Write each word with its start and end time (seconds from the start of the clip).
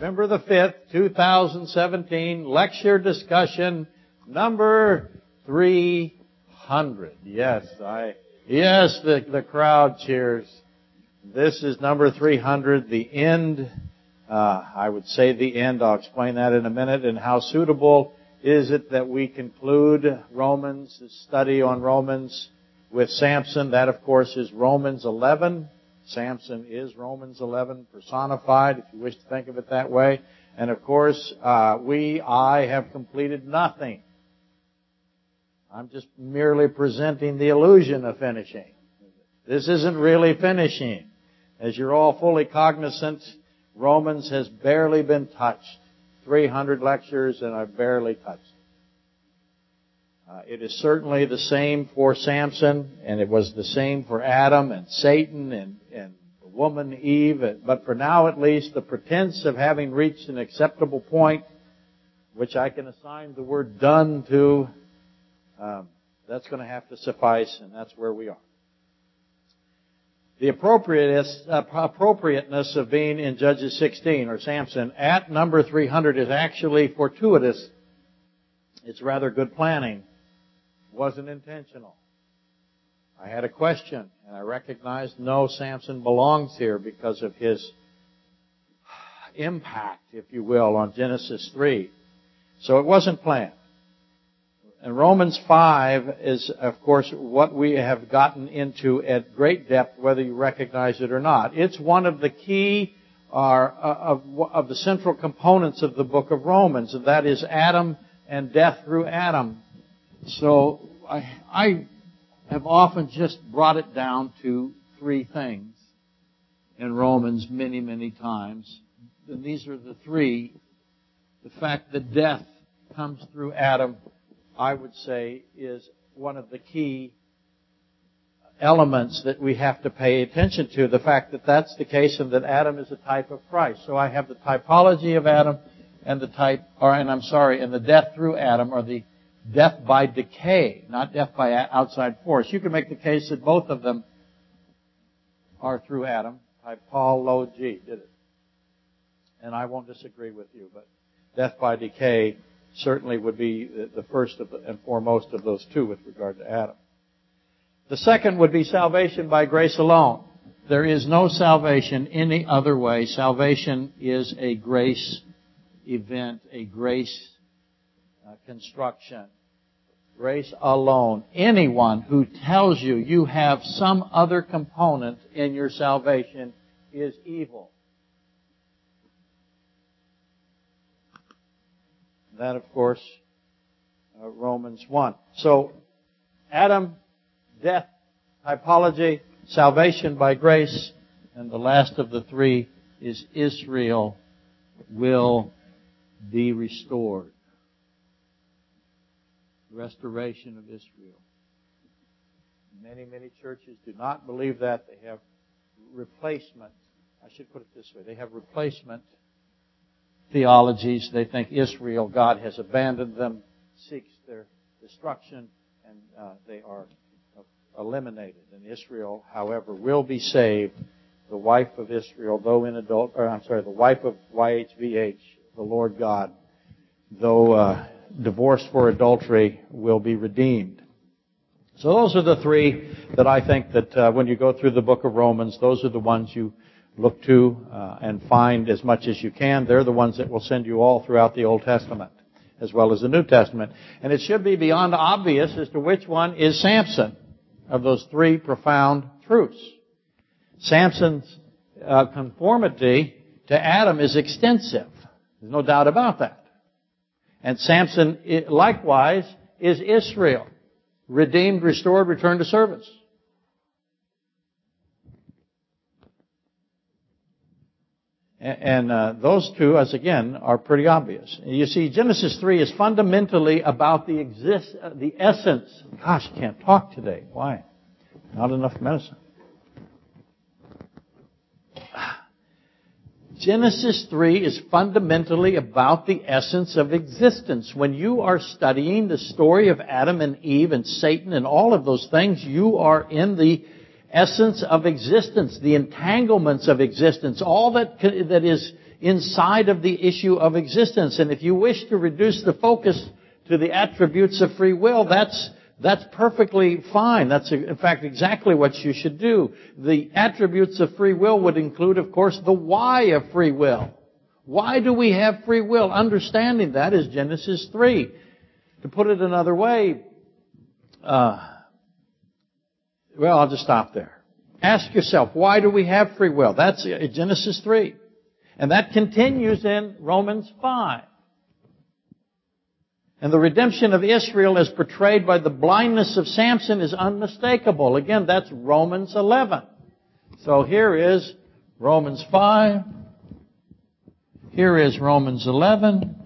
November 0.00 0.26
the 0.28 0.38
5th, 0.38 0.74
2017, 0.92 2.46
lecture 2.46 2.98
discussion 2.98 3.86
number 4.26 5.10
300. 5.44 7.16
Yes, 7.22 7.66
I, 7.84 8.14
yes, 8.46 8.98
the, 9.04 9.26
the 9.30 9.42
crowd 9.42 9.98
cheers. 9.98 10.50
This 11.22 11.62
is 11.62 11.82
number 11.82 12.10
300, 12.10 12.88
the 12.88 13.12
end, 13.12 13.70
uh, 14.26 14.64
I 14.74 14.88
would 14.88 15.04
say 15.04 15.34
the 15.34 15.60
end, 15.60 15.82
I'll 15.82 15.96
explain 15.96 16.36
that 16.36 16.54
in 16.54 16.64
a 16.64 16.70
minute, 16.70 17.04
and 17.04 17.18
how 17.18 17.40
suitable 17.40 18.14
is 18.42 18.70
it 18.70 18.92
that 18.92 19.06
we 19.06 19.28
conclude 19.28 20.18
Romans, 20.32 20.98
study 21.26 21.60
on 21.60 21.82
Romans 21.82 22.48
with 22.90 23.10
Samson. 23.10 23.72
That 23.72 23.90
of 23.90 24.02
course 24.04 24.34
is 24.34 24.50
Romans 24.50 25.04
11. 25.04 25.68
Samson 26.10 26.66
is 26.68 26.94
Romans 26.96 27.40
11 27.40 27.86
personified, 27.92 28.78
if 28.78 28.84
you 28.92 29.00
wish 29.00 29.16
to 29.16 29.24
think 29.28 29.48
of 29.48 29.56
it 29.58 29.70
that 29.70 29.90
way. 29.90 30.20
And 30.56 30.70
of 30.70 30.82
course, 30.82 31.32
uh, 31.42 31.78
we, 31.80 32.20
I, 32.20 32.66
have 32.66 32.92
completed 32.92 33.46
nothing. 33.46 34.02
I'm 35.72 35.88
just 35.88 36.08
merely 36.18 36.68
presenting 36.68 37.38
the 37.38 37.48
illusion 37.48 38.04
of 38.04 38.18
finishing. 38.18 38.72
This 39.46 39.68
isn't 39.68 39.96
really 39.96 40.34
finishing. 40.34 41.10
As 41.60 41.78
you're 41.78 41.94
all 41.94 42.18
fully 42.18 42.44
cognizant, 42.44 43.22
Romans 43.74 44.30
has 44.30 44.48
barely 44.48 45.02
been 45.02 45.28
touched. 45.28 45.78
300 46.24 46.82
lectures 46.82 47.40
and 47.40 47.54
I've 47.54 47.76
barely 47.76 48.14
touched 48.14 48.42
it. 48.42 48.60
Uh, 50.30 50.42
it 50.46 50.62
is 50.62 50.72
certainly 50.78 51.24
the 51.26 51.38
same 51.38 51.88
for 51.92 52.14
Samson, 52.14 52.98
and 53.04 53.20
it 53.20 53.28
was 53.28 53.52
the 53.54 53.64
same 53.64 54.04
for 54.04 54.22
Adam 54.22 54.70
and 54.70 54.88
Satan 54.88 55.52
and, 55.52 55.79
woman 56.60 56.92
Eve. 56.92 57.42
But 57.64 57.86
for 57.86 57.94
now, 57.94 58.28
at 58.28 58.38
least, 58.38 58.74
the 58.74 58.82
pretense 58.82 59.46
of 59.46 59.56
having 59.56 59.92
reached 59.92 60.28
an 60.28 60.36
acceptable 60.36 61.00
point, 61.00 61.44
which 62.34 62.54
I 62.54 62.68
can 62.68 62.86
assign 62.86 63.32
the 63.34 63.42
word 63.42 63.80
done 63.80 64.24
to, 64.28 64.68
um, 65.58 65.88
that's 66.28 66.46
going 66.48 66.60
to 66.60 66.68
have 66.68 66.86
to 66.90 66.98
suffice, 66.98 67.58
and 67.62 67.74
that's 67.74 67.94
where 67.96 68.12
we 68.12 68.28
are. 68.28 68.36
The 70.38 70.48
appropriateness, 70.48 71.44
uh, 71.48 71.62
of 72.76 72.90
being 72.90 73.18
in 73.18 73.38
Judges 73.38 73.78
16 73.78 74.28
or 74.28 74.38
Samson 74.38 74.92
at 74.98 75.30
number 75.30 75.62
300 75.62 76.18
is 76.18 76.28
actually 76.28 76.88
fortuitous. 76.88 77.70
It's 78.84 79.00
rather 79.00 79.30
good 79.30 79.56
planning. 79.56 80.02
Wasn't 80.92 81.30
intentional. 81.30 81.94
I 83.22 83.28
had 83.28 83.44
a 83.44 83.48
question 83.48 84.10
and 84.26 84.36
I 84.36 84.40
recognized 84.40 85.18
no, 85.18 85.46
Samson 85.46 86.02
belongs 86.02 86.56
here 86.56 86.78
because 86.78 87.22
of 87.22 87.34
his 87.34 87.70
impact, 89.34 90.00
if 90.12 90.24
you 90.30 90.42
will, 90.42 90.76
on 90.76 90.94
Genesis 90.94 91.50
3. 91.52 91.90
So 92.60 92.78
it 92.78 92.86
wasn't 92.86 93.22
planned. 93.22 93.52
And 94.82 94.96
Romans 94.96 95.38
5 95.46 96.16
is, 96.20 96.50
of 96.58 96.80
course, 96.80 97.12
what 97.12 97.54
we 97.54 97.72
have 97.72 98.08
gotten 98.08 98.48
into 98.48 99.02
at 99.02 99.36
great 99.36 99.68
depth, 99.68 99.98
whether 99.98 100.22
you 100.22 100.34
recognize 100.34 101.00
it 101.02 101.12
or 101.12 101.20
not. 101.20 101.56
It's 101.56 101.78
one 101.78 102.06
of 102.06 102.20
the 102.20 102.30
key 102.30 102.94
uh, 103.30 103.36
of, 103.36 104.22
of 104.52 104.68
the 104.68 104.74
central 104.74 105.14
components 105.14 105.82
of 105.82 105.96
the 105.96 106.04
book 106.04 106.30
of 106.30 106.46
Romans, 106.46 106.94
and 106.94 107.04
that 107.04 107.26
is 107.26 107.44
Adam 107.44 107.98
and 108.28 108.52
death 108.52 108.78
through 108.86 109.06
Adam. 109.06 109.62
So 110.26 110.88
I, 111.08 111.40
I 111.52 111.86
have 112.50 112.66
often 112.66 113.08
just 113.10 113.40
brought 113.50 113.76
it 113.76 113.94
down 113.94 114.32
to 114.42 114.74
three 114.98 115.24
things 115.24 115.74
in 116.78 116.92
Romans 116.92 117.46
many, 117.48 117.80
many 117.80 118.10
times. 118.10 118.80
And 119.28 119.44
these 119.44 119.66
are 119.68 119.76
the 119.78 119.94
three. 120.04 120.54
The 121.44 121.50
fact 121.60 121.92
that 121.92 122.12
death 122.12 122.42
comes 122.94 123.24
through 123.32 123.52
Adam 123.52 123.96
I 124.60 124.74
would 124.74 124.94
say, 124.94 125.44
is 125.56 125.88
one 126.12 126.36
of 126.36 126.50
the 126.50 126.58
key 126.58 127.14
elements 128.60 129.22
that 129.24 129.40
we 129.40 129.54
have 129.54 129.82
to 129.84 129.90
pay 129.90 130.20
attention 130.20 130.68
to. 130.74 130.86
The 130.86 130.98
fact 130.98 131.32
that 131.32 131.46
that's 131.46 131.74
the 131.76 131.86
case 131.86 132.20
and 132.20 132.30
that 132.32 132.44
Adam 132.44 132.78
is 132.78 132.92
a 132.92 132.96
type 132.96 133.30
of 133.30 133.40
Christ. 133.48 133.80
So 133.86 133.96
I 133.96 134.08
have 134.08 134.28
the 134.28 134.34
typology 134.34 135.16
of 135.16 135.26
Adam 135.26 135.56
and 136.04 136.20
the 136.20 136.26
type, 136.26 136.62
or, 136.78 136.94
and 136.94 137.10
I'm 137.10 137.22
sorry, 137.22 137.62
and 137.62 137.72
the 137.72 137.80
death 137.80 138.08
through 138.14 138.36
Adam 138.36 138.70
or 138.74 138.82
the 138.82 139.02
death 139.52 139.84
by 139.86 140.06
decay, 140.06 140.84
not 140.88 141.12
death 141.12 141.30
by 141.36 141.52
outside 141.52 142.18
force. 142.24 142.46
You 142.50 142.60
can 142.60 142.72
make 142.72 142.88
the 142.88 142.94
case 142.94 143.28
that 143.30 143.44
both 143.44 143.68
of 143.68 143.82
them 143.82 144.04
are 145.60 145.82
through 145.86 146.06
Adam. 146.06 146.40
by 146.64 146.76
Paul 146.90 147.24
Low 147.24 147.46
G, 147.46 147.80
did 147.84 148.00
it. 148.00 148.10
And 149.42 149.54
I 149.54 149.66
won't 149.66 149.86
disagree 149.86 150.30
with 150.30 150.48
you, 150.54 150.68
but 150.72 150.86
death 151.36 151.54
by 151.60 151.76
decay 151.76 152.36
certainly 152.76 153.16
would 153.16 153.38
be 153.38 153.64
the 153.66 154.04
first 154.10 154.38
the, 154.38 154.46
and 154.66 154.78
foremost 154.84 155.28
of 155.32 155.42
those 155.42 155.66
two 155.72 155.86
with 155.86 155.98
regard 156.06 156.38
to 156.38 156.50
Adam. 156.50 156.76
The 157.88 157.96
second 157.96 158.38
would 158.38 158.52
be 158.52 158.64
salvation 158.64 159.28
by 159.28 159.46
grace 159.46 159.78
alone. 159.78 160.24
There 160.68 160.84
is 160.84 161.08
no 161.08 161.26
salvation 161.26 162.06
any 162.08 162.46
other 162.46 162.78
way. 162.78 163.06
Salvation 163.06 163.92
is 164.00 164.34
a 164.38 164.54
grace 164.54 165.20
event, 165.86 166.42
a 166.52 166.64
grace 166.64 167.29
construction. 168.46 169.26
Grace 170.16 170.52
alone. 170.60 171.24
Anyone 171.34 172.02
who 172.02 172.26
tells 172.26 172.80
you 172.80 172.96
you 172.96 173.24
have 173.24 173.62
some 173.62 174.08
other 174.12 174.42
component 174.42 175.18
in 175.34 175.54
your 175.54 175.70
salvation 175.70 176.52
is 176.92 177.14
evil. 177.24 177.70
That, 182.38 182.56
of 182.56 182.70
course, 182.72 183.00
uh, 184.22 184.28
Romans 184.28 184.84
1. 184.88 185.14
So, 185.36 185.72
Adam, 186.52 186.96
death, 187.62 187.86
typology, 188.46 189.20
salvation 189.46 190.16
by 190.16 190.34
grace, 190.34 190.92
and 191.34 191.50
the 191.50 191.58
last 191.58 191.98
of 191.98 192.10
the 192.10 192.22
three 192.22 192.68
is 193.00 193.24
Israel 193.34 194.16
will 194.90 195.52
be 196.30 196.52
restored. 196.52 197.32
Restoration 199.70 200.58
of 200.58 200.64
Israel. 200.64 201.20
Many, 202.82 203.04
many 203.04 203.30
churches 203.42 203.76
do 203.84 203.92
not 203.96 204.26
believe 204.26 204.60
that. 204.60 204.86
They 204.88 205.06
have 205.06 205.18
replacement. 205.92 206.72
I 207.24 207.28
should 207.36 207.52
put 207.52 207.62
it 207.62 207.68
this 207.76 207.92
way. 207.94 208.02
They 208.06 208.14
have 208.14 208.32
replacement 208.32 209.02
theologies. 210.32 211.10
They 211.12 211.24
think 211.24 211.48
Israel, 211.52 212.08
God 212.08 212.38
has 212.38 212.58
abandoned 212.58 213.16
them, 213.16 213.42
seeks 213.88 214.10
their 214.26 214.46
destruction, 214.80 215.48
and 215.86 215.98
uh, 216.18 216.30
they 216.46 216.62
are 216.66 216.86
eliminated. 217.78 218.42
And 218.52 218.66
Israel, 218.66 219.24
however, 219.32 219.74
will 219.74 220.02
be 220.02 220.18
saved. 220.18 220.74
The 221.28 221.36
wife 221.36 221.78
of 221.78 221.92
Israel, 221.92 222.40
though 222.42 222.64
in 222.64 222.76
adult, 222.76 223.12
or 223.14 223.28
I'm 223.28 223.44
sorry, 223.44 223.62
the 223.62 223.70
wife 223.70 224.02
of 224.02 224.16
YHVH, 224.34 225.20
the 225.54 225.62
Lord 225.62 225.96
God, 225.96 226.32
though 227.10 227.52
uh, 227.52 227.86
divorced 228.20 228.68
for 228.72 228.88
adultery, 228.88 229.60
will 229.70 230.00
be 230.00 230.16
redeemed. 230.16 230.82
So 231.76 231.88
those 231.94 232.14
are 232.16 232.22
the 232.22 232.40
three 232.42 232.94
that 233.16 233.26
I 233.26 233.44
think 233.44 233.72
that 233.72 233.96
uh, 233.96 234.12
when 234.12 234.26
you 234.26 234.36
go 234.36 234.52
through 234.52 234.72
the 234.72 234.82
book 234.82 235.04
of 235.04 235.14
Romans, 235.14 235.58
those 235.60 235.84
are 235.84 235.88
the 235.88 235.98
ones 235.98 236.30
you 236.34 236.52
look 236.98 237.22
to 237.22 237.56
uh, 237.72 237.98
and 238.02 238.22
find 238.24 238.68
as 238.68 238.84
much 238.84 239.06
as 239.06 239.22
you 239.22 239.30
can. 239.30 239.66
They're 239.66 239.84
the 239.84 239.92
ones 239.92 240.18
that 240.18 240.28
will 240.28 240.40
send 240.40 240.66
you 240.66 240.82
all 240.82 241.04
throughout 241.04 241.34
the 241.34 241.44
Old 241.44 241.62
Testament 241.62 242.12
as 242.60 242.72
well 242.72 242.92
as 242.92 243.00
the 243.00 243.08
New 243.08 243.24
Testament. 243.24 243.72
And 244.02 244.12
it 244.12 244.20
should 244.20 244.44
be 244.44 244.56
beyond 244.56 244.94
obvious 244.94 245.56
as 245.56 245.68
to 245.70 245.80
which 245.80 246.06
one 246.06 246.36
is 246.36 246.60
Samson 246.60 247.16
of 247.68 247.82
those 247.82 248.06
three 248.10 248.36
profound 248.36 249.04
truths. 249.26 249.58
Samson's 250.58 251.38
uh, 251.84 252.06
conformity 252.06 253.14
to 253.46 253.58
Adam 253.58 253.98
is 254.00 254.16
extensive. 254.16 254.88
There's 255.40 255.52
no 255.52 255.62
doubt 255.62 255.86
about 255.86 256.18
that. 256.18 256.39
And 257.42 257.58
Samson 257.58 258.44
likewise 258.48 259.24
is 259.58 259.80
Israel. 259.80 260.46
Redeemed, 261.08 261.62
restored, 261.62 262.08
returned 262.08 262.40
to 262.40 262.44
service. 262.44 262.88
And 268.40 268.90
uh, 268.90 269.14
those 269.20 269.52
two, 269.58 269.76
as 269.76 269.92
again, 269.92 270.34
are 270.34 270.56
pretty 270.56 270.86
obvious. 270.86 271.38
You 271.44 271.66
see, 271.66 271.90
Genesis 271.90 272.38
3 272.40 272.62
is 272.62 272.72
fundamentally 272.72 273.60
about 273.60 274.06
the 274.06 274.18
exist, 274.18 274.74
uh, 274.82 274.90
the 274.94 275.14
essence. 275.18 275.70
Gosh, 276.02 276.26
can't 276.38 276.58
talk 276.60 276.94
today. 276.94 277.24
Why? 277.32 277.64
Not 278.34 278.50
enough 278.50 278.80
medicine. 278.80 279.16
Genesis 283.40 284.06
3 284.10 284.44
is 284.44 284.60
fundamentally 284.70 285.56
about 285.56 286.06
the 286.06 286.20
essence 286.26 286.76
of 286.76 286.92
existence. 286.92 287.72
When 287.74 287.94
you 287.94 288.20
are 288.20 288.38
studying 288.38 289.08
the 289.08 289.16
story 289.16 289.68
of 289.68 289.80
Adam 289.80 290.20
and 290.20 290.44
Eve 290.44 290.72
and 290.72 290.86
Satan 290.86 291.32
and 291.32 291.46
all 291.46 291.72
of 291.72 291.86
those 291.86 292.06
things, 292.10 292.44
you 292.44 292.76
are 292.76 293.10
in 293.10 293.38
the 293.38 293.64
essence 294.12 294.62
of 294.62 294.84
existence, 294.84 295.58
the 295.58 295.74
entanglements 295.74 296.68
of 296.68 296.82
existence, 296.82 297.40
all 297.40 297.72
that, 297.72 297.98
that 298.00 298.44
is 298.44 298.74
inside 299.00 299.70
of 299.70 299.80
the 299.80 300.06
issue 300.06 300.34
of 300.34 300.54
existence. 300.54 301.18
And 301.18 301.32
if 301.32 301.42
you 301.42 301.54
wish 301.54 301.82
to 301.88 301.96
reduce 301.96 302.42
the 302.44 302.52
focus 302.52 303.02
to 303.48 303.56
the 303.56 303.72
attributes 303.72 304.42
of 304.42 304.52
free 304.56 304.74
will, 304.74 305.06
that's, 305.06 305.48
that's 305.82 306.04
perfectly 306.12 306.84
fine. 306.92 307.28
That's, 307.28 307.50
in 307.52 307.76
fact, 307.76 308.04
exactly 308.04 308.54
what 308.54 308.74
you 308.76 308.92
should 308.92 309.18
do. 309.18 309.54
The 309.78 310.10
attributes 310.14 310.78
of 310.80 310.94
free 310.96 311.14
will 311.14 311.40
would 311.40 311.56
include, 311.56 311.96
of 311.96 312.12
course, 312.12 312.38
the 312.44 312.52
why 312.52 313.02
of 313.12 313.30
free 313.32 313.52
will. 313.52 313.90
Why 314.44 314.80
do 314.80 314.92
we 314.92 315.12
have 315.12 315.44
free 315.46 315.62
will? 315.62 315.90
Understanding 315.90 316.72
that 316.72 316.92
is 316.92 317.08
Genesis 317.08 317.68
3. 317.72 318.10
To 318.82 318.88
put 318.88 319.06
it 319.06 319.20
another 319.20 319.54
way, 319.54 320.02
uh, 321.02 321.48
well, 323.18 323.38
I'll 323.38 323.50
just 323.50 323.62
stop 323.62 323.94
there. 323.94 324.12
Ask 324.62 324.94
yourself, 324.94 325.30
why 325.32 325.60
do 325.60 325.70
we 325.70 325.86
have 325.86 326.16
free 326.18 326.30
will? 326.30 326.54
That's 326.54 326.84
Genesis 326.84 327.60
3. 327.64 327.94
And 328.58 328.70
that 328.70 328.92
continues 328.92 329.64
in 329.64 329.96
Romans 330.00 330.50
5. 330.60 331.02
And 333.20 333.32
the 333.32 333.38
redemption 333.38 333.92
of 333.92 334.02
Israel 334.02 334.56
as 334.56 334.70
portrayed 334.70 335.26
by 335.26 335.38
the 335.38 335.50
blindness 335.50 336.16
of 336.16 336.26
Samson 336.26 336.80
is 336.80 336.94
unmistakable. 336.94 337.96
Again, 337.96 338.26
that's 338.26 338.50
Romans 338.50 339.14
11. 339.14 339.62
So 340.44 340.62
here 340.62 340.94
is 340.96 341.34
Romans 341.78 342.24
5. 342.32 342.80
Here 344.52 344.78
is 344.78 344.98
Romans 344.98 345.46
11. 345.46 346.16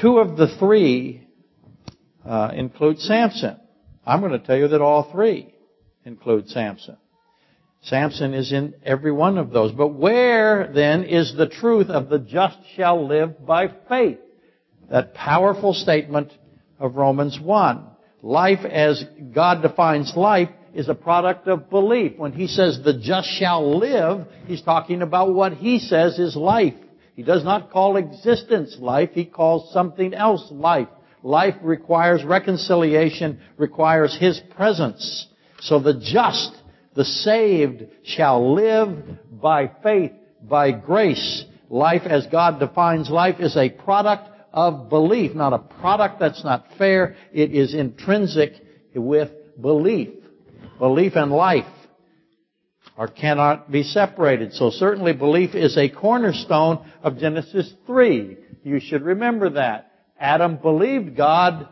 Two 0.00 0.18
of 0.18 0.36
the 0.36 0.54
three 0.58 1.26
uh, 2.26 2.52
include 2.54 2.98
Samson. 3.00 3.58
I'm 4.06 4.20
going 4.20 4.32
to 4.32 4.38
tell 4.38 4.56
you 4.56 4.68
that 4.68 4.82
all 4.82 5.10
three 5.10 5.54
include 6.04 6.48
Samson. 6.50 6.98
Samson 7.82 8.34
is 8.34 8.52
in 8.52 8.74
every 8.84 9.12
one 9.12 9.38
of 9.38 9.50
those. 9.50 9.72
But 9.72 9.88
where 9.88 10.70
then 10.72 11.04
is 11.04 11.34
the 11.34 11.48
truth 11.48 11.88
of 11.88 12.08
the 12.08 12.18
just 12.18 12.58
shall 12.76 13.06
live 13.06 13.44
by 13.46 13.68
faith? 13.88 14.18
That 14.90 15.14
powerful 15.14 15.72
statement 15.72 16.32
of 16.78 16.96
Romans 16.96 17.38
1. 17.40 17.86
Life 18.22 18.64
as 18.66 19.02
God 19.32 19.62
defines 19.62 20.14
life 20.14 20.50
is 20.74 20.88
a 20.88 20.94
product 20.94 21.48
of 21.48 21.70
belief. 21.70 22.18
When 22.18 22.32
he 22.32 22.46
says 22.48 22.80
the 22.84 22.98
just 22.98 23.28
shall 23.28 23.78
live, 23.78 24.26
he's 24.46 24.62
talking 24.62 25.00
about 25.02 25.32
what 25.32 25.54
he 25.54 25.78
says 25.78 26.18
is 26.18 26.36
life. 26.36 26.74
He 27.16 27.22
does 27.22 27.44
not 27.44 27.70
call 27.70 27.96
existence 27.96 28.76
life, 28.78 29.10
he 29.12 29.24
calls 29.24 29.72
something 29.72 30.14
else 30.14 30.46
life. 30.50 30.88
Life 31.22 31.56
requires 31.62 32.24
reconciliation, 32.24 33.40
requires 33.56 34.16
his 34.18 34.40
presence. 34.56 35.28
So 35.60 35.78
the 35.78 35.94
just 35.94 36.56
the 36.94 37.04
saved 37.04 37.84
shall 38.02 38.54
live 38.54 38.98
by 39.30 39.70
faith, 39.82 40.12
by 40.42 40.72
grace. 40.72 41.44
Life 41.68 42.02
as 42.04 42.26
God 42.26 42.58
defines 42.58 43.10
life 43.10 43.36
is 43.38 43.56
a 43.56 43.70
product 43.70 44.28
of 44.52 44.88
belief, 44.88 45.34
not 45.34 45.52
a 45.52 45.58
product 45.58 46.18
that's 46.18 46.42
not 46.42 46.66
fair. 46.76 47.16
It 47.32 47.54
is 47.54 47.74
intrinsic 47.74 48.54
with 48.94 49.30
belief. 49.60 50.08
Belief 50.78 51.12
and 51.14 51.30
life 51.30 51.66
are 52.96 53.06
cannot 53.08 53.70
be 53.70 53.84
separated. 53.84 54.52
So 54.54 54.70
certainly 54.70 55.12
belief 55.12 55.54
is 55.54 55.76
a 55.76 55.88
cornerstone 55.88 56.90
of 57.02 57.18
Genesis 57.18 57.72
3. 57.86 58.36
You 58.64 58.80
should 58.80 59.02
remember 59.02 59.50
that. 59.50 59.92
Adam 60.18 60.56
believed 60.56 61.16
God. 61.16 61.68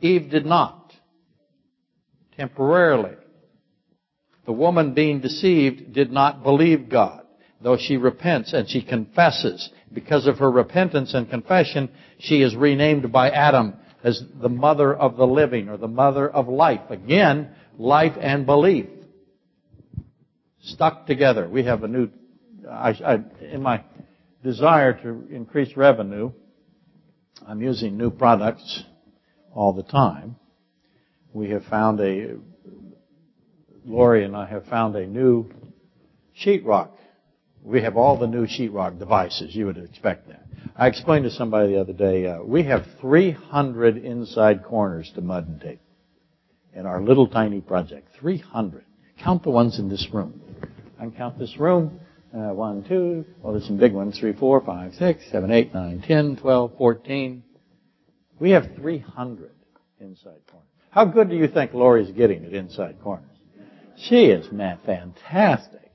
Eve 0.00 0.28
did 0.28 0.44
not 0.44 0.81
temporarily. 2.36 3.16
The 4.44 4.52
woman 4.52 4.94
being 4.94 5.20
deceived 5.20 5.92
did 5.92 6.10
not 6.10 6.42
believe 6.42 6.88
God, 6.88 7.22
though 7.60 7.76
she 7.76 7.96
repents 7.96 8.52
and 8.52 8.68
she 8.68 8.82
confesses. 8.82 9.70
Because 9.92 10.26
of 10.26 10.38
her 10.38 10.50
repentance 10.50 11.14
and 11.14 11.30
confession, 11.30 11.90
she 12.18 12.42
is 12.42 12.56
renamed 12.56 13.12
by 13.12 13.30
Adam 13.30 13.74
as 14.02 14.22
the 14.40 14.48
mother 14.48 14.92
of 14.92 15.16
the 15.16 15.26
living 15.26 15.68
or 15.68 15.76
the 15.76 15.88
mother 15.88 16.28
of 16.28 16.48
life. 16.48 16.90
Again, 16.90 17.50
life 17.78 18.14
and 18.20 18.46
belief 18.46 18.86
stuck 20.62 21.06
together. 21.06 21.48
We 21.48 21.64
have 21.64 21.84
a 21.84 21.88
new, 21.88 22.08
I, 22.68 22.90
I, 22.90 23.18
in 23.44 23.62
my 23.62 23.84
desire 24.42 24.94
to 25.02 25.28
increase 25.30 25.76
revenue, 25.76 26.32
I'm 27.46 27.60
using 27.60 27.96
new 27.96 28.10
products 28.10 28.84
all 29.54 29.72
the 29.72 29.82
time 29.84 30.36
we 31.32 31.50
have 31.50 31.64
found 31.64 32.00
a, 32.00 32.36
Lori 33.84 34.24
and 34.24 34.36
I 34.36 34.46
have 34.46 34.66
found 34.66 34.96
a 34.96 35.06
new 35.06 35.50
sheetrock. 36.44 36.90
We 37.62 37.82
have 37.82 37.96
all 37.96 38.18
the 38.18 38.26
new 38.26 38.46
sheetrock 38.46 38.98
devices. 38.98 39.54
You 39.54 39.66
would 39.66 39.78
expect 39.78 40.28
that. 40.28 40.44
I 40.76 40.86
explained 40.86 41.24
to 41.24 41.30
somebody 41.30 41.72
the 41.72 41.80
other 41.80 41.92
day, 41.92 42.26
uh, 42.26 42.42
we 42.42 42.64
have 42.64 42.86
300 43.00 43.98
inside 43.98 44.64
corners 44.64 45.10
to 45.14 45.20
mud 45.20 45.46
and 45.46 45.60
tape 45.60 45.80
in 46.74 46.86
our 46.86 47.02
little 47.02 47.28
tiny 47.28 47.60
project. 47.60 48.08
300. 48.18 48.84
Count 49.22 49.42
the 49.42 49.50
ones 49.50 49.78
in 49.78 49.88
this 49.88 50.08
room. 50.12 50.40
I 50.98 51.02
can 51.02 51.12
count 51.12 51.38
this 51.38 51.56
room. 51.58 52.00
Uh, 52.34 52.54
one, 52.54 52.82
two. 52.84 53.26
Well, 53.42 53.52
there's 53.52 53.66
some 53.66 53.76
big 53.76 53.92
ones. 53.92 54.18
Three, 54.18 54.32
four, 54.32 54.60
five, 54.62 54.94
six, 54.94 55.22
seven, 55.30 55.50
eight, 55.50 55.74
nine, 55.74 56.02
ten, 56.06 56.36
twelve, 56.36 56.72
fourteen. 56.78 57.42
We 58.38 58.50
have 58.52 58.64
300 58.76 59.50
inside 60.00 60.40
corners. 60.50 60.71
How 60.92 61.06
good 61.06 61.30
do 61.30 61.36
you 61.36 61.48
think 61.48 61.72
Lori's 61.72 62.10
getting 62.10 62.44
at 62.44 62.52
inside 62.52 63.00
corners? 63.02 63.24
She 63.96 64.26
is, 64.26 64.52
man, 64.52 64.78
fantastic. 64.84 65.90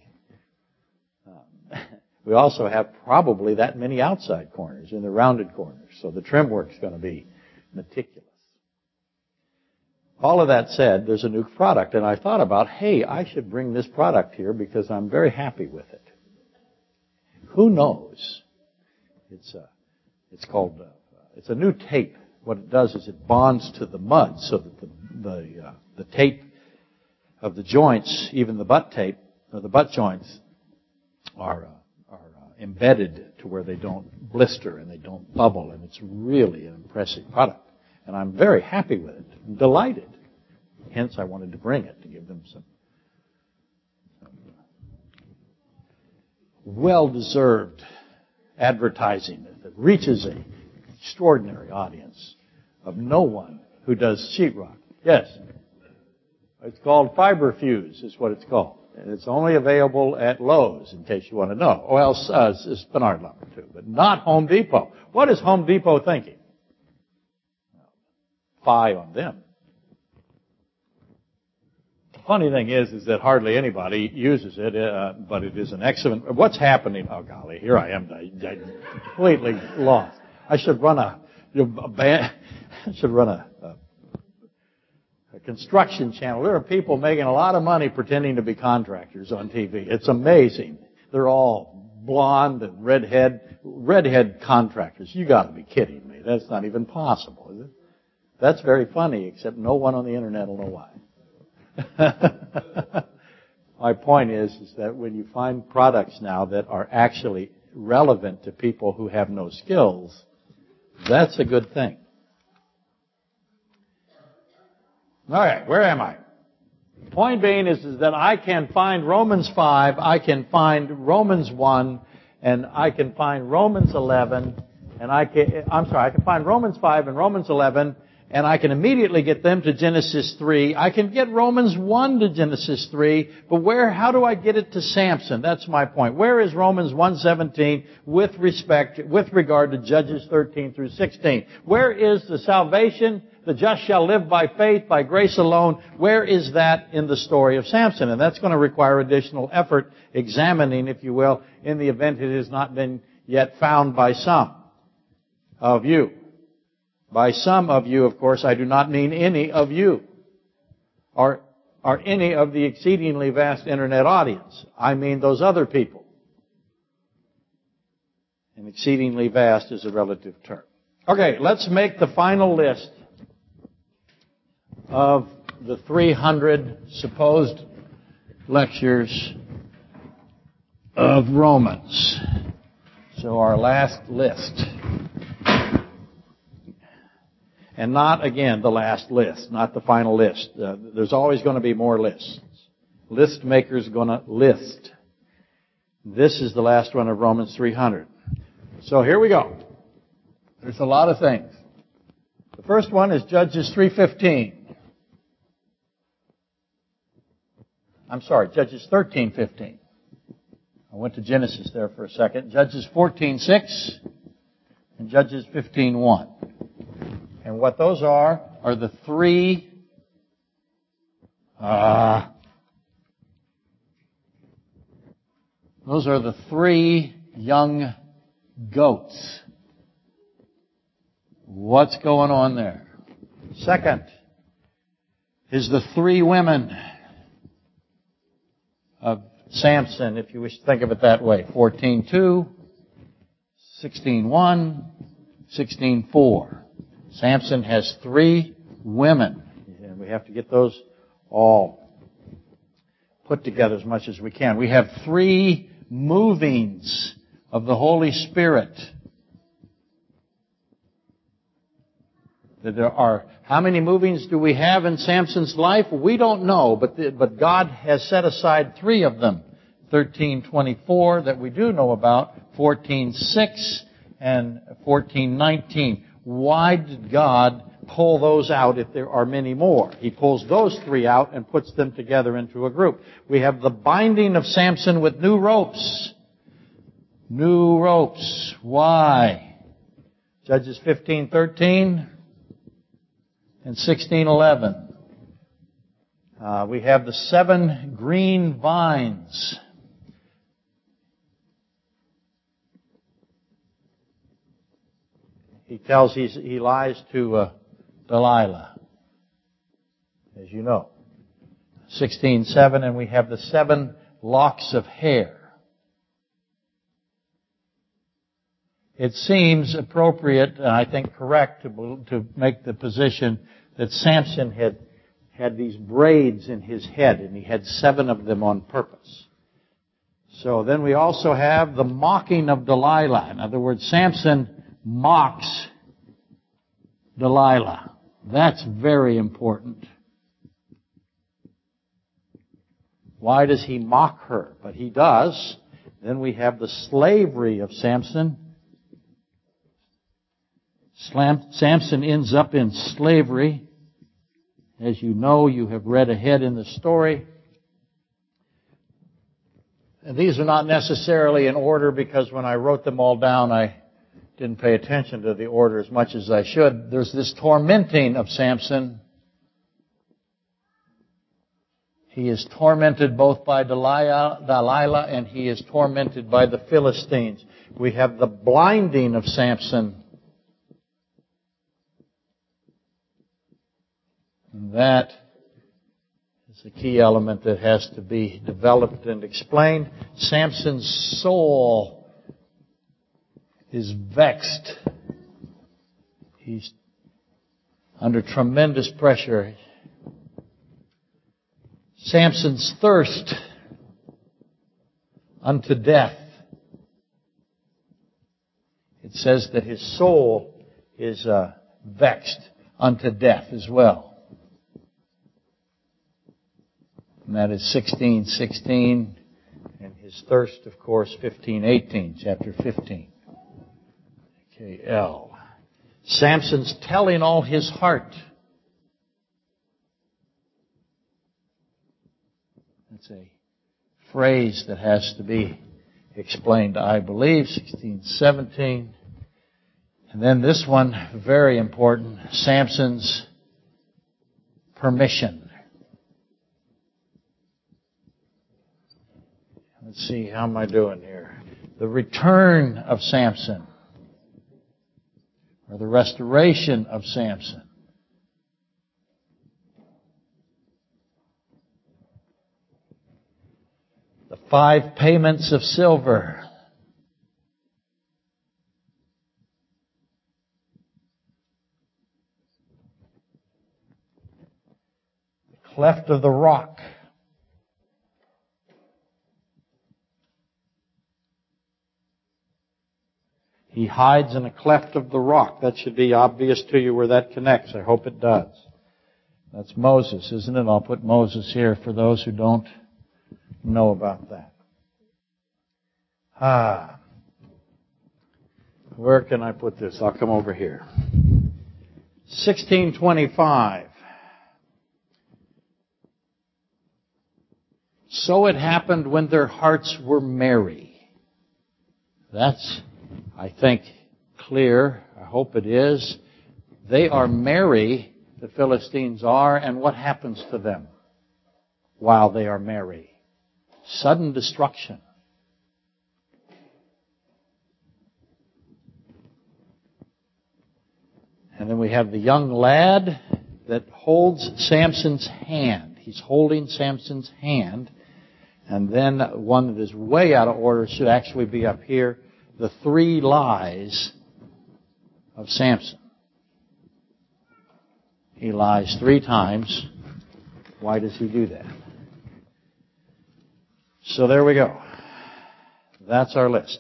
Um, 1.27 1.77
we 2.25 2.33
also 2.33 2.67
have 2.67 2.89
probably 3.03 3.55
that 3.55 3.77
many 3.77 4.01
outside 4.01 4.51
corners 4.53 4.91
in 4.91 5.03
the 5.03 5.09
rounded 5.11 5.53
corners, 5.53 5.93
so 6.01 6.09
the 6.09 6.21
trim 6.21 6.49
work's 6.49 6.79
going 6.79 6.93
to 6.93 6.99
be 6.99 7.27
meticulous. 7.75 8.23
All 10.19 10.41
of 10.41 10.47
that 10.47 10.69
said, 10.69 11.05
there's 11.05 11.23
a 11.23 11.29
new 11.29 11.43
product, 11.43 11.93
and 11.93 12.03
I 12.03 12.15
thought 12.15 12.41
about, 12.41 12.67
hey, 12.67 13.03
I 13.03 13.23
should 13.23 13.51
bring 13.51 13.73
this 13.73 13.85
product 13.85 14.33
here 14.33 14.51
because 14.51 14.89
I'm 14.89 15.11
very 15.11 15.29
happy 15.29 15.67
with 15.67 15.87
it. 15.93 16.01
Who 17.49 17.69
knows? 17.69 18.41
It's 19.29 19.53
a, 19.53 19.59
uh, 19.59 19.65
it's 20.31 20.45
called, 20.45 20.81
uh, 20.81 20.85
it's 21.35 21.49
a 21.49 21.55
new 21.55 21.71
tape 21.71 22.17
what 22.47 22.57
it 22.59 22.69
does 22.69 22.95
is 22.95 23.09
it 23.09 23.27
bonds 23.27 23.69
to 23.77 23.85
the 23.85 23.97
mud 23.97 24.39
so 24.39 24.57
that 24.57 24.79
the, 24.79 24.89
the, 25.21 25.67
uh, 25.67 25.73
the 25.97 26.05
tape 26.05 26.41
of 27.41 27.55
the 27.55 27.61
joints, 27.61 28.29
even 28.31 28.57
the 28.57 28.63
butt 28.63 28.93
tape, 28.93 29.17
or 29.51 29.59
the 29.59 29.67
butt 29.67 29.91
joints, 29.91 30.39
are, 31.35 31.65
uh, 31.65 32.13
are 32.13 32.31
uh, 32.41 32.63
embedded 32.63 33.37
to 33.39 33.49
where 33.49 33.63
they 33.63 33.75
don't 33.75 34.09
blister 34.31 34.77
and 34.77 34.89
they 34.89 34.95
don't 34.95 35.35
bubble, 35.35 35.71
and 35.71 35.83
it's 35.83 35.99
really 36.01 36.65
an 36.67 36.75
impressive 36.75 37.29
product. 37.33 37.69
And 38.05 38.15
I'm 38.15 38.31
very 38.31 38.61
happy 38.61 38.97
with 38.97 39.15
it. 39.15 39.25
I'm 39.45 39.55
delighted. 39.55 40.09
Hence, 40.93 41.15
I 41.17 41.25
wanted 41.25 41.51
to 41.51 41.57
bring 41.57 41.83
it 41.83 42.01
to 42.03 42.07
give 42.07 42.29
them 42.29 42.43
some, 42.45 42.63
some 44.21 44.31
uh, 44.55 44.59
well-deserved 46.63 47.83
advertising 48.57 49.45
that 49.63 49.73
reaches 49.75 50.23
an 50.23 50.45
extraordinary 50.97 51.69
audience 51.69 52.35
of 52.87 52.95
no 52.95 53.21
one 53.21 53.59
who 53.85 53.95
does 53.95 54.35
sheetrock. 54.39 54.77
Yes. 55.03 55.27
It's 56.63 56.79
called 56.79 57.15
FibaFuse 57.15 58.03
is 58.03 58.15
what 58.17 58.31
it's 58.31 58.45
called. 58.45 58.77
And 58.97 59.11
it's 59.11 59.27
only 59.27 59.55
available 59.55 60.17
at 60.17 60.41
Lowe's, 60.41 60.93
in 60.93 61.03
case 61.03 61.25
you 61.29 61.37
want 61.37 61.51
to 61.51 61.55
know. 61.55 61.83
Or 61.85 61.99
else, 61.99 62.31
uh, 62.33 62.53
it's 62.55 62.85
Spenard 62.85 63.21
Lumber 63.21 63.45
too, 63.53 63.65
but 63.75 63.85
not 63.85 64.21
Home 64.21 64.47
Depot. 64.47 64.91
What 65.11 65.29
is 65.29 65.39
Home 65.41 65.65
Depot 65.65 65.99
thinking? 65.99 66.37
Fie 68.63 68.95
on 68.95 69.13
them. 69.13 69.43
The 72.13 72.19
funny 72.25 72.49
thing 72.49 72.69
is, 72.69 72.91
is 72.91 73.05
that 73.05 73.19
hardly 73.19 73.57
anybody 73.57 74.09
uses 74.11 74.55
it, 74.57 74.75
uh, 74.75 75.13
but 75.29 75.43
it 75.43 75.57
is 75.57 75.73
an 75.73 75.83
excellent, 75.83 76.33
what's 76.33 76.57
happening? 76.57 77.07
Oh 77.11 77.21
golly, 77.21 77.59
here 77.59 77.77
I 77.77 77.91
am, 77.91 78.09
I, 78.11 78.47
I 78.47 78.57
completely 79.13 79.53
lost. 79.77 80.19
I 80.49 80.57
should 80.57 80.81
run 80.81 80.97
a, 80.97 81.19
a 81.59 81.87
band, 81.87 82.33
should 82.95 83.11
run 83.11 83.29
a, 83.29 83.47
a, 83.61 83.75
a 85.35 85.39
construction 85.39 86.11
channel. 86.11 86.43
There 86.43 86.55
are 86.55 86.61
people 86.61 86.97
making 86.97 87.25
a 87.25 87.33
lot 87.33 87.55
of 87.55 87.63
money 87.63 87.89
pretending 87.89 88.35
to 88.37 88.41
be 88.41 88.55
contractors 88.55 89.31
on 89.31 89.49
TV. 89.49 89.87
It's 89.87 90.07
amazing. 90.07 90.79
They're 91.11 91.27
all 91.27 91.77
blonde 92.01 92.63
and 92.63 92.83
redhead, 92.83 93.59
redhead 93.63 94.41
contractors. 94.43 95.11
You 95.13 95.25
gotta 95.25 95.51
be 95.51 95.63
kidding 95.63 96.07
me. 96.07 96.19
That's 96.25 96.49
not 96.49 96.65
even 96.65 96.85
possible, 96.85 97.51
is 97.53 97.65
it? 97.65 97.71
That's 98.39 98.61
very 98.61 98.85
funny, 98.85 99.25
except 99.25 99.57
no 99.57 99.75
one 99.75 99.95
on 99.95 100.05
the 100.05 100.13
internet 100.13 100.47
will 100.47 100.57
know 100.57 100.65
why. 100.67 100.89
My 103.79 103.93
point 103.93 104.31
is, 104.31 104.51
is 104.55 104.73
that 104.77 104.95
when 104.95 105.15
you 105.15 105.27
find 105.33 105.67
products 105.67 106.19
now 106.21 106.45
that 106.45 106.67
are 106.67 106.87
actually 106.91 107.51
relevant 107.73 108.43
to 108.43 108.51
people 108.51 108.93
who 108.93 109.07
have 109.07 109.29
no 109.29 109.49
skills, 109.49 110.23
that's 111.07 111.39
a 111.39 111.45
good 111.45 111.73
thing. 111.73 111.97
All 115.29 115.35
right, 115.35 115.67
where 115.67 115.83
am 115.83 115.99
I? 115.99 116.17
Point 117.11 117.41
being 117.41 117.67
is, 117.67 117.83
is 117.83 117.99
that 117.99 118.13
I 118.13 118.37
can 118.37 118.69
find 118.69 119.05
Romans 119.05 119.51
5, 119.53 119.99
I 119.99 120.19
can 120.19 120.45
find 120.51 121.05
Romans 121.05 121.51
1, 121.51 121.99
and 122.41 122.65
I 122.73 122.91
can 122.91 123.13
find 123.13 123.51
Romans 123.51 123.93
11, 123.93 124.61
and 125.01 125.11
I 125.11 125.25
can, 125.25 125.63
I'm 125.69 125.85
sorry, 125.87 126.07
I 126.07 126.09
can 126.11 126.23
find 126.23 126.45
Romans 126.45 126.77
5 126.77 127.07
and 127.07 127.17
Romans 127.17 127.49
11, 127.49 127.95
and 128.29 128.45
I 128.45 128.57
can 128.57 128.71
immediately 128.71 129.21
get 129.21 129.41
them 129.41 129.61
to 129.61 129.73
Genesis 129.73 130.35
3. 130.37 130.75
I 130.75 130.89
can 130.89 131.13
get 131.13 131.29
Romans 131.29 131.77
1 131.77 132.19
to 132.19 132.29
Genesis 132.29 132.87
3, 132.91 133.29
but 133.49 133.63
where, 133.63 133.89
how 133.89 134.11
do 134.11 134.25
I 134.25 134.35
get 134.35 134.57
it 134.57 134.73
to 134.73 134.81
Samson? 134.81 135.41
That's 135.41 135.67
my 135.67 135.85
point. 135.85 136.15
Where 136.15 136.41
is 136.41 136.53
Romans 136.53 136.91
1:17 136.91 137.85
with 138.05 138.37
respect, 138.37 138.99
with 139.07 139.31
regard 139.31 139.71
to 139.71 139.77
Judges 139.77 140.27
13 140.29 140.73
through 140.73 140.89
16? 140.89 141.45
Where 141.63 141.91
is 141.91 142.27
the 142.27 142.37
salvation, 142.39 143.23
the 143.45 143.53
just 143.53 143.83
shall 143.83 144.05
live 144.05 144.27
by 144.27 144.47
faith, 144.47 144.89
by 144.89 145.03
grace 145.03 145.37
alone? 145.37 145.81
Where 145.95 146.25
is 146.25 146.51
that 146.53 146.89
in 146.91 147.07
the 147.07 147.17
story 147.17 147.55
of 147.55 147.65
Samson? 147.65 148.09
And 148.09 148.19
that's 148.19 148.39
going 148.39 148.51
to 148.51 148.57
require 148.57 148.99
additional 148.99 149.49
effort, 149.53 149.93
examining, 150.13 150.89
if 150.89 151.01
you 151.01 151.13
will, 151.13 151.43
in 151.63 151.77
the 151.77 151.87
event 151.87 152.21
it 152.21 152.35
has 152.35 152.49
not 152.49 152.75
been 152.75 153.01
yet 153.25 153.53
found 153.57 153.95
by 153.95 154.11
some 154.11 154.53
of 155.61 155.85
you. 155.85 156.11
By 157.11 157.31
some 157.31 157.69
of 157.69 157.87
you, 157.87 158.05
of 158.05 158.19
course, 158.19 158.43
I 158.43 158.55
do 158.55 158.65
not 158.65 158.91
mean 158.91 159.13
any 159.13 159.51
of 159.51 159.71
you. 159.71 160.03
Or, 161.13 161.41
or 161.83 161.99
any 162.05 162.33
of 162.33 162.51
the 162.51 162.63
exceedingly 162.63 163.29
vast 163.29 163.65
internet 163.65 164.05
audience. 164.05 164.65
I 164.77 164.93
mean 164.93 165.19
those 165.19 165.41
other 165.41 165.65
people. 165.65 166.03
And 168.55 168.67
exceedingly 168.67 169.27
vast 169.29 169.71
is 169.71 169.85
a 169.85 169.91
relative 169.91 170.35
term. 170.43 170.63
Okay, 171.07 171.37
let's 171.39 171.69
make 171.69 171.99
the 171.99 172.07
final 172.07 172.55
list 172.55 172.89
of 174.89 175.29
the 175.65 175.77
300 175.77 176.77
supposed 176.91 177.61
lectures 178.47 179.33
of 180.95 181.29
Romans. 181.29 182.19
So 183.19 183.39
our 183.39 183.57
last 183.57 184.09
list. 184.09 184.63
And 187.77 187.93
not, 187.93 188.25
again, 188.25 188.63
the 188.63 188.71
last 188.71 189.11
list, 189.11 189.51
not 189.51 189.75
the 189.75 189.81
final 189.81 190.17
list. 190.17 190.49
Uh, 190.59 190.77
there's 190.95 191.13
always 191.13 191.43
going 191.43 191.55
to 191.55 191.61
be 191.61 191.75
more 191.75 191.99
lists. 191.99 192.39
List 193.07 193.43
makers 193.43 193.87
going 193.87 194.07
to 194.07 194.23
list. 194.25 194.91
This 196.03 196.41
is 196.41 196.55
the 196.55 196.61
last 196.61 196.95
one 196.95 197.07
of 197.07 197.19
Romans 197.19 197.55
300. 197.55 198.07
So 198.81 199.03
here 199.03 199.19
we 199.19 199.29
go. 199.29 199.55
There's 200.63 200.79
a 200.79 200.85
lot 200.85 201.07
of 201.07 201.19
things. 201.19 201.53
The 202.55 202.63
first 202.63 202.91
one 202.91 203.11
is 203.11 203.23
Judges 203.25 203.71
3.15. 203.77 204.53
I'm 208.09 208.21
sorry, 208.21 208.49
Judges 208.55 208.87
13.15. 208.91 209.77
I 210.91 210.95
went 210.95 211.13
to 211.15 211.21
Genesis 211.21 211.69
there 211.73 211.89
for 211.89 212.05
a 212.05 212.09
second. 212.09 212.49
Judges 212.49 212.87
14.6 212.95 213.99
and 214.97 215.09
Judges 215.09 215.45
15.1. 215.53 216.56
And 217.47 217.59
what 217.59 217.77
those 217.77 218.03
are, 218.03 218.41
are 218.61 218.75
the 218.75 218.91
three, 219.05 219.69
uh, 221.57 222.27
those 225.85 226.07
are 226.07 226.19
the 226.19 226.35
three 226.49 227.15
young 227.37 227.93
goats. 228.69 229.39
What's 231.45 231.97
going 232.03 232.31
on 232.31 232.57
there? 232.57 232.85
Second 233.59 234.03
is 235.49 235.69
the 235.69 235.79
three 235.95 236.21
women 236.21 236.77
of 238.99 239.21
Samson, 239.51 240.17
if 240.17 240.33
you 240.33 240.41
wish 240.41 240.59
to 240.59 240.65
think 240.65 240.81
of 240.81 240.91
it 240.91 240.99
that 240.99 241.23
way. 241.23 241.45
14.2, 241.55 242.45
16.1, 243.81 244.83
16.4. 245.57 246.63
Samson 247.19 247.63
has 247.63 247.97
three 248.03 248.55
women, 248.83 249.41
and 249.81 249.99
we 249.99 250.07
have 250.07 250.25
to 250.27 250.31
get 250.31 250.51
those 250.51 250.79
all 251.31 251.89
put 253.25 253.43
together 253.43 253.75
as 253.75 253.83
much 253.83 254.07
as 254.07 254.19
we 254.19 254.29
can. 254.29 254.55
We 254.55 254.69
have 254.69 254.85
three 255.03 255.71
movings 255.89 257.15
of 257.51 257.65
the 257.65 257.75
Holy 257.75 258.11
Spirit. 258.11 258.79
There 262.63 262.91
are, 262.91 263.25
how 263.43 263.61
many 263.61 263.79
movings 263.79 264.27
do 264.27 264.37
we 264.37 264.53
have 264.53 264.85
in 264.85 264.97
Samson's 264.97 265.55
life? 265.55 265.87
We 265.91 266.17
don't 266.17 266.43
know, 266.43 266.75
but, 266.75 266.97
the, 266.97 267.09
but 267.09 267.39
God 267.39 267.67
has 267.67 268.07
set 268.07 268.25
aside 268.25 268.75
three 268.79 269.03
of 269.03 269.17
them. 269.17 269.41
1324 269.89 271.23
that 271.23 271.39
we 271.39 271.49
do 271.49 271.71
know 271.71 271.91
about, 271.91 272.55
14.6 272.57 273.79
and 274.19 274.59
14.19. 274.85 276.03
Why 276.27 276.75
did 276.75 277.09
God 277.09 277.63
pull 277.87 278.19
those 278.19 278.51
out 278.51 278.77
if 278.77 278.91
there 278.91 279.09
are 279.09 279.25
many 279.25 279.53
more? 279.53 279.93
He 279.99 280.11
pulls 280.11 280.45
those 280.49 280.77
three 280.83 281.07
out 281.07 281.33
and 281.33 281.47
puts 281.47 281.71
them 281.71 281.93
together 281.93 282.35
into 282.35 282.65
a 282.65 282.69
group. 282.69 282.99
We 283.29 283.39
have 283.39 283.61
the 283.61 283.69
binding 283.69 284.35
of 284.35 284.43
Samson 284.45 284.99
with 284.99 285.21
new 285.21 285.37
ropes. 285.37 286.11
New 287.29 287.77
ropes. 287.79 288.55
Why? 288.61 289.55
Judges 290.45 290.77
15:13 290.85 292.09
and 293.63 293.77
16:11. 293.77 294.93
Uh, 296.41 296.67
we 296.69 296.81
have 296.81 297.05
the 297.05 297.13
seven 297.13 297.95
green 297.97 298.59
vines. 298.59 299.57
He 305.67 305.77
tells 305.77 306.15
he's, 306.15 306.33
he 306.33 306.59
lies 306.59 307.01
to 307.11 307.35
uh, 307.35 307.51
Delilah, 308.07 308.79
as 310.41 310.51
you 310.51 310.63
know. 310.63 310.89
16:7, 312.01 312.83
and 312.83 312.97
we 312.97 313.07
have 313.07 313.29
the 313.29 313.37
seven 313.37 313.95
locks 314.21 314.73
of 314.73 314.85
hair. 314.85 315.33
It 318.95 319.13
seems 319.13 319.75
appropriate, 319.75 320.57
and 320.57 320.67
I 320.67 320.85
think 320.85 321.13
correct, 321.13 321.63
to, 321.63 321.99
to 322.09 322.25
make 322.35 322.63
the 322.63 322.73
position 322.73 323.39
that 323.77 323.91
Samson 323.91 324.51
had 324.51 324.79
had 325.31 325.55
these 325.55 325.75
braids 325.75 326.49
in 326.49 326.61
his 326.61 326.85
head, 326.85 327.19
and 327.19 327.35
he 327.35 327.43
had 327.43 327.63
seven 327.65 328.09
of 328.09 328.25
them 328.25 328.41
on 328.41 328.61
purpose. 328.61 329.27
So 330.41 330.63
then 330.63 330.81
we 330.81 330.93
also 330.93 331.33
have 331.33 331.75
the 331.75 331.83
mocking 331.83 332.49
of 332.49 332.65
Delilah. 332.65 333.29
In 333.31 333.39
other 333.39 333.59
words, 333.59 333.85
Samson 333.87 334.57
mocks 334.87 335.67
Delilah. 337.17 337.91
That's 338.31 338.63
very 338.63 339.17
important. 339.17 339.85
Why 343.19 343.45
does 343.45 343.63
he 343.65 343.79
mock 343.79 344.21
her? 344.27 344.55
But 344.63 344.75
he 344.75 344.89
does. 344.89 345.57
Then 346.01 346.19
we 346.19 346.33
have 346.33 346.59
the 346.59 346.67
slavery 346.67 347.59
of 347.59 347.71
Samson. 347.71 348.37
Samson 350.95 352.03
ends 352.03 352.33
up 352.33 352.55
in 352.55 352.71
slavery. 352.71 353.67
As 354.79 355.01
you 355.01 355.13
know, 355.13 355.47
you 355.47 355.67
have 355.67 355.85
read 355.85 356.09
ahead 356.09 356.43
in 356.43 356.55
the 356.55 356.65
story. 356.65 357.25
And 360.03 360.15
these 360.15 360.39
are 360.39 360.45
not 360.45 360.65
necessarily 360.65 361.47
in 361.47 361.55
order 361.55 361.91
because 361.91 362.31
when 362.31 362.45
I 362.45 362.55
wrote 362.55 362.85
them 362.85 362.99
all 362.99 363.17
down, 363.17 363.51
I 363.51 363.81
didn't 364.37 364.59
pay 364.59 364.75
attention 364.75 365.23
to 365.23 365.33
the 365.33 365.47
order 365.47 365.79
as 365.79 365.89
much 365.89 366.13
as 366.13 366.29
I 366.29 366.43
should. 366.43 366.91
There's 366.91 367.11
this 367.11 367.33
tormenting 367.39 368.15
of 368.15 368.29
Samson. 368.29 369.01
He 372.09 372.29
is 372.29 372.47
tormented 372.57 373.17
both 373.17 373.45
by 373.45 373.63
Delilah, 373.63 375.07
and 375.09 375.27
he 375.27 375.47
is 375.47 375.63
tormented 375.71 376.29
by 376.29 376.45
the 376.45 376.59
Philistines. 376.69 377.43
We 377.77 377.91
have 377.93 378.17
the 378.17 378.27
blinding 378.27 379.15
of 379.15 379.25
Samson. 379.25 380.03
And 384.53 384.73
that 384.73 385.11
is 386.49 386.63
a 386.65 386.69
key 386.71 386.99
element 386.99 387.43
that 387.43 387.59
has 387.59 387.89
to 387.95 388.01
be 388.01 388.41
developed 388.45 389.05
and 389.05 389.23
explained. 389.23 389.89
Samson's 390.15 391.19
soul 391.21 391.96
is 393.71 393.93
vexed. 394.15 394.73
He's 396.37 396.71
under 397.99 398.21
tremendous 398.21 398.91
pressure. 398.97 399.55
Samson's 401.97 402.73
thirst 402.79 403.33
unto 405.41 405.75
death. 405.75 406.17
It 409.03 409.13
says 409.13 409.49
that 409.53 409.63
his 409.63 409.97
soul 409.97 410.53
is 410.97 411.25
uh, 411.25 411.53
vexed 411.85 412.49
unto 412.79 413.11
death 413.11 413.51
as 413.51 413.67
well. 413.69 414.17
And 417.25 417.35
that 417.35 417.51
is 417.51 417.61
1616. 417.73 419.17
And 419.79 419.95
his 419.97 420.23
thirst, 420.29 420.65
of 420.65 420.79
course, 420.79 421.09
1518, 421.21 422.17
chapter 422.21 422.53
15. 422.63 423.11
KL. 424.59 425.29
Samson's 426.05 426.73
telling 426.83 427.21
all 427.21 427.41
his 427.41 427.69
heart. 427.69 428.13
That's 432.91 433.09
a 433.11 433.29
phrase 434.11 434.65
that 434.67 434.79
has 434.79 435.13
to 435.17 435.23
be 435.23 435.59
explained, 436.15 436.77
I 436.77 436.99
believe, 436.99 437.45
1617. 437.45 438.93
And 440.11 440.23
then 440.23 440.41
this 440.41 440.65
one, 440.67 441.21
very 441.23 441.57
important, 441.57 442.19
Samson's 442.31 443.27
permission. 444.75 445.49
Let's 449.85 450.07
see, 450.07 450.29
how 450.29 450.43
am 450.45 450.57
I 450.57 450.65
doing 450.65 451.01
here? 451.01 451.41
The 451.79 451.87
return 451.87 452.77
of 452.77 452.99
Samson, 453.01 453.67
or 455.69 455.77
the 455.77 455.87
restoration 455.87 456.85
of 456.87 457.03
Samson. 457.03 457.63
The 464.29 464.37
five 464.49 464.95
payments 464.95 465.51
of 465.51 465.61
silver. 465.61 466.43
The 475.51 475.69
cleft 475.75 476.09
of 476.09 476.21
the 476.21 476.29
rock. 476.29 476.79
He 483.77 483.85
hides 483.85 484.33
in 484.33 484.43
a 484.43 484.49
cleft 484.49 484.95
of 484.95 485.11
the 485.11 485.19
rock. 485.19 485.61
That 485.61 485.77
should 485.77 485.95
be 485.95 486.11
obvious 486.11 486.63
to 486.71 486.79
you 486.79 486.95
where 486.95 487.05
that 487.09 487.33
connects. 487.33 487.75
I 487.75 487.83
hope 487.83 488.07
it 488.07 488.19
does. 488.19 488.47
That's 489.53 489.77
Moses, 489.77 490.31
isn't 490.31 490.57
it? 490.57 490.67
I'll 490.67 490.81
put 490.81 491.03
Moses 491.03 491.51
here 491.53 491.77
for 491.83 491.93
those 491.93 492.23
who 492.23 492.31
don't 492.31 492.67
know 493.63 493.91
about 493.91 494.31
that. 494.31 494.51
Ah. 496.41 496.99
Where 498.95 499.21
can 499.21 499.43
I 499.43 499.51
put 499.51 499.77
this? 499.77 499.99
I'll 500.01 500.17
come 500.17 500.31
over 500.31 500.55
here. 500.55 500.83
1625. 502.25 503.89
So 508.09 508.47
it 508.47 508.55
happened 508.55 509.05
when 509.05 509.29
their 509.29 509.45
hearts 509.45 509.99
were 510.03 510.19
merry. 510.19 510.99
That's 512.33 512.81
I 513.37 513.53
think, 513.61 513.83
clear. 514.37 515.03
I 515.19 515.25
hope 515.25 515.55
it 515.55 515.65
is. 515.65 516.17
They 516.89 517.09
are 517.09 517.27
merry, 517.27 518.13
the 518.41 518.47
Philistines 518.47 519.23
are, 519.23 519.57
and 519.57 519.79
what 519.79 519.95
happens 519.95 520.43
to 520.51 520.57
them 520.57 520.87
while 521.99 522.31
they 522.31 522.47
are 522.47 522.59
merry? 522.59 523.11
Sudden 523.85 524.33
destruction. 524.33 525.01
And 531.59 531.69
then 531.69 531.79
we 531.79 531.91
have 531.91 532.11
the 532.11 532.19
young 532.19 532.51
lad 532.51 533.19
that 533.67 533.89
holds 533.89 534.49
Samson's 534.57 535.27
hand. 535.27 535.97
He's 535.99 536.21
holding 536.23 536.67
Samson's 536.67 537.31
hand. 537.41 537.91
And 538.69 538.89
then 538.89 539.19
one 539.33 539.75
that 539.75 539.81
is 539.81 539.93
way 539.93 540.35
out 540.35 540.47
of 540.47 540.57
order 540.57 540.87
should 540.87 541.07
actually 541.07 541.45
be 541.45 541.65
up 541.65 541.81
here 541.83 542.19
the 542.59 542.69
three 542.81 543.21
lies 543.21 544.11
of 545.35 545.47
Samson. 545.49 545.99
He 548.35 548.51
lies 548.51 548.95
three 548.99 549.19
times. 549.19 549.87
Why 550.79 550.99
does 550.99 551.15
he 551.17 551.27
do 551.27 551.47
that? 551.47 551.65
So 554.03 554.27
there 554.27 554.43
we 554.43 554.53
go. 554.53 554.79
That's 556.07 556.35
our 556.35 556.49
list. 556.49 556.79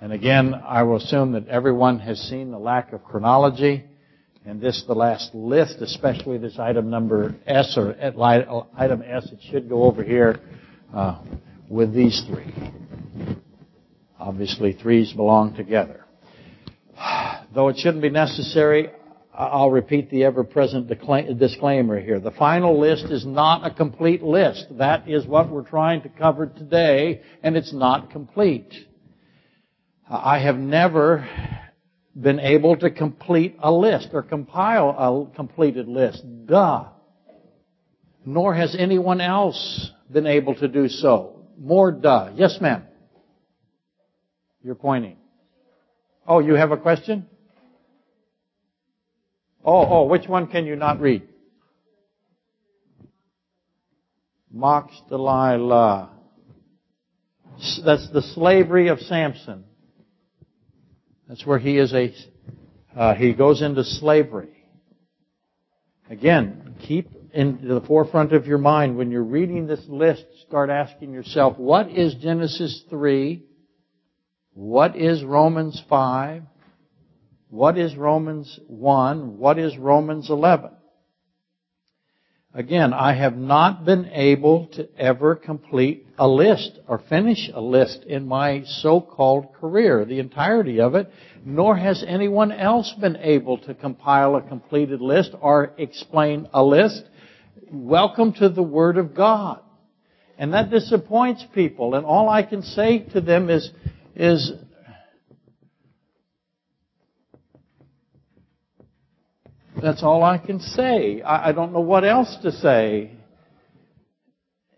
And 0.00 0.12
again, 0.12 0.54
I 0.54 0.82
will 0.82 0.96
assume 0.96 1.32
that 1.32 1.48
everyone 1.48 1.98
has 2.00 2.20
seen 2.20 2.50
the 2.50 2.58
lack 2.58 2.92
of 2.92 3.02
chronology. 3.04 3.84
And 4.44 4.60
this, 4.60 4.84
the 4.86 4.94
last 4.94 5.34
list, 5.34 5.76
especially 5.80 6.36
this 6.36 6.58
item 6.58 6.90
number 6.90 7.34
S 7.46 7.78
or 7.78 7.96
item 7.98 9.02
S, 9.02 9.26
it 9.32 9.38
should 9.50 9.68
go 9.68 9.84
over 9.84 10.02
here 10.04 10.40
uh, 10.92 11.22
with 11.70 11.94
these 11.94 12.22
three. 12.28 12.52
Obviously, 14.18 14.72
threes 14.72 15.12
belong 15.12 15.54
together. 15.54 16.04
Though 17.54 17.68
it 17.68 17.76
shouldn't 17.78 18.02
be 18.02 18.10
necessary, 18.10 18.90
I'll 19.36 19.70
repeat 19.70 20.10
the 20.10 20.24
ever-present 20.24 20.88
disclaimer 21.38 22.00
here. 22.00 22.20
The 22.20 22.30
final 22.30 22.78
list 22.78 23.06
is 23.06 23.26
not 23.26 23.66
a 23.66 23.74
complete 23.74 24.22
list. 24.22 24.66
That 24.78 25.08
is 25.08 25.26
what 25.26 25.50
we're 25.50 25.68
trying 25.68 26.02
to 26.02 26.08
cover 26.08 26.46
today, 26.46 27.20
and 27.42 27.56
it's 27.56 27.72
not 27.72 28.10
complete. 28.10 28.72
I 30.08 30.38
have 30.38 30.56
never 30.56 31.28
been 32.14 32.38
able 32.38 32.76
to 32.76 32.90
complete 32.90 33.56
a 33.58 33.72
list 33.72 34.10
or 34.12 34.22
compile 34.22 34.90
a 34.90 35.34
completed 35.34 35.88
list. 35.88 36.22
Duh. 36.46 36.84
Nor 38.24 38.54
has 38.54 38.76
anyone 38.78 39.20
else 39.20 39.90
been 40.10 40.26
able 40.26 40.54
to 40.56 40.68
do 40.68 40.88
so. 40.88 41.40
More 41.58 41.90
duh. 41.90 42.30
Yes, 42.36 42.58
ma'am. 42.60 42.84
You're 44.64 44.74
pointing. 44.74 45.18
Oh, 46.26 46.38
you 46.38 46.54
have 46.54 46.72
a 46.72 46.78
question? 46.78 47.26
Oh, 49.62 49.86
oh, 49.86 50.04
which 50.06 50.26
one 50.26 50.46
can 50.46 50.64
you 50.64 50.74
not 50.74 51.00
read? 51.00 51.22
Mocks 54.50 54.94
Delilah. 55.10 56.10
That's 57.84 58.08
the 58.10 58.22
slavery 58.34 58.88
of 58.88 59.00
Samson. 59.00 59.64
That's 61.28 61.44
where 61.44 61.58
he 61.58 61.76
is 61.76 61.92
a, 61.92 62.14
uh, 62.96 63.14
he 63.14 63.34
goes 63.34 63.60
into 63.60 63.84
slavery. 63.84 64.64
Again, 66.08 66.74
keep 66.80 67.10
in 67.34 67.68
the 67.68 67.82
forefront 67.82 68.32
of 68.32 68.46
your 68.46 68.58
mind 68.58 68.96
when 68.96 69.10
you're 69.10 69.24
reading 69.24 69.66
this 69.66 69.84
list, 69.88 70.24
start 70.46 70.70
asking 70.70 71.12
yourself, 71.12 71.58
what 71.58 71.90
is 71.90 72.14
Genesis 72.14 72.84
3? 72.88 73.44
What 74.56 74.94
is 74.94 75.24
Romans 75.24 75.82
5? 75.88 76.44
What 77.50 77.76
is 77.76 77.96
Romans 77.96 78.60
1? 78.68 79.36
What 79.36 79.58
is 79.58 79.76
Romans 79.76 80.30
11? 80.30 80.70
Again, 82.54 82.92
I 82.92 83.14
have 83.14 83.36
not 83.36 83.84
been 83.84 84.08
able 84.12 84.68
to 84.74 84.88
ever 84.96 85.34
complete 85.34 86.06
a 86.16 86.28
list 86.28 86.78
or 86.86 87.02
finish 87.08 87.50
a 87.52 87.60
list 87.60 88.04
in 88.04 88.28
my 88.28 88.62
so-called 88.62 89.54
career, 89.54 90.04
the 90.04 90.20
entirety 90.20 90.80
of 90.80 90.94
it, 90.94 91.10
nor 91.44 91.76
has 91.76 92.04
anyone 92.06 92.52
else 92.52 92.94
been 93.00 93.16
able 93.16 93.58
to 93.58 93.74
compile 93.74 94.36
a 94.36 94.42
completed 94.42 95.00
list 95.00 95.32
or 95.40 95.72
explain 95.78 96.48
a 96.54 96.62
list. 96.62 97.02
Welcome 97.72 98.34
to 98.34 98.48
the 98.48 98.62
Word 98.62 98.98
of 98.98 99.16
God. 99.16 99.62
And 100.38 100.54
that 100.54 100.70
disappoints 100.70 101.44
people, 101.54 101.96
and 101.96 102.06
all 102.06 102.28
I 102.28 102.44
can 102.44 102.62
say 102.62 103.00
to 103.14 103.20
them 103.20 103.50
is, 103.50 103.68
is 104.14 104.52
that's 109.82 110.02
all 110.02 110.22
I 110.22 110.38
can 110.38 110.60
say. 110.60 111.20
I, 111.22 111.48
I 111.48 111.52
don't 111.52 111.72
know 111.72 111.80
what 111.80 112.04
else 112.04 112.36
to 112.42 112.52
say. 112.52 113.12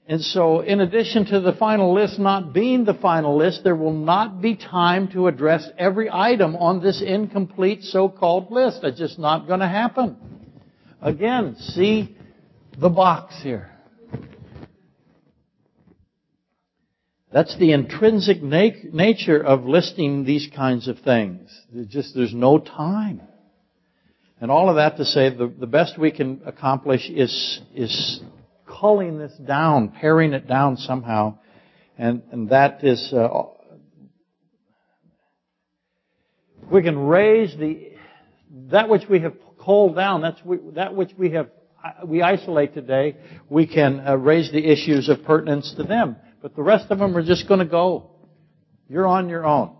And 0.08 0.22
so, 0.22 0.60
in 0.60 0.80
addition 0.80 1.26
to 1.26 1.40
the 1.40 1.52
final 1.52 1.92
list 1.92 2.20
not 2.20 2.52
being 2.52 2.84
the 2.84 2.94
final 2.94 3.36
list, 3.36 3.64
there 3.64 3.74
will 3.74 3.92
not 3.92 4.40
be 4.40 4.54
time 4.54 5.08
to 5.08 5.26
address 5.26 5.68
every 5.76 6.08
item 6.10 6.54
on 6.54 6.80
this 6.80 7.02
incomplete 7.02 7.82
so-called 7.82 8.52
list. 8.52 8.84
It's 8.84 8.98
just 8.98 9.18
not 9.18 9.48
going 9.48 9.60
to 9.60 9.68
happen. 9.68 10.16
Again, 11.02 11.56
see 11.56 12.16
the 12.78 12.88
box 12.88 13.34
here. 13.42 13.75
That's 17.36 17.54
the 17.58 17.72
intrinsic 17.72 18.42
na- 18.42 18.70
nature 18.94 19.38
of 19.38 19.66
listing 19.66 20.24
these 20.24 20.48
kinds 20.56 20.88
of 20.88 21.00
things. 21.00 21.50
There's 21.70 21.86
just 21.86 22.14
there's 22.14 22.32
no 22.32 22.58
time. 22.58 23.20
And 24.40 24.50
all 24.50 24.70
of 24.70 24.76
that 24.76 24.96
to 24.96 25.04
say 25.04 25.28
the, 25.28 25.46
the 25.46 25.66
best 25.66 25.98
we 25.98 26.10
can 26.12 26.40
accomplish 26.46 27.10
is 27.10 27.60
is 27.74 28.22
culling 28.66 29.18
this 29.18 29.34
down, 29.46 29.90
paring 29.90 30.32
it 30.32 30.48
down 30.48 30.78
somehow, 30.78 31.36
and 31.98 32.22
and 32.32 32.48
that 32.48 32.82
is 32.82 33.12
uh, 33.12 33.28
we 36.72 36.82
can 36.82 36.98
raise 36.98 37.54
the 37.58 37.92
that 38.70 38.88
which 38.88 39.10
we 39.10 39.20
have 39.20 39.34
culled 39.62 39.94
down. 39.94 40.22
That's 40.22 40.42
we, 40.42 40.56
that 40.74 40.94
which 40.94 41.10
we 41.18 41.32
have 41.32 41.50
we 42.02 42.22
isolate 42.22 42.72
today, 42.72 43.18
we 43.50 43.66
can 43.66 44.00
uh, 44.00 44.16
raise 44.16 44.50
the 44.50 44.66
issues 44.66 45.10
of 45.10 45.22
pertinence 45.24 45.74
to 45.76 45.82
them. 45.82 46.16
But 46.42 46.54
the 46.54 46.62
rest 46.62 46.90
of 46.90 46.98
them 46.98 47.16
are 47.16 47.24
just 47.24 47.48
going 47.48 47.60
to 47.60 47.66
go. 47.66 48.10
You're 48.88 49.06
on 49.06 49.28
your 49.28 49.44
own. 49.44 49.74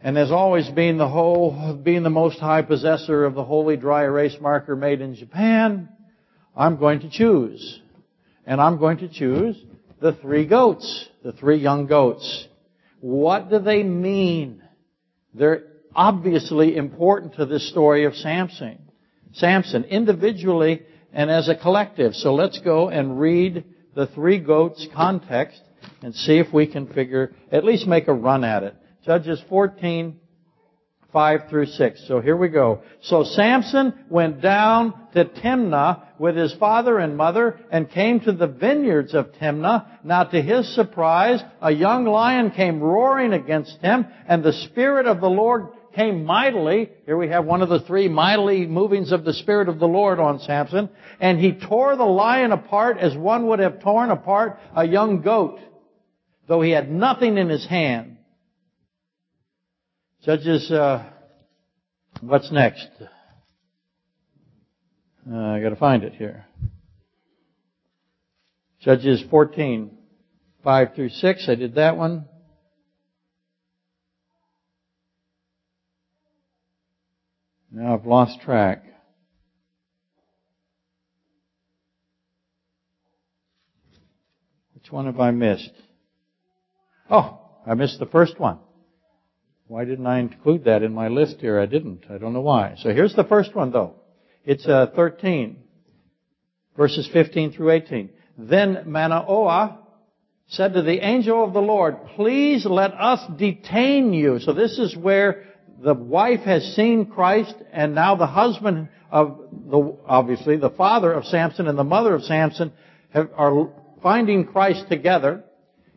And 0.00 0.18
as 0.18 0.30
always, 0.30 0.68
being 0.68 0.98
the 0.98 1.08
whole, 1.08 1.80
being 1.82 2.02
the 2.02 2.10
most 2.10 2.38
high 2.38 2.60
possessor 2.60 3.24
of 3.24 3.34
the 3.34 3.44
holy 3.44 3.76
dry 3.76 4.04
erase 4.04 4.36
marker 4.38 4.76
made 4.76 5.00
in 5.00 5.14
Japan, 5.14 5.88
I'm 6.54 6.76
going 6.76 7.00
to 7.00 7.10
choose. 7.10 7.80
And 8.46 8.60
I'm 8.60 8.78
going 8.78 8.98
to 8.98 9.08
choose 9.08 9.56
the 10.00 10.12
three 10.12 10.46
goats, 10.46 11.08
the 11.22 11.32
three 11.32 11.56
young 11.56 11.86
goats. 11.86 12.46
What 13.00 13.48
do 13.48 13.58
they 13.58 13.82
mean? 13.82 14.62
They're 15.32 15.62
obviously 15.96 16.76
important 16.76 17.36
to 17.36 17.46
this 17.46 17.68
story 17.70 18.04
of 18.04 18.14
Samson. 18.14 18.78
Samson, 19.32 19.84
individually 19.84 20.82
and 21.14 21.30
as 21.30 21.48
a 21.48 21.56
collective. 21.56 22.14
So 22.14 22.34
let's 22.34 22.60
go 22.60 22.88
and 22.90 23.18
read 23.18 23.64
the 23.94 24.06
three 24.08 24.38
goats 24.38 24.86
context 24.94 25.60
and 26.02 26.14
see 26.14 26.38
if 26.38 26.52
we 26.52 26.66
can 26.66 26.86
figure, 26.92 27.32
at 27.52 27.64
least 27.64 27.86
make 27.86 28.08
a 28.08 28.12
run 28.12 28.44
at 28.44 28.62
it. 28.62 28.74
Judges 29.04 29.42
14, 29.48 30.18
5 31.12 31.40
through 31.48 31.66
6. 31.66 32.08
So 32.08 32.20
here 32.20 32.36
we 32.36 32.48
go. 32.48 32.82
So 33.02 33.22
Samson 33.22 33.94
went 34.10 34.40
down 34.40 34.94
to 35.14 35.24
Timnah 35.24 36.18
with 36.18 36.36
his 36.36 36.52
father 36.54 36.98
and 36.98 37.16
mother 37.16 37.60
and 37.70 37.88
came 37.88 38.20
to 38.20 38.32
the 38.32 38.48
vineyards 38.48 39.14
of 39.14 39.32
Timnah. 39.40 40.04
Now 40.04 40.24
to 40.24 40.42
his 40.42 40.74
surprise, 40.74 41.40
a 41.62 41.70
young 41.70 42.04
lion 42.04 42.50
came 42.50 42.80
roaring 42.80 43.32
against 43.32 43.78
him 43.78 44.06
and 44.26 44.42
the 44.42 44.52
Spirit 44.52 45.06
of 45.06 45.20
the 45.20 45.28
Lord 45.28 45.68
came 45.94 46.24
mightily. 46.24 46.90
Here 47.06 47.16
we 47.16 47.28
have 47.28 47.44
one 47.44 47.62
of 47.62 47.68
the 47.68 47.80
three 47.80 48.08
mightily 48.08 48.66
movings 48.66 49.12
of 49.12 49.24
the 49.24 49.32
Spirit 49.32 49.68
of 49.68 49.78
the 49.78 49.86
Lord 49.86 50.18
on 50.18 50.40
Samson. 50.40 50.88
And 51.20 51.38
he 51.38 51.52
tore 51.52 51.96
the 51.96 52.04
lion 52.04 52.52
apart 52.52 52.98
as 52.98 53.16
one 53.16 53.46
would 53.48 53.60
have 53.60 53.80
torn 53.80 54.10
apart 54.10 54.58
a 54.74 54.86
young 54.86 55.22
goat, 55.22 55.58
though 56.48 56.60
he 56.60 56.70
had 56.70 56.90
nothing 56.90 57.38
in 57.38 57.48
his 57.48 57.66
hand. 57.66 58.18
Judges, 60.24 60.70
uh, 60.70 61.04
what's 62.20 62.50
next? 62.50 62.88
Uh, 65.30 65.36
I 65.36 65.60
gotta 65.60 65.76
find 65.76 66.02
it 66.02 66.14
here. 66.14 66.46
Judges 68.80 69.24
14, 69.30 69.96
5 70.62 70.94
through 70.94 71.08
6. 71.08 71.48
I 71.48 71.54
did 71.54 71.76
that 71.76 71.96
one. 71.96 72.26
Now 77.74 77.94
I've 77.94 78.06
lost 78.06 78.40
track. 78.42 78.84
Which 84.74 84.92
one 84.92 85.06
have 85.06 85.18
I 85.18 85.32
missed? 85.32 85.72
Oh, 87.10 87.40
I 87.66 87.74
missed 87.74 87.98
the 87.98 88.06
first 88.06 88.38
one. 88.38 88.58
Why 89.66 89.84
didn't 89.84 90.06
I 90.06 90.20
include 90.20 90.64
that 90.66 90.84
in 90.84 90.94
my 90.94 91.08
list 91.08 91.38
here? 91.40 91.58
I 91.58 91.66
didn't. 91.66 92.04
I 92.08 92.18
don't 92.18 92.32
know 92.32 92.42
why. 92.42 92.76
So 92.78 92.90
here's 92.90 93.16
the 93.16 93.24
first 93.24 93.56
one 93.56 93.72
though. 93.72 93.96
It's 94.44 94.68
uh, 94.68 94.92
13, 94.94 95.56
verses 96.76 97.08
15 97.12 97.54
through 97.54 97.72
18. 97.72 98.10
Then 98.38 98.84
Manoah 98.86 99.80
said 100.46 100.74
to 100.74 100.82
the 100.82 101.04
angel 101.04 101.42
of 101.42 101.52
the 101.52 101.60
Lord, 101.60 101.96
please 102.14 102.64
let 102.66 102.92
us 102.92 103.20
detain 103.36 104.12
you. 104.12 104.38
So 104.38 104.52
this 104.52 104.78
is 104.78 104.96
where 104.96 105.53
the 105.82 105.94
wife 105.94 106.40
has 106.40 106.74
seen 106.74 107.06
Christ 107.06 107.54
and 107.72 107.94
now 107.94 108.16
the 108.16 108.26
husband 108.26 108.88
of 109.10 109.38
the, 109.70 109.96
obviously 110.06 110.56
the 110.56 110.70
father 110.70 111.12
of 111.12 111.24
Samson 111.26 111.68
and 111.68 111.78
the 111.78 111.84
mother 111.84 112.14
of 112.14 112.22
Samson 112.24 112.72
have, 113.10 113.30
are 113.36 113.70
finding 114.02 114.46
Christ 114.46 114.88
together. 114.88 115.44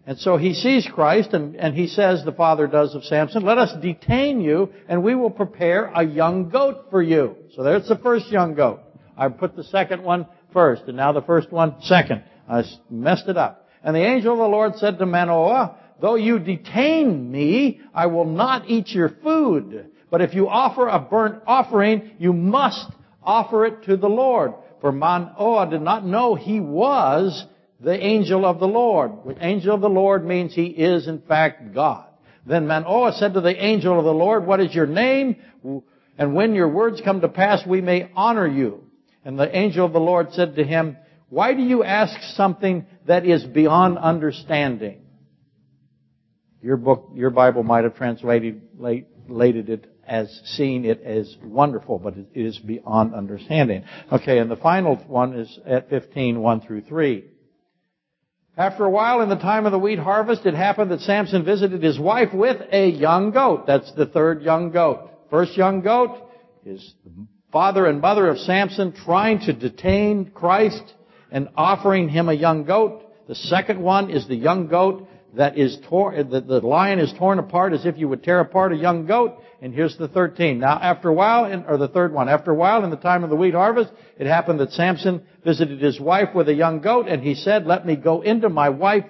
And 0.05 0.17
so 0.17 0.37
he 0.37 0.53
sees 0.53 0.87
Christ 0.87 1.33
and, 1.33 1.55
and 1.55 1.75
he 1.75 1.87
says, 1.87 2.23
the 2.23 2.31
father 2.31 2.67
does 2.67 2.95
of 2.95 3.03
Samson, 3.03 3.43
let 3.43 3.57
us 3.57 3.73
detain 3.81 4.41
you 4.41 4.71
and 4.87 5.03
we 5.03 5.15
will 5.15 5.31
prepare 5.31 5.85
a 5.85 6.03
young 6.03 6.49
goat 6.49 6.87
for 6.89 7.01
you. 7.01 7.35
So 7.55 7.63
there's 7.63 7.87
the 7.87 7.97
first 7.97 8.31
young 8.31 8.55
goat. 8.55 8.81
I 9.17 9.29
put 9.29 9.55
the 9.55 9.63
second 9.63 10.03
one 10.03 10.27
first 10.53 10.83
and 10.87 10.95
now 10.95 11.11
the 11.11 11.21
first 11.21 11.51
one 11.51 11.75
second. 11.81 12.23
I 12.49 12.63
messed 12.89 13.27
it 13.27 13.37
up. 13.37 13.67
And 13.83 13.95
the 13.95 14.05
angel 14.05 14.33
of 14.33 14.39
the 14.39 14.47
Lord 14.47 14.75
said 14.75 14.97
to 14.99 15.05
Manoah, 15.05 15.77
though 16.01 16.15
you 16.15 16.39
detain 16.39 17.31
me, 17.31 17.81
I 17.93 18.07
will 18.07 18.25
not 18.25 18.69
eat 18.69 18.89
your 18.89 19.09
food. 19.09 19.91
But 20.09 20.21
if 20.21 20.33
you 20.33 20.47
offer 20.47 20.87
a 20.87 20.99
burnt 20.99 21.43
offering, 21.45 22.11
you 22.17 22.33
must 22.33 22.85
offer 23.21 23.65
it 23.65 23.83
to 23.83 23.97
the 23.97 24.09
Lord. 24.09 24.53
For 24.79 24.91
Manoah 24.91 25.69
did 25.69 25.81
not 25.81 26.05
know 26.05 26.35
he 26.35 26.59
was 26.59 27.45
the 27.79 28.01
angel 28.01 28.45
of 28.45 28.59
the 28.59 28.67
Lord. 28.67 29.11
The 29.25 29.45
angel 29.45 29.75
of 29.75 29.81
the 29.81 29.89
Lord 29.89 30.25
means 30.25 30.53
he 30.53 30.67
is 30.67 31.07
in 31.07 31.21
fact 31.21 31.73
God. 31.73 32.05
Then 32.45 32.67
Manoah 32.67 33.13
said 33.13 33.33
to 33.33 33.41
the 33.41 33.63
angel 33.63 33.99
of 33.99 34.05
the 34.05 34.13
Lord, 34.13 34.45
what 34.45 34.61
is 34.61 34.73
your 34.73 34.87
name? 34.87 35.35
And 36.17 36.33
when 36.33 36.55
your 36.55 36.69
words 36.69 37.01
come 37.03 37.21
to 37.21 37.27
pass, 37.27 37.65
we 37.67 37.81
may 37.81 38.09
honor 38.15 38.47
you. 38.47 38.83
And 39.25 39.37
the 39.37 39.55
angel 39.55 39.85
of 39.85 39.93
the 39.93 39.99
Lord 39.99 40.31
said 40.31 40.55
to 40.55 40.63
him, 40.63 40.95
why 41.29 41.53
do 41.53 41.61
you 41.61 41.83
ask 41.83 42.17
something 42.35 42.85
that 43.05 43.25
is 43.25 43.43
beyond 43.43 43.97
understanding? 43.97 45.01
Your 46.61 46.77
book, 46.77 47.11
your 47.13 47.29
Bible 47.29 47.63
might 47.63 47.83
have 47.83 47.95
translated 47.95 48.61
it 48.89 49.93
as 50.07 50.41
seeing 50.55 50.85
it 50.85 51.01
as 51.01 51.35
wonderful, 51.43 51.99
but 51.99 52.15
it 52.17 52.27
is 52.33 52.57
beyond 52.59 53.13
understanding. 53.13 53.83
Okay, 54.11 54.39
and 54.39 54.49
the 54.49 54.55
final 54.55 54.95
one 54.95 55.33
is 55.33 55.59
at 55.65 55.89
15, 55.89 56.39
1 56.39 56.61
through 56.61 56.81
3. 56.81 57.25
After 58.57 58.85
a 58.85 58.89
while, 58.89 59.21
in 59.21 59.29
the 59.29 59.35
time 59.35 59.67
of 59.67 59.71
the 59.71 59.77
wheat 59.77 59.99
harvest, 59.99 60.45
it 60.47 60.55
happened 60.55 60.89
that 60.89 61.01
Samson 61.01 61.45
visited 61.45 61.83
his 61.83 61.99
wife 61.99 62.33
with 62.33 62.57
a 62.71 62.89
young 62.89 63.29
goat. 63.31 63.67
That's 63.67 63.91
the 63.93 64.07
third 64.07 64.41
young 64.41 64.71
goat. 64.71 65.11
First 65.29 65.55
young 65.55 65.81
goat 65.81 66.17
is 66.65 66.95
the 67.05 67.27
father 67.51 67.85
and 67.85 68.01
mother 68.01 68.27
of 68.29 68.39
Samson 68.39 68.93
trying 68.93 69.41
to 69.41 69.53
detain 69.53 70.31
Christ 70.31 70.81
and 71.29 71.49
offering 71.55 72.09
him 72.09 72.29
a 72.29 72.33
young 72.33 72.63
goat. 72.63 73.03
The 73.27 73.35
second 73.35 73.79
one 73.79 74.09
is 74.09 74.27
the 74.27 74.35
young 74.35 74.67
goat 74.67 75.07
that 75.35 75.57
is 75.57 75.77
torn, 75.89 76.29
the, 76.29 76.41
the 76.41 76.61
lion 76.61 76.99
is 76.99 77.13
torn 77.17 77.39
apart 77.39 77.73
as 77.73 77.85
if 77.85 77.97
you 77.97 78.07
would 78.07 78.23
tear 78.23 78.39
apart 78.39 78.71
a 78.71 78.77
young 78.77 79.05
goat. 79.05 79.41
And 79.61 79.73
here's 79.73 79.97
the 79.97 80.07
13. 80.07 80.59
Now 80.59 80.79
after 80.79 81.09
a 81.09 81.13
while, 81.13 81.45
in, 81.45 81.65
or 81.65 81.77
the 81.77 81.87
third 81.87 82.13
one, 82.13 82.29
after 82.29 82.51
a 82.51 82.55
while 82.55 82.83
in 82.83 82.89
the 82.89 82.95
time 82.95 83.23
of 83.23 83.29
the 83.29 83.35
wheat 83.35 83.53
harvest, 83.53 83.91
it 84.17 84.27
happened 84.27 84.59
that 84.59 84.71
Samson 84.71 85.23
visited 85.43 85.81
his 85.81 85.99
wife 85.99 86.29
with 86.33 86.47
a 86.49 86.53
young 86.53 86.81
goat 86.81 87.07
and 87.07 87.21
he 87.21 87.35
said, 87.35 87.65
let 87.65 87.85
me 87.85 87.95
go 87.95 88.21
into 88.21 88.49
my 88.49 88.69
wife 88.69 89.05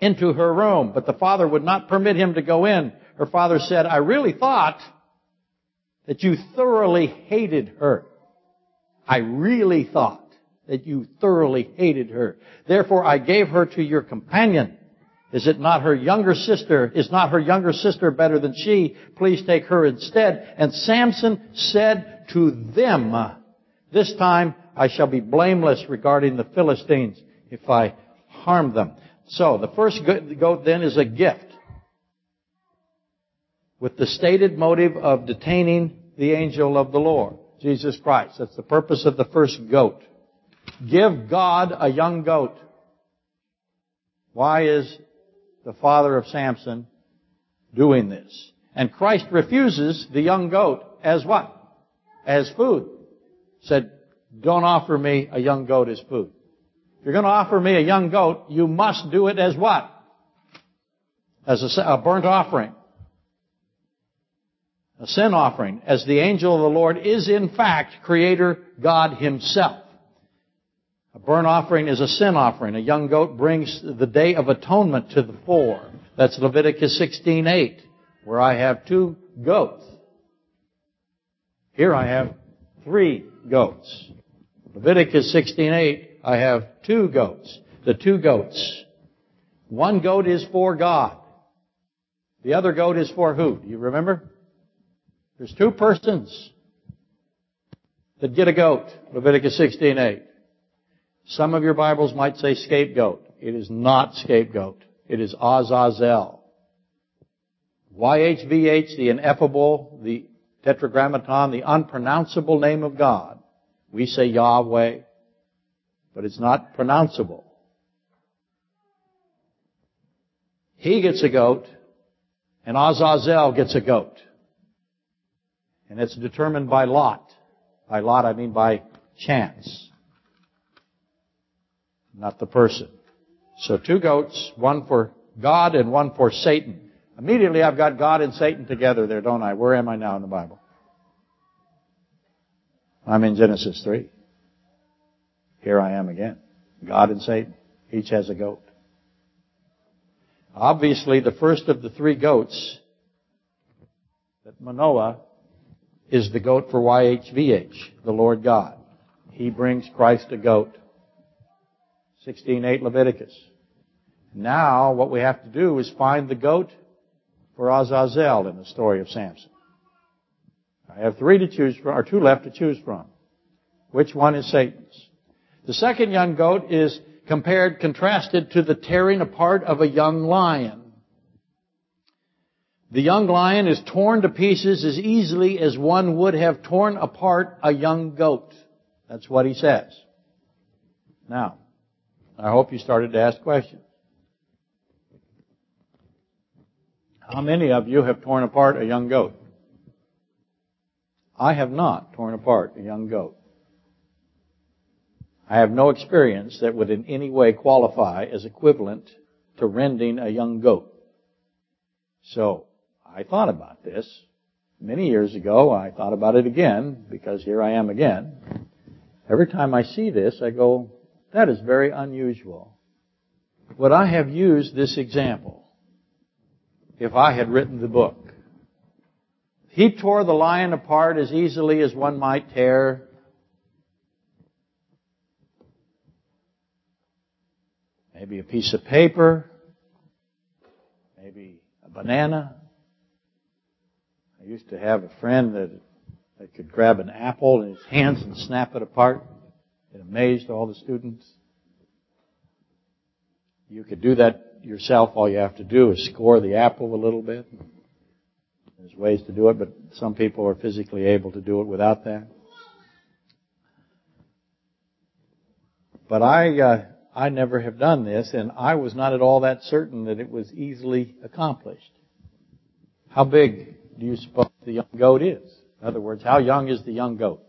into 0.00 0.32
her 0.32 0.52
room. 0.52 0.92
But 0.94 1.06
the 1.06 1.12
father 1.12 1.46
would 1.46 1.64
not 1.64 1.88
permit 1.88 2.16
him 2.16 2.34
to 2.34 2.42
go 2.42 2.64
in. 2.64 2.92
Her 3.16 3.26
father 3.26 3.58
said, 3.58 3.86
I 3.86 3.96
really 3.96 4.32
thought 4.32 4.80
that 6.06 6.22
you 6.22 6.36
thoroughly 6.56 7.06
hated 7.06 7.74
her. 7.80 8.06
I 9.06 9.18
really 9.18 9.84
thought 9.84 10.24
that 10.66 10.86
you 10.86 11.06
thoroughly 11.20 11.70
hated 11.76 12.10
her. 12.10 12.38
Therefore 12.66 13.04
I 13.04 13.18
gave 13.18 13.48
her 13.48 13.66
to 13.66 13.82
your 13.82 14.02
companion. 14.02 14.77
Is 15.32 15.46
it 15.46 15.60
not 15.60 15.82
her 15.82 15.94
younger 15.94 16.34
sister? 16.34 16.90
Is 16.94 17.10
not 17.10 17.30
her 17.30 17.38
younger 17.38 17.72
sister 17.72 18.10
better 18.10 18.38
than 18.38 18.54
she? 18.54 18.96
Please 19.16 19.44
take 19.44 19.64
her 19.64 19.84
instead. 19.84 20.54
And 20.56 20.72
Samson 20.72 21.50
said 21.52 22.26
to 22.32 22.50
them, 22.50 23.14
this 23.92 24.14
time 24.18 24.54
I 24.76 24.88
shall 24.88 25.06
be 25.06 25.20
blameless 25.20 25.84
regarding 25.88 26.36
the 26.36 26.44
Philistines 26.44 27.20
if 27.50 27.68
I 27.68 27.94
harm 28.28 28.72
them. 28.74 28.92
So 29.28 29.58
the 29.58 29.68
first 29.68 30.00
goat 30.40 30.64
then 30.64 30.82
is 30.82 30.96
a 30.96 31.04
gift 31.04 31.44
with 33.80 33.96
the 33.96 34.06
stated 34.06 34.56
motive 34.56 34.96
of 34.96 35.26
detaining 35.26 35.98
the 36.16 36.32
angel 36.32 36.76
of 36.76 36.90
the 36.90 36.98
Lord, 36.98 37.36
Jesus 37.60 37.98
Christ. 38.02 38.36
That's 38.38 38.56
the 38.56 38.62
purpose 38.62 39.04
of 39.04 39.16
the 39.16 39.26
first 39.26 39.60
goat. 39.70 40.00
Give 40.88 41.28
God 41.28 41.74
a 41.78 41.88
young 41.88 42.24
goat. 42.24 42.56
Why 44.32 44.66
is 44.66 44.98
the 45.64 45.72
father 45.74 46.16
of 46.16 46.26
Samson, 46.26 46.86
doing 47.74 48.08
this. 48.08 48.52
And 48.74 48.92
Christ 48.92 49.26
refuses 49.30 50.06
the 50.12 50.20
young 50.20 50.50
goat 50.50 50.84
as 51.02 51.24
what? 51.24 51.54
As 52.26 52.50
food. 52.56 52.88
Said, 53.62 53.92
don't 54.40 54.64
offer 54.64 54.96
me 54.96 55.28
a 55.32 55.40
young 55.40 55.66
goat 55.66 55.88
as 55.88 56.00
food. 56.08 56.30
If 57.00 57.04
you're 57.04 57.12
going 57.12 57.24
to 57.24 57.30
offer 57.30 57.58
me 57.58 57.76
a 57.76 57.80
young 57.80 58.10
goat, 58.10 58.46
you 58.48 58.66
must 58.68 59.10
do 59.10 59.28
it 59.28 59.38
as 59.38 59.56
what? 59.56 59.90
As 61.46 61.62
a, 61.62 61.80
a 61.82 61.98
burnt 61.98 62.24
offering. 62.24 62.74
A 65.00 65.06
sin 65.06 65.32
offering. 65.32 65.82
As 65.86 66.04
the 66.04 66.18
angel 66.18 66.54
of 66.54 66.60
the 66.60 66.78
Lord 66.78 66.98
is 66.98 67.28
in 67.28 67.48
fact 67.50 68.02
Creator 68.02 68.58
God 68.80 69.16
Himself. 69.18 69.84
A 71.18 71.26
burnt 71.26 71.48
offering 71.48 71.88
is 71.88 72.00
a 72.00 72.06
sin 72.06 72.36
offering. 72.36 72.76
A 72.76 72.78
young 72.78 73.08
goat 73.08 73.36
brings 73.36 73.82
the 73.82 74.06
day 74.06 74.36
of 74.36 74.48
atonement 74.48 75.10
to 75.12 75.22
the 75.22 75.34
fore. 75.44 75.90
That's 76.16 76.38
Leviticus 76.38 76.98
16:8, 76.98 77.80
where 78.24 78.40
I 78.40 78.54
have 78.54 78.84
two 78.84 79.16
goats. 79.42 79.84
Here 81.72 81.92
I 81.92 82.06
have 82.06 82.34
three 82.84 83.24
goats. 83.48 84.10
Leviticus 84.74 85.32
16:8, 85.34 86.20
I 86.22 86.36
have 86.36 86.82
two 86.82 87.08
goats. 87.08 87.58
The 87.84 87.94
two 87.94 88.18
goats. 88.18 88.84
One 89.68 90.00
goat 90.00 90.28
is 90.28 90.44
for 90.52 90.76
God. 90.76 91.16
The 92.44 92.54
other 92.54 92.72
goat 92.72 92.96
is 92.96 93.10
for 93.10 93.34
who? 93.34 93.56
Do 93.56 93.68
you 93.68 93.78
remember? 93.78 94.30
There's 95.36 95.54
two 95.54 95.72
persons 95.72 96.50
that 98.20 98.34
get 98.34 98.46
a 98.46 98.52
goat. 98.52 98.86
Leviticus 99.12 99.58
16:8. 99.58 100.27
Some 101.28 101.52
of 101.52 101.62
your 101.62 101.74
Bibles 101.74 102.14
might 102.14 102.38
say 102.38 102.54
scapegoat. 102.54 103.22
It 103.38 103.54
is 103.54 103.68
not 103.68 104.14
scapegoat. 104.14 104.82
It 105.06 105.20
is 105.20 105.34
Azazel. 105.38 106.42
YHVH, 107.94 108.96
the 108.96 109.10
ineffable, 109.10 110.00
the 110.02 110.26
tetragrammaton, 110.64 111.50
the 111.50 111.64
unpronounceable 111.66 112.58
name 112.58 112.82
of 112.82 112.96
God. 112.96 113.42
We 113.90 114.06
say 114.06 114.24
Yahweh, 114.24 115.00
but 116.14 116.24
it's 116.24 116.40
not 116.40 116.74
pronounceable. 116.74 117.44
He 120.76 121.02
gets 121.02 121.22
a 121.22 121.28
goat, 121.28 121.66
and 122.64 122.74
Azazel 122.74 123.52
gets 123.52 123.74
a 123.74 123.82
goat. 123.82 124.16
And 125.90 126.00
it's 126.00 126.16
determined 126.16 126.70
by 126.70 126.84
lot. 126.84 127.28
By 127.86 128.00
lot, 128.00 128.24
I 128.24 128.32
mean 128.32 128.52
by 128.52 128.82
chance. 129.18 129.87
Not 132.18 132.38
the 132.38 132.46
person. 132.46 132.88
So 133.58 133.78
two 133.78 134.00
goats, 134.00 134.52
one 134.56 134.86
for 134.86 135.12
God 135.40 135.74
and 135.74 135.92
one 135.92 136.14
for 136.14 136.32
Satan. 136.32 136.90
Immediately 137.16 137.62
I've 137.62 137.76
got 137.76 137.98
God 137.98 138.20
and 138.20 138.34
Satan 138.34 138.66
together 138.66 139.06
there, 139.06 139.20
don't 139.20 139.42
I? 139.42 139.54
Where 139.54 139.74
am 139.74 139.88
I 139.88 139.96
now 139.96 140.16
in 140.16 140.22
the 140.22 140.28
Bible? 140.28 140.58
I'm 143.06 143.24
in 143.24 143.36
Genesis 143.36 143.80
3. 143.84 144.08
Here 145.60 145.80
I 145.80 145.92
am 145.92 146.08
again. 146.08 146.38
God 146.84 147.10
and 147.10 147.22
Satan. 147.22 147.54
Each 147.92 148.10
has 148.10 148.28
a 148.28 148.34
goat. 148.34 148.62
Obviously, 150.54 151.20
the 151.20 151.32
first 151.32 151.68
of 151.68 151.82
the 151.82 151.90
three 151.90 152.16
goats 152.16 152.78
that 154.44 154.60
Manoah 154.60 155.18
is 156.10 156.32
the 156.32 156.40
goat 156.40 156.70
for 156.70 156.80
YHVH, 156.80 158.04
the 158.04 158.12
Lord 158.12 158.42
God. 158.42 158.76
He 159.32 159.50
brings 159.50 159.88
Christ 159.94 160.26
a 160.30 160.36
goat. 160.36 160.76
16.8 162.28 162.82
Leviticus. 162.82 163.34
Now, 164.34 164.92
what 164.92 165.10
we 165.10 165.20
have 165.20 165.42
to 165.44 165.48
do 165.48 165.78
is 165.78 165.90
find 165.96 166.28
the 166.28 166.34
goat 166.34 166.70
for 167.56 167.70
Azazel 167.70 168.46
in 168.48 168.58
the 168.58 168.66
story 168.66 169.00
of 169.00 169.08
Samson. 169.08 169.48
I 170.94 171.00
have 171.00 171.16
three 171.16 171.38
to 171.38 171.48
choose 171.48 171.76
from, 171.76 171.96
or 171.96 172.02
two 172.02 172.20
left 172.20 172.44
to 172.44 172.50
choose 172.50 172.76
from. 172.84 173.06
Which 173.92 174.14
one 174.14 174.34
is 174.34 174.50
Satan's? 174.50 175.08
The 175.66 175.72
second 175.72 176.12
young 176.12 176.34
goat 176.34 176.70
is 176.70 177.00
compared, 177.26 177.80
contrasted 177.80 178.50
to 178.50 178.62
the 178.62 178.74
tearing 178.74 179.22
apart 179.22 179.64
of 179.64 179.80
a 179.80 179.88
young 179.88 180.24
lion. 180.24 180.92
The 182.90 183.02
young 183.02 183.26
lion 183.26 183.68
is 183.68 183.80
torn 183.86 184.22
to 184.22 184.28
pieces 184.28 184.84
as 184.84 184.98
easily 184.98 185.58
as 185.58 185.78
one 185.78 186.16
would 186.16 186.34
have 186.34 186.62
torn 186.62 186.98
apart 186.98 187.58
a 187.62 187.72
young 187.72 188.14
goat. 188.14 188.52
That's 189.08 189.30
what 189.30 189.46
he 189.46 189.54
says. 189.54 189.94
Now, 191.26 191.58
I 192.38 192.50
hope 192.50 192.72
you 192.72 192.78
started 192.78 193.12
to 193.12 193.20
ask 193.20 193.42
questions. 193.42 193.82
How 197.18 197.40
many 197.40 197.72
of 197.72 197.88
you 197.88 198.02
have 198.02 198.22
torn 198.22 198.44
apart 198.44 198.80
a 198.80 198.86
young 198.86 199.08
goat? 199.08 199.34
I 201.36 201.52
have 201.52 201.70
not 201.70 202.14
torn 202.14 202.34
apart 202.34 202.74
a 202.78 202.82
young 202.82 203.08
goat. 203.08 203.36
I 205.50 205.58
have 205.58 205.70
no 205.70 205.90
experience 205.90 206.60
that 206.60 206.74
would 206.74 206.90
in 206.90 207.06
any 207.06 207.30
way 207.30 207.52
qualify 207.52 208.24
as 208.24 208.44
equivalent 208.44 209.10
to 209.56 209.66
rending 209.66 210.18
a 210.18 210.28
young 210.28 210.60
goat. 210.60 210.92
So, 212.22 212.66
I 213.04 213.24
thought 213.24 213.48
about 213.48 213.82
this 213.82 214.06
many 214.80 215.08
years 215.08 215.34
ago. 215.34 215.72
I 215.72 215.90
thought 215.90 216.12
about 216.12 216.36
it 216.36 216.46
again 216.46 217.06
because 217.10 217.42
here 217.42 217.62
I 217.62 217.72
am 217.72 217.90
again. 217.90 218.68
Every 219.28 219.46
time 219.46 219.74
I 219.74 219.82
see 219.82 220.10
this, 220.10 220.40
I 220.42 220.50
go, 220.50 220.90
that 221.32 221.48
is 221.48 221.60
very 221.60 221.90
unusual. 221.90 222.76
Would 223.76 223.92
I 223.92 224.06
have 224.06 224.30
used 224.30 224.74
this 224.74 224.96
example 224.96 225.64
if 226.98 227.14
I 227.14 227.32
had 227.32 227.50
written 227.50 227.80
the 227.80 227.88
book? 227.88 228.16
He 229.68 229.94
tore 229.94 230.24
the 230.24 230.32
lion 230.32 230.72
apart 230.72 231.18
as 231.18 231.32
easily 231.32 231.80
as 231.80 231.94
one 231.94 232.18
might 232.18 232.52
tear 232.54 233.08
maybe 238.18 238.40
a 238.40 238.44
piece 238.44 238.74
of 238.74 238.84
paper, 238.84 239.48
maybe 241.22 241.60
a 241.84 241.88
banana. 241.88 242.56
I 244.40 244.44
used 244.44 244.70
to 244.70 244.78
have 244.78 245.04
a 245.04 245.10
friend 245.20 245.54
that, 245.54 245.70
that 246.38 246.54
could 246.54 246.72
grab 246.72 246.98
an 246.98 247.10
apple 247.10 247.62
in 247.62 247.70
his 247.70 247.84
hands 247.88 248.22
and 248.22 248.36
snap 248.36 248.74
it 248.74 248.82
apart. 248.82 249.24
It 249.94 250.00
amazed 250.00 250.50
all 250.50 250.66
the 250.66 250.74
students. 250.74 251.26
You 253.68 253.84
could 253.84 254.00
do 254.00 254.14
that 254.16 254.60
yourself. 254.62 255.10
All 255.14 255.28
you 255.28 255.38
have 255.38 255.56
to 255.56 255.64
do 255.64 255.92
is 255.92 256.10
score 256.12 256.40
the 256.40 256.56
apple 256.56 256.94
a 256.94 256.96
little 256.96 257.22
bit. 257.22 257.46
There's 258.78 258.94
ways 258.94 259.22
to 259.26 259.32
do 259.32 259.48
it, 259.48 259.58
but 259.58 259.72
some 259.94 260.14
people 260.14 260.46
are 260.46 260.54
physically 260.54 261.04
able 261.04 261.32
to 261.32 261.40
do 261.40 261.60
it 261.60 261.66
without 261.66 262.04
that. 262.04 262.28
But 266.08 266.22
I, 266.22 266.60
uh, 266.60 266.84
I 267.14 267.28
never 267.28 267.60
have 267.60 267.78
done 267.78 268.04
this, 268.04 268.30
and 268.32 268.50
I 268.56 268.76
was 268.76 268.94
not 268.94 269.12
at 269.12 269.20
all 269.20 269.40
that 269.40 269.62
certain 269.64 270.04
that 270.04 270.20
it 270.20 270.30
was 270.30 270.52
easily 270.54 271.16
accomplished. 271.22 271.92
How 273.10 273.24
big 273.24 273.76
do 273.98 274.06
you 274.06 274.16
suppose 274.16 274.48
the 274.64 274.72
young 274.72 274.86
goat 274.96 275.22
is? 275.22 275.52
In 275.80 275.86
other 275.86 276.00
words, 276.00 276.22
how 276.22 276.38
young 276.38 276.68
is 276.68 276.82
the 276.84 276.92
young 276.92 277.16
goat? 277.16 277.42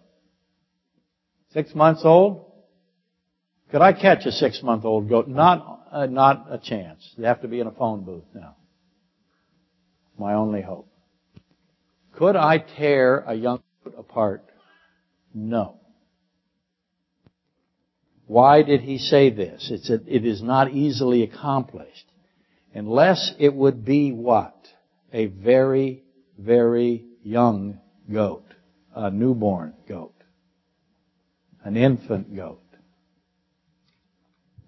Six 1.53 1.73
months 1.73 2.01
old? 2.03 2.45
Could 3.71 3.81
I 3.81 3.93
catch 3.93 4.25
a 4.25 4.31
six 4.31 4.61
month 4.63 4.85
old 4.85 5.09
goat? 5.09 5.27
Not, 5.27 5.87
uh, 5.91 6.05
not 6.05 6.47
a 6.49 6.57
chance. 6.57 7.13
You 7.17 7.25
have 7.25 7.41
to 7.41 7.47
be 7.47 7.59
in 7.59 7.67
a 7.67 7.71
phone 7.71 8.03
booth 8.03 8.25
now. 8.33 8.55
My 10.17 10.33
only 10.33 10.61
hope. 10.61 10.87
Could 12.13 12.35
I 12.35 12.57
tear 12.57 13.23
a 13.27 13.33
young 13.33 13.61
goat 13.83 13.95
apart? 13.97 14.43
No. 15.33 15.79
Why 18.27 18.61
did 18.61 18.81
he 18.81 18.97
say 18.97 19.31
this? 19.31 19.69
It's 19.71 19.89
a, 19.89 19.99
it 20.05 20.25
is 20.25 20.43
not 20.43 20.71
easily 20.71 21.23
accomplished. 21.23 22.05
Unless 22.75 23.33
it 23.39 23.53
would 23.53 23.85
be 23.85 24.11
what? 24.11 24.55
A 25.11 25.27
very, 25.27 26.03
very 26.37 27.05
young 27.23 27.79
goat. 28.11 28.45
A 28.93 29.09
newborn 29.09 29.73
goat. 29.87 30.13
An 31.63 31.75
infant 31.75 32.35
goat. 32.35 32.61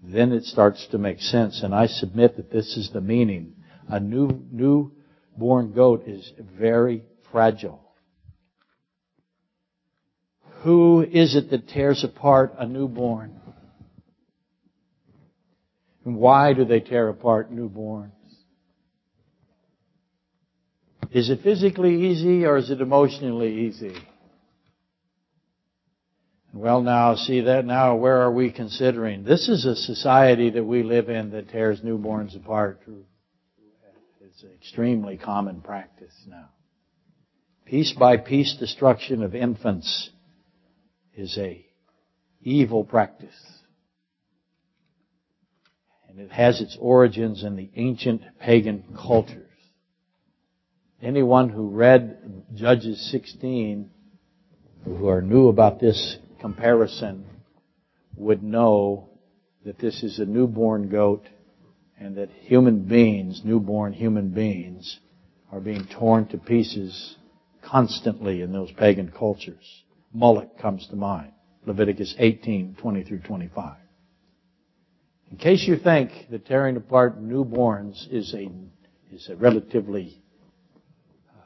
Then 0.02 0.32
it 0.32 0.44
starts 0.44 0.86
to 0.90 0.98
make 0.98 1.20
sense, 1.20 1.62
and 1.62 1.74
I 1.74 1.86
submit 1.86 2.36
that 2.36 2.50
this 2.50 2.76
is 2.76 2.90
the 2.92 3.00
meaning. 3.00 3.54
A 3.88 4.00
new, 4.00 4.42
newborn 4.50 5.72
goat 5.72 6.04
is 6.06 6.32
very 6.58 7.04
fragile. 7.30 7.80
Who 10.62 11.02
is 11.02 11.36
it 11.36 11.50
that 11.50 11.68
tears 11.68 12.04
apart 12.04 12.54
a 12.58 12.66
newborn? 12.66 13.40
And 16.04 16.16
why 16.16 16.52
do 16.52 16.64
they 16.64 16.80
tear 16.80 17.08
apart 17.08 17.52
newborns? 17.52 18.10
Is 21.12 21.30
it 21.30 21.42
physically 21.42 22.10
easy 22.10 22.44
or 22.44 22.56
is 22.56 22.70
it 22.70 22.80
emotionally 22.80 23.66
easy? 23.66 23.94
Well, 26.54 26.82
now, 26.82 27.14
see 27.14 27.40
that 27.40 27.64
now, 27.64 27.96
where 27.96 28.20
are 28.20 28.30
we 28.30 28.52
considering? 28.52 29.24
This 29.24 29.48
is 29.48 29.64
a 29.64 29.74
society 29.74 30.50
that 30.50 30.64
we 30.64 30.82
live 30.82 31.08
in 31.08 31.30
that 31.30 31.48
tears 31.48 31.80
newborns 31.80 32.36
apart. 32.36 32.80
It's 34.20 34.42
an 34.42 34.50
extremely 34.54 35.16
common 35.16 35.62
practice 35.62 36.14
now. 36.26 36.50
Piece 37.64 37.92
by 37.98 38.18
piece 38.18 38.54
destruction 38.58 39.22
of 39.22 39.34
infants 39.34 40.10
is 41.16 41.38
a 41.38 41.64
evil 42.42 42.84
practice 42.84 43.34
and 46.12 46.20
it 46.20 46.30
has 46.30 46.60
its 46.60 46.76
origins 46.78 47.42
in 47.42 47.56
the 47.56 47.70
ancient 47.76 48.22
pagan 48.38 48.84
cultures. 48.94 49.48
Anyone 51.00 51.48
who 51.48 51.70
read 51.70 52.44
Judges 52.54 53.10
16, 53.10 53.90
who 54.84 55.08
are 55.08 55.22
new 55.22 55.48
about 55.48 55.80
this 55.80 56.18
comparison, 56.42 57.24
would 58.16 58.42
know 58.42 59.08
that 59.64 59.78
this 59.78 60.02
is 60.02 60.18
a 60.18 60.26
newborn 60.26 60.88
goat 60.90 61.26
and 61.98 62.16
that 62.16 62.28
human 62.42 62.80
beings, 62.84 63.40
newborn 63.44 63.92
human 63.92 64.28
beings, 64.28 64.98
are 65.50 65.60
being 65.60 65.86
torn 65.98 66.26
to 66.26 66.36
pieces 66.36 67.16
constantly 67.62 68.42
in 68.42 68.52
those 68.52 68.72
pagan 68.72 69.10
cultures. 69.16 69.84
Moloch 70.12 70.58
comes 70.58 70.86
to 70.88 70.96
mind. 70.96 71.32
Leviticus 71.64 72.14
18, 72.18 72.76
20 72.80 73.04
through 73.04 73.20
25. 73.20 73.76
In 75.30 75.36
case 75.38 75.64
you 75.66 75.76
think 75.76 76.10
that 76.30 76.44
tearing 76.44 76.76
apart 76.76 77.22
newborns 77.22 78.12
is 78.12 78.34
a, 78.34 78.50
is 79.14 79.28
a 79.30 79.36
relatively 79.36 80.20
uh, 81.30 81.40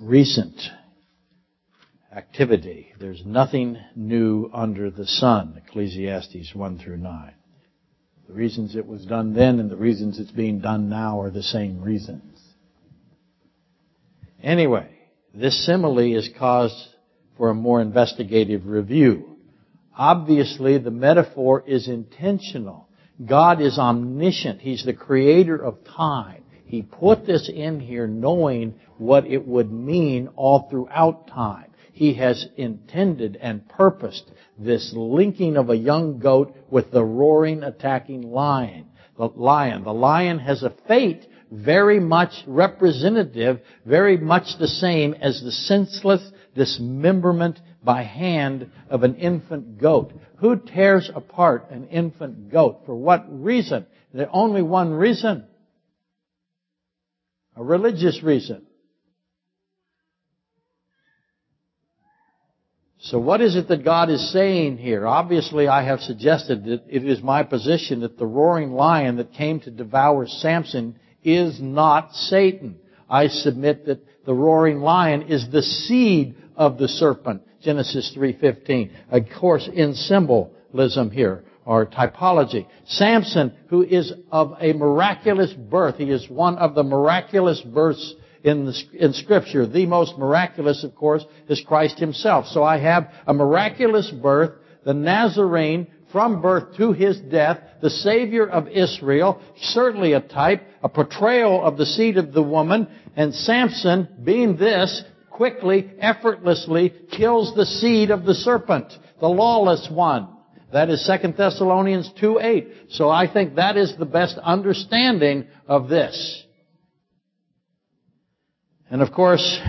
recent 0.00 0.58
activity, 2.14 2.92
there's 3.00 3.22
nothing 3.26 3.76
new 3.96 4.48
under 4.52 4.90
the 4.90 5.06
sun, 5.06 5.60
Ecclesiastes 5.66 6.54
1 6.54 6.78
through 6.78 6.98
9. 6.98 7.34
The 8.28 8.32
reasons 8.32 8.76
it 8.76 8.86
was 8.86 9.04
done 9.04 9.34
then 9.34 9.58
and 9.58 9.70
the 9.70 9.76
reasons 9.76 10.18
it's 10.18 10.30
being 10.30 10.60
done 10.60 10.88
now 10.88 11.20
are 11.20 11.30
the 11.30 11.42
same 11.42 11.80
reasons. 11.80 12.40
Anyway, 14.42 14.88
this 15.34 15.66
simile 15.66 16.16
is 16.16 16.30
caused 16.38 16.88
for 17.36 17.50
a 17.50 17.54
more 17.54 17.80
investigative 17.80 18.66
review. 18.66 19.36
Obviously, 19.96 20.78
the 20.78 20.90
metaphor 20.90 21.64
is 21.66 21.88
intentional. 21.88 22.88
God 23.24 23.60
is 23.60 23.78
omniscient. 23.78 24.60
He's 24.60 24.84
the 24.84 24.92
creator 24.92 25.56
of 25.56 25.84
time. 25.84 26.44
He 26.64 26.82
put 26.82 27.26
this 27.26 27.50
in 27.52 27.80
here 27.80 28.06
knowing 28.06 28.74
what 28.98 29.26
it 29.26 29.46
would 29.46 29.70
mean 29.70 30.28
all 30.36 30.68
throughout 30.70 31.28
time. 31.28 31.73
He 31.94 32.14
has 32.14 32.48
intended 32.56 33.38
and 33.40 33.68
purposed 33.68 34.28
this 34.58 34.92
linking 34.96 35.56
of 35.56 35.70
a 35.70 35.76
young 35.76 36.18
goat 36.18 36.56
with 36.68 36.90
the 36.90 37.04
roaring, 37.04 37.62
attacking 37.62 38.22
lion. 38.22 38.86
The 39.16 39.26
lion. 39.26 39.84
The 39.84 39.94
lion 39.94 40.40
has 40.40 40.64
a 40.64 40.74
fate 40.88 41.24
very 41.52 42.00
much 42.00 42.32
representative, 42.48 43.60
very 43.86 44.16
much 44.16 44.58
the 44.58 44.66
same 44.66 45.14
as 45.14 45.40
the 45.40 45.52
senseless 45.52 46.32
dismemberment 46.56 47.60
by 47.84 48.02
hand 48.02 48.72
of 48.90 49.04
an 49.04 49.14
infant 49.14 49.78
goat. 49.78 50.12
Who 50.38 50.56
tears 50.56 51.08
apart 51.14 51.70
an 51.70 51.86
infant 51.88 52.50
goat? 52.50 52.82
For 52.86 52.96
what 52.96 53.24
reason? 53.28 53.86
There's 54.12 54.28
only 54.32 54.62
one 54.62 54.92
reason. 54.92 55.46
A 57.54 57.62
religious 57.62 58.20
reason. 58.20 58.66
So 63.04 63.18
what 63.18 63.42
is 63.42 63.54
it 63.54 63.68
that 63.68 63.84
God 63.84 64.08
is 64.08 64.32
saying 64.32 64.78
here? 64.78 65.06
Obviously, 65.06 65.68
I 65.68 65.84
have 65.84 66.00
suggested 66.00 66.64
that 66.64 66.84
it 66.88 67.04
is 67.04 67.22
my 67.22 67.42
position 67.42 68.00
that 68.00 68.16
the 68.16 68.24
roaring 68.24 68.72
lion 68.72 69.16
that 69.16 69.34
came 69.34 69.60
to 69.60 69.70
devour 69.70 70.26
Samson 70.26 70.98
is 71.22 71.60
not 71.60 72.14
Satan. 72.14 72.76
I 73.08 73.26
submit 73.28 73.84
that 73.86 74.00
the 74.24 74.32
roaring 74.32 74.80
lion 74.80 75.22
is 75.22 75.46
the 75.50 75.60
seed 75.60 76.34
of 76.56 76.78
the 76.78 76.88
serpent. 76.88 77.42
Genesis 77.62 78.10
3:15. 78.16 78.90
Of 79.10 79.24
course, 79.38 79.68
in 79.70 79.92
symbolism 79.92 81.10
here 81.10 81.44
or 81.66 81.84
typology. 81.84 82.66
Samson, 82.86 83.52
who 83.68 83.82
is 83.82 84.14
of 84.32 84.56
a 84.60 84.72
miraculous 84.72 85.52
birth, 85.52 85.96
he 85.98 86.10
is 86.10 86.30
one 86.30 86.56
of 86.56 86.74
the 86.74 86.82
miraculous 86.82 87.60
births 87.60 88.14
in, 88.44 88.66
the, 88.66 88.82
in 88.92 89.12
Scripture. 89.14 89.66
The 89.66 89.86
most 89.86 90.16
miraculous, 90.18 90.84
of 90.84 90.94
course, 90.94 91.24
is 91.48 91.62
Christ 91.66 91.98
Himself. 91.98 92.46
So 92.46 92.62
I 92.62 92.78
have 92.78 93.10
a 93.26 93.34
miraculous 93.34 94.10
birth, 94.10 94.52
the 94.84 94.94
Nazarene 94.94 95.88
from 96.12 96.40
birth 96.40 96.76
to 96.76 96.92
His 96.92 97.18
death, 97.18 97.58
the 97.80 97.90
Savior 97.90 98.46
of 98.46 98.68
Israel, 98.68 99.42
certainly 99.56 100.12
a 100.12 100.20
type, 100.20 100.62
a 100.82 100.88
portrayal 100.88 101.64
of 101.64 101.76
the 101.76 101.86
seed 101.86 102.18
of 102.18 102.32
the 102.32 102.42
woman, 102.42 102.86
and 103.16 103.34
Samson, 103.34 104.08
being 104.22 104.56
this, 104.56 105.02
quickly, 105.30 105.90
effortlessly 105.98 106.94
kills 107.10 107.54
the 107.56 107.66
seed 107.66 108.10
of 108.10 108.24
the 108.24 108.34
serpent, 108.34 108.92
the 109.20 109.28
lawless 109.28 109.88
one. 109.90 110.28
That 110.72 110.90
is 110.90 111.08
2 111.22 111.32
Thessalonians 111.32 112.10
2.8. 112.20 112.90
So 112.90 113.08
I 113.08 113.32
think 113.32 113.56
that 113.56 113.76
is 113.76 113.96
the 113.96 114.06
best 114.06 114.38
understanding 114.38 115.46
of 115.66 115.88
this. 115.88 116.43
And 118.90 119.02
of 119.02 119.12
course, 119.12 119.60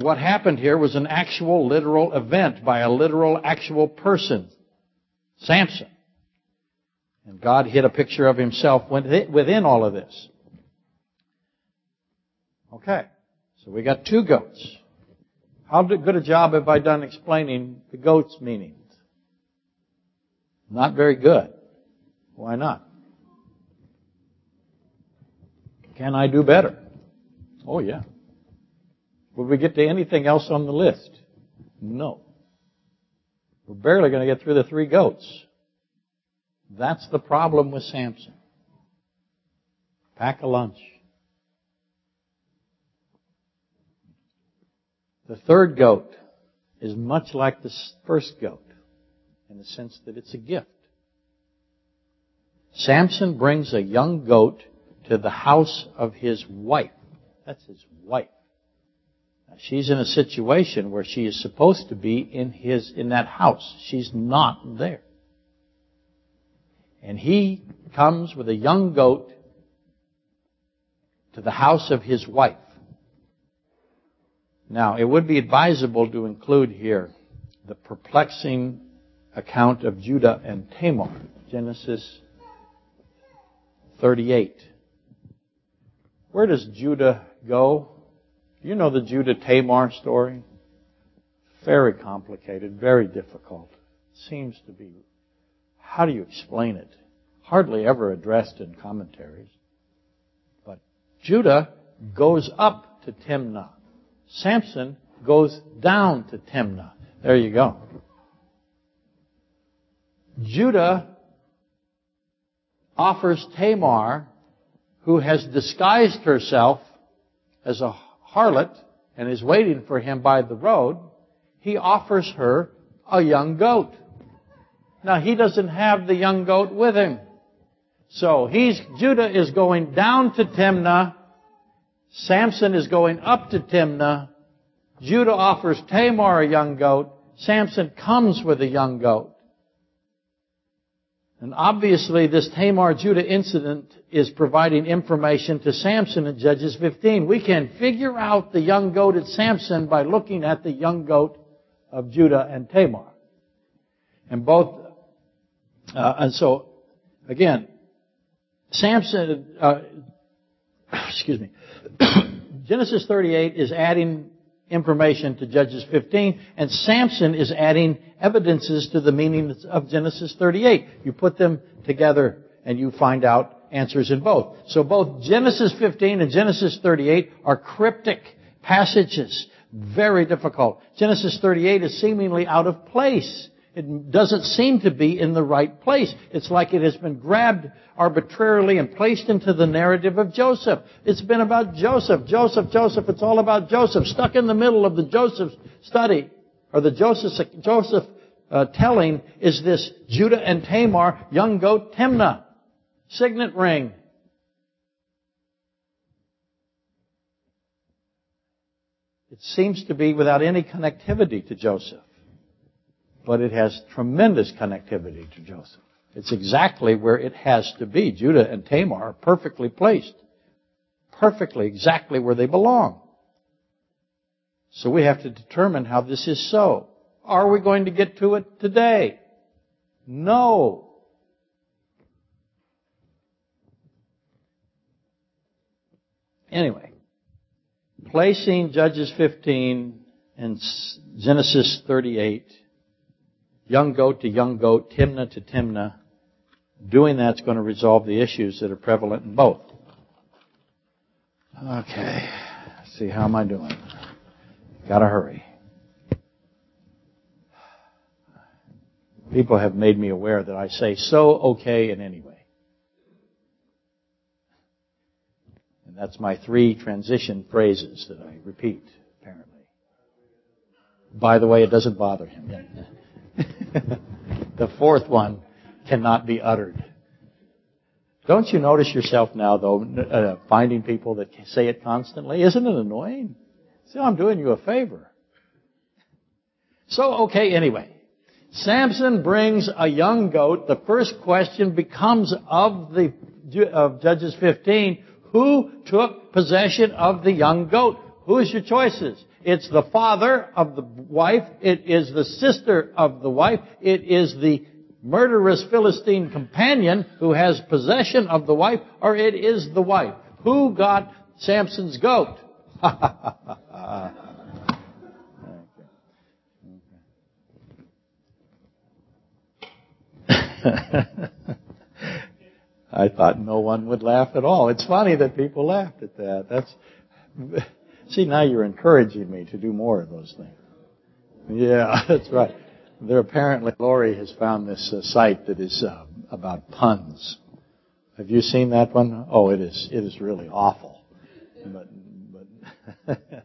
what 0.00 0.18
happened 0.18 0.58
here 0.58 0.76
was 0.76 0.94
an 0.94 1.06
actual 1.06 1.68
literal 1.68 2.12
event 2.14 2.64
by 2.64 2.80
a 2.80 2.90
literal 2.90 3.40
actual 3.42 3.88
person. 3.88 4.48
Samson. 5.38 5.88
And 7.26 7.40
God 7.40 7.66
hid 7.66 7.84
a 7.84 7.90
picture 7.90 8.26
of 8.26 8.36
himself 8.36 8.90
within 8.90 9.64
all 9.64 9.84
of 9.84 9.92
this. 9.92 10.28
Okay. 12.72 13.04
So 13.64 13.70
we 13.70 13.82
got 13.82 14.04
two 14.04 14.24
goats. 14.24 14.76
How 15.70 15.82
good 15.82 16.16
a 16.16 16.20
job 16.20 16.54
have 16.54 16.68
I 16.68 16.80
done 16.80 17.02
explaining 17.02 17.82
the 17.90 17.96
goat's 17.96 18.36
meanings? 18.40 18.76
Not 20.68 20.94
very 20.94 21.16
good. 21.16 21.52
Why 22.34 22.56
not? 22.56 22.86
Can 25.96 26.14
I 26.14 26.26
do 26.26 26.42
better? 26.42 26.78
Oh 27.66 27.78
yeah. 27.78 28.02
Will 29.34 29.44
we 29.44 29.56
get 29.56 29.74
to 29.74 29.86
anything 29.86 30.26
else 30.26 30.48
on 30.50 30.66
the 30.66 30.72
list? 30.72 31.10
No. 31.80 32.20
We're 33.66 33.74
barely 33.74 34.10
going 34.10 34.26
to 34.26 34.34
get 34.34 34.42
through 34.42 34.54
the 34.54 34.64
three 34.64 34.86
goats. 34.86 35.44
That's 36.70 37.06
the 37.08 37.18
problem 37.18 37.70
with 37.70 37.82
Samson. 37.84 38.34
Pack 40.16 40.42
a 40.42 40.46
lunch. 40.46 40.76
The 45.28 45.36
third 45.36 45.76
goat 45.78 46.14
is 46.80 46.94
much 46.94 47.32
like 47.32 47.62
the 47.62 47.72
first 48.06 48.34
goat 48.40 48.64
in 49.48 49.58
the 49.58 49.64
sense 49.64 49.98
that 50.04 50.16
it's 50.16 50.34
a 50.34 50.38
gift. 50.38 50.66
Samson 52.74 53.38
brings 53.38 53.72
a 53.72 53.80
young 53.80 54.24
goat 54.24 54.62
to 55.08 55.18
the 55.18 55.30
house 55.30 55.86
of 55.96 56.14
his 56.14 56.44
wife. 56.48 56.90
That's 57.46 57.64
his 57.64 57.84
wife. 58.02 58.28
She's 59.58 59.90
in 59.90 59.98
a 59.98 60.04
situation 60.04 60.90
where 60.90 61.04
she 61.04 61.26
is 61.26 61.40
supposed 61.40 61.88
to 61.90 61.94
be 61.94 62.18
in 62.18 62.50
his, 62.50 62.92
in 62.94 63.10
that 63.10 63.26
house. 63.26 63.76
She's 63.86 64.10
not 64.12 64.78
there. 64.78 65.02
And 67.02 67.18
he 67.18 67.62
comes 67.94 68.34
with 68.34 68.48
a 68.48 68.54
young 68.54 68.94
goat 68.94 69.32
to 71.34 71.40
the 71.40 71.50
house 71.50 71.90
of 71.90 72.02
his 72.02 72.26
wife. 72.26 72.56
Now, 74.68 74.96
it 74.96 75.04
would 75.04 75.26
be 75.26 75.38
advisable 75.38 76.10
to 76.10 76.26
include 76.26 76.70
here 76.70 77.10
the 77.66 77.74
perplexing 77.74 78.80
account 79.34 79.84
of 79.84 80.00
Judah 80.00 80.40
and 80.44 80.70
Tamar, 80.80 81.10
Genesis 81.50 82.20
38. 84.00 84.56
Where 86.30 86.46
does 86.46 86.66
Judah 86.72 87.26
go? 87.46 87.91
You 88.62 88.76
know 88.76 88.90
the 88.90 89.00
Judah 89.00 89.34
Tamar 89.34 89.90
story? 89.90 90.42
Very 91.64 91.94
complicated, 91.94 92.78
very 92.80 93.06
difficult. 93.06 93.72
Seems 94.28 94.60
to 94.66 94.72
be. 94.72 95.04
How 95.78 96.06
do 96.06 96.12
you 96.12 96.22
explain 96.22 96.76
it? 96.76 96.88
Hardly 97.42 97.86
ever 97.86 98.12
addressed 98.12 98.60
in 98.60 98.74
commentaries. 98.76 99.48
But 100.64 100.80
Judah 101.22 101.70
goes 102.14 102.50
up 102.56 103.02
to 103.04 103.12
Timnah. 103.12 103.70
Samson 104.28 104.96
goes 105.26 105.60
down 105.80 106.28
to 106.28 106.38
Timnah. 106.38 106.92
There 107.22 107.36
you 107.36 107.52
go. 107.52 107.76
Judah 110.40 111.16
offers 112.96 113.44
Tamar, 113.56 114.28
who 115.02 115.18
has 115.18 115.44
disguised 115.46 116.20
herself 116.20 116.80
as 117.64 117.80
a 117.80 117.94
harlot 118.34 118.76
and 119.16 119.28
is 119.28 119.42
waiting 119.42 119.84
for 119.86 120.00
him 120.00 120.22
by 120.22 120.42
the 120.42 120.54
road, 120.54 120.98
he 121.60 121.76
offers 121.76 122.32
her 122.36 122.70
a 123.10 123.20
young 123.20 123.56
goat. 123.56 123.94
Now 125.04 125.20
he 125.20 125.34
doesn't 125.34 125.68
have 125.68 126.06
the 126.06 126.14
young 126.14 126.44
goat 126.44 126.72
with 126.72 126.96
him. 126.96 127.18
So 128.08 128.46
he's, 128.46 128.80
Judah 128.98 129.30
is 129.30 129.50
going 129.50 129.94
down 129.94 130.34
to 130.34 130.44
Timnah. 130.44 131.14
Samson 132.10 132.74
is 132.74 132.88
going 132.88 133.20
up 133.20 133.50
to 133.50 133.60
Timnah. 133.60 134.28
Judah 135.00 135.32
offers 135.32 135.82
Tamar 135.88 136.42
a 136.42 136.48
young 136.48 136.76
goat. 136.76 137.12
Samson 137.36 137.90
comes 137.90 138.42
with 138.44 138.60
a 138.60 138.66
young 138.66 138.98
goat. 138.98 139.34
And 141.42 141.52
obviously 141.56 142.28
this 142.28 142.48
Tamar 142.54 142.94
Judah 142.94 143.26
incident 143.26 143.92
is 144.12 144.30
providing 144.30 144.86
information 144.86 145.58
to 145.62 145.72
Samson 145.72 146.28
in 146.28 146.38
Judges 146.38 146.76
15. 146.76 147.26
We 147.26 147.44
can 147.44 147.72
figure 147.80 148.16
out 148.16 148.52
the 148.52 148.60
young 148.60 148.92
goat 148.92 149.16
at 149.16 149.26
Samson 149.26 149.88
by 149.88 150.04
looking 150.04 150.44
at 150.44 150.62
the 150.62 150.70
young 150.70 151.04
goat 151.04 151.36
of 151.90 152.12
Judah 152.12 152.48
and 152.48 152.70
Tamar. 152.70 153.06
And 154.30 154.46
both, 154.46 154.86
uh, 155.92 156.14
and 156.18 156.32
so, 156.32 156.68
again, 157.28 157.66
Samson, 158.70 159.56
uh, 159.60 159.80
excuse 161.08 161.40
me, 161.40 161.50
Genesis 162.62 163.04
38 163.08 163.56
is 163.56 163.72
adding 163.72 164.30
information 164.72 165.36
to 165.36 165.46
Judges 165.46 165.84
15, 165.90 166.40
and 166.56 166.70
Samson 166.70 167.34
is 167.34 167.52
adding 167.52 167.98
evidences 168.20 168.88
to 168.92 169.00
the 169.00 169.12
meaning 169.12 169.54
of 169.68 169.88
Genesis 169.88 170.34
38. 170.38 170.86
You 171.04 171.12
put 171.12 171.36
them 171.36 171.60
together 171.84 172.38
and 172.64 172.78
you 172.78 172.90
find 172.90 173.24
out 173.24 173.58
answers 173.70 174.10
in 174.10 174.20
both. 174.20 174.56
So 174.68 174.82
both 174.82 175.22
Genesis 175.22 175.74
15 175.78 176.20
and 176.20 176.30
Genesis 176.30 176.78
38 176.82 177.30
are 177.44 177.56
cryptic 177.56 178.20
passages. 178.62 179.46
Very 179.72 180.24
difficult. 180.26 180.80
Genesis 180.96 181.38
38 181.40 181.82
is 181.82 182.00
seemingly 182.00 182.46
out 182.46 182.66
of 182.66 182.86
place. 182.86 183.48
It 183.74 184.10
doesn't 184.10 184.44
seem 184.44 184.80
to 184.80 184.90
be 184.90 185.18
in 185.18 185.32
the 185.32 185.42
right 185.42 185.80
place. 185.80 186.14
It's 186.30 186.50
like 186.50 186.74
it 186.74 186.82
has 186.82 186.96
been 186.96 187.18
grabbed 187.18 187.70
arbitrarily 187.96 188.76
and 188.76 188.94
placed 188.94 189.30
into 189.30 189.54
the 189.54 189.66
narrative 189.66 190.18
of 190.18 190.34
Joseph. 190.34 190.80
It's 191.06 191.22
been 191.22 191.40
about 191.40 191.74
Joseph, 191.74 192.26
Joseph, 192.26 192.70
Joseph. 192.70 193.08
It's 193.08 193.22
all 193.22 193.38
about 193.38 193.70
Joseph. 193.70 194.06
Stuck 194.06 194.34
in 194.34 194.46
the 194.46 194.54
middle 194.54 194.84
of 194.84 194.94
the 194.94 195.04
Joseph 195.04 195.52
study, 195.82 196.30
or 196.70 196.82
the 196.82 196.90
Joseph, 196.90 197.48
Joseph 197.60 198.04
uh, 198.50 198.66
telling 198.74 199.22
is 199.40 199.62
this 199.64 199.90
Judah 200.06 200.40
and 200.40 200.62
Tamar, 200.64 201.26
young 201.30 201.58
goat 201.58 201.94
Timnah, 201.94 202.44
signet 203.08 203.54
ring. 203.54 203.92
It 209.30 209.40
seems 209.40 209.82
to 209.86 209.94
be 209.94 210.12
without 210.12 210.42
any 210.42 210.62
connectivity 210.62 211.48
to 211.48 211.54
Joseph 211.54 212.02
but 213.24 213.40
it 213.40 213.52
has 213.52 213.80
tremendous 213.94 214.52
connectivity 214.58 215.30
to 215.34 215.40
Joseph. 215.40 215.80
It's 216.14 216.32
exactly 216.32 216.94
where 216.94 217.18
it 217.18 217.34
has 217.34 217.72
to 217.78 217.86
be. 217.86 218.12
Judah 218.12 218.50
and 218.50 218.66
Tamar 218.66 219.02
are 219.02 219.12
perfectly 219.12 219.68
placed. 219.68 220.14
Perfectly, 221.12 221.66
exactly 221.66 222.18
where 222.18 222.34
they 222.34 222.46
belong. 222.46 223.00
So 224.72 224.90
we 224.90 225.02
have 225.04 225.22
to 225.22 225.30
determine 225.30 225.84
how 225.84 226.00
this 226.00 226.26
is 226.26 226.50
so. 226.50 226.88
Are 227.24 227.48
we 227.50 227.60
going 227.60 227.84
to 227.84 227.90
get 227.90 228.18
to 228.18 228.34
it 228.34 228.60
today? 228.60 229.20
No. 230.06 230.88
Anyway, 236.50 236.92
placing 238.06 238.72
Judges 238.72 239.12
15 239.16 240.00
and 240.36 240.60
Genesis 241.18 241.82
38 241.86 242.50
young 243.66 243.92
goat 243.92 244.20
to 244.22 244.28
young 244.28 244.58
goat, 244.58 244.92
Timnah 244.92 245.30
to 245.32 245.40
Timnah, 245.40 245.94
Doing 246.88 247.16
that's 247.16 247.40
going 247.40 247.56
to 247.56 247.62
resolve 247.62 248.06
the 248.06 248.20
issues 248.20 248.60
that 248.60 248.70
are 248.70 248.76
prevalent 248.76 249.24
in 249.24 249.34
both. 249.34 249.60
Okay. 251.56 252.28
Let's 252.78 252.98
see, 252.98 253.08
how 253.08 253.24
am 253.24 253.36
I 253.36 253.44
doing? 253.44 253.72
Gotta 254.88 255.06
hurry. 255.06 255.44
People 259.32 259.58
have 259.58 259.74
made 259.74 259.98
me 259.98 260.08
aware 260.08 260.42
that 260.42 260.56
I 260.56 260.68
say 260.68 260.96
so 260.96 261.36
okay 261.36 261.90
in 261.90 262.00
any 262.00 262.20
way. 262.20 262.38
And 265.86 265.96
that's 265.96 266.18
my 266.18 266.36
three 266.36 266.74
transition 266.74 267.46
phrases 267.50 268.06
that 268.08 268.18
I 268.18 268.38
repeat, 268.44 268.82
apparently. 269.20 269.60
By 271.14 271.38
the 271.38 271.46
way, 271.46 271.62
it 271.62 271.70
doesn't 271.70 271.96
bother 271.96 272.26
him. 272.26 272.50
the 274.56 274.68
fourth 274.78 275.08
one 275.08 275.40
cannot 275.88 276.26
be 276.26 276.40
uttered. 276.40 276.84
Don't 278.26 278.48
you 278.48 278.60
notice 278.60 278.94
yourself 278.94 279.34
now, 279.34 279.56
though, 279.56 279.82
uh, 279.82 280.36
finding 280.48 280.82
people 280.82 281.16
that 281.16 281.30
say 281.46 281.66
it 281.66 281.82
constantly? 281.82 282.42
Isn't 282.42 282.66
it 282.66 282.74
annoying? 282.74 283.34
See, 283.86 283.98
I'm 283.98 284.16
doing 284.16 284.38
you 284.38 284.50
a 284.50 284.56
favor. 284.56 285.10
So, 286.86 287.24
okay, 287.24 287.54
anyway. 287.54 287.88
Samson 288.52 289.22
brings 289.22 289.68
a 289.74 289.88
young 289.88 290.30
goat. 290.30 290.68
The 290.68 290.80
first 290.86 291.14
question 291.22 291.74
becomes 291.74 292.34
of 292.48 292.92
the 292.92 293.12
of 293.72 294.00
Judges 294.00 294.36
15, 294.38 295.04
who 295.32 295.70
took 295.84 296.32
possession 296.32 296.92
of 296.92 297.24
the 297.24 297.32
young 297.32 297.68
goat? 297.68 297.98
Who's 298.24 298.52
your 298.52 298.62
choices? 298.62 299.22
It's 299.44 299.68
the 299.68 299.82
father 299.82 300.48
of 300.56 300.76
the 300.76 300.82
wife. 300.82 301.48
It 301.60 301.84
is 301.86 302.12
the 302.12 302.24
sister 302.24 302.92
of 302.96 303.22
the 303.22 303.30
wife. 303.30 303.60
It 303.80 304.02
is 304.02 304.34
the 304.40 304.64
murderous 305.02 305.64
Philistine 305.70 306.30
companion 306.30 307.06
who 307.18 307.32
has 307.32 307.60
possession 307.68 308.28
of 308.28 308.46
the 308.46 308.54
wife, 308.54 308.80
or 309.00 309.16
it 309.16 309.34
is 309.34 309.68
the 309.74 309.82
wife. 309.82 310.14
Who 310.44 310.74
got 310.74 311.12
Samson's 311.38 311.96
goat? 311.98 312.38
I 322.94 323.08
thought 323.08 323.40
no 323.40 323.60
one 323.60 323.86
would 323.86 324.02
laugh 324.02 324.30
at 324.34 324.44
all. 324.44 324.68
It's 324.68 324.84
funny 324.86 325.16
that 325.16 325.36
people 325.36 325.66
laughed 325.66 326.02
at 326.02 326.16
that. 326.18 326.46
That's 326.48 326.72
See, 328.12 328.26
now 328.26 328.42
you're 328.42 328.64
encouraging 328.64 329.30
me 329.30 329.46
to 329.46 329.56
do 329.56 329.72
more 329.72 330.02
of 330.02 330.10
those 330.10 330.34
things. 330.36 330.50
Yeah, 331.48 332.02
that's 332.08 332.28
right. 332.30 332.54
There 333.00 333.18
apparently, 333.18 333.72
Lori 333.78 334.14
has 334.16 334.32
found 334.38 334.68
this 334.68 334.92
uh, 334.96 335.00
site 335.00 335.46
that 335.46 335.58
is 335.58 335.82
uh, 335.82 336.04
about 336.30 336.70
puns. 336.70 337.38
Have 338.18 338.30
you 338.30 338.42
seen 338.42 338.70
that 338.70 338.94
one? 338.94 339.26
Oh, 339.30 339.48
it 339.48 339.60
is. 339.60 339.88
It 339.90 340.04
is 340.04 340.20
really 340.20 340.48
awful. 340.48 341.02
But, 341.64 341.88
but 343.06 343.44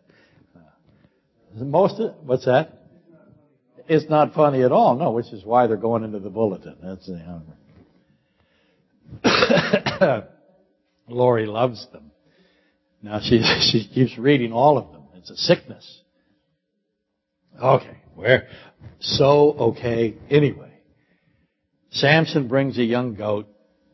most 1.65 2.01
of, 2.01 2.15
what's 2.23 2.45
that? 2.45 2.73
It's 3.87 4.09
not 4.09 4.33
funny 4.33 4.63
at 4.63 4.73
all. 4.73 4.97
No, 4.97 5.11
which 5.11 5.27
is 5.27 5.45
why 5.45 5.67
they're 5.67 5.77
going 5.77 6.03
into 6.03 6.19
the 6.19 6.29
bulletin. 6.29 6.75
That's 6.83 7.09
the. 9.23 10.27
Lori 11.07 11.45
loves 11.45 11.87
them. 11.93 12.06
Now 13.01 13.19
she, 13.21 13.41
she 13.71 13.87
keeps 13.87 14.17
reading 14.17 14.51
all 14.51 14.77
of 14.77 14.91
them. 14.91 15.03
It's 15.15 15.29
a 15.29 15.37
sickness. 15.37 16.01
Okay, 17.61 17.97
where? 18.15 18.47
So, 18.99 19.53
okay, 19.53 20.15
anyway. 20.29 20.73
Samson 21.91 22.47
brings 22.47 22.77
a 22.77 22.83
young 22.83 23.15
goat. 23.15 23.47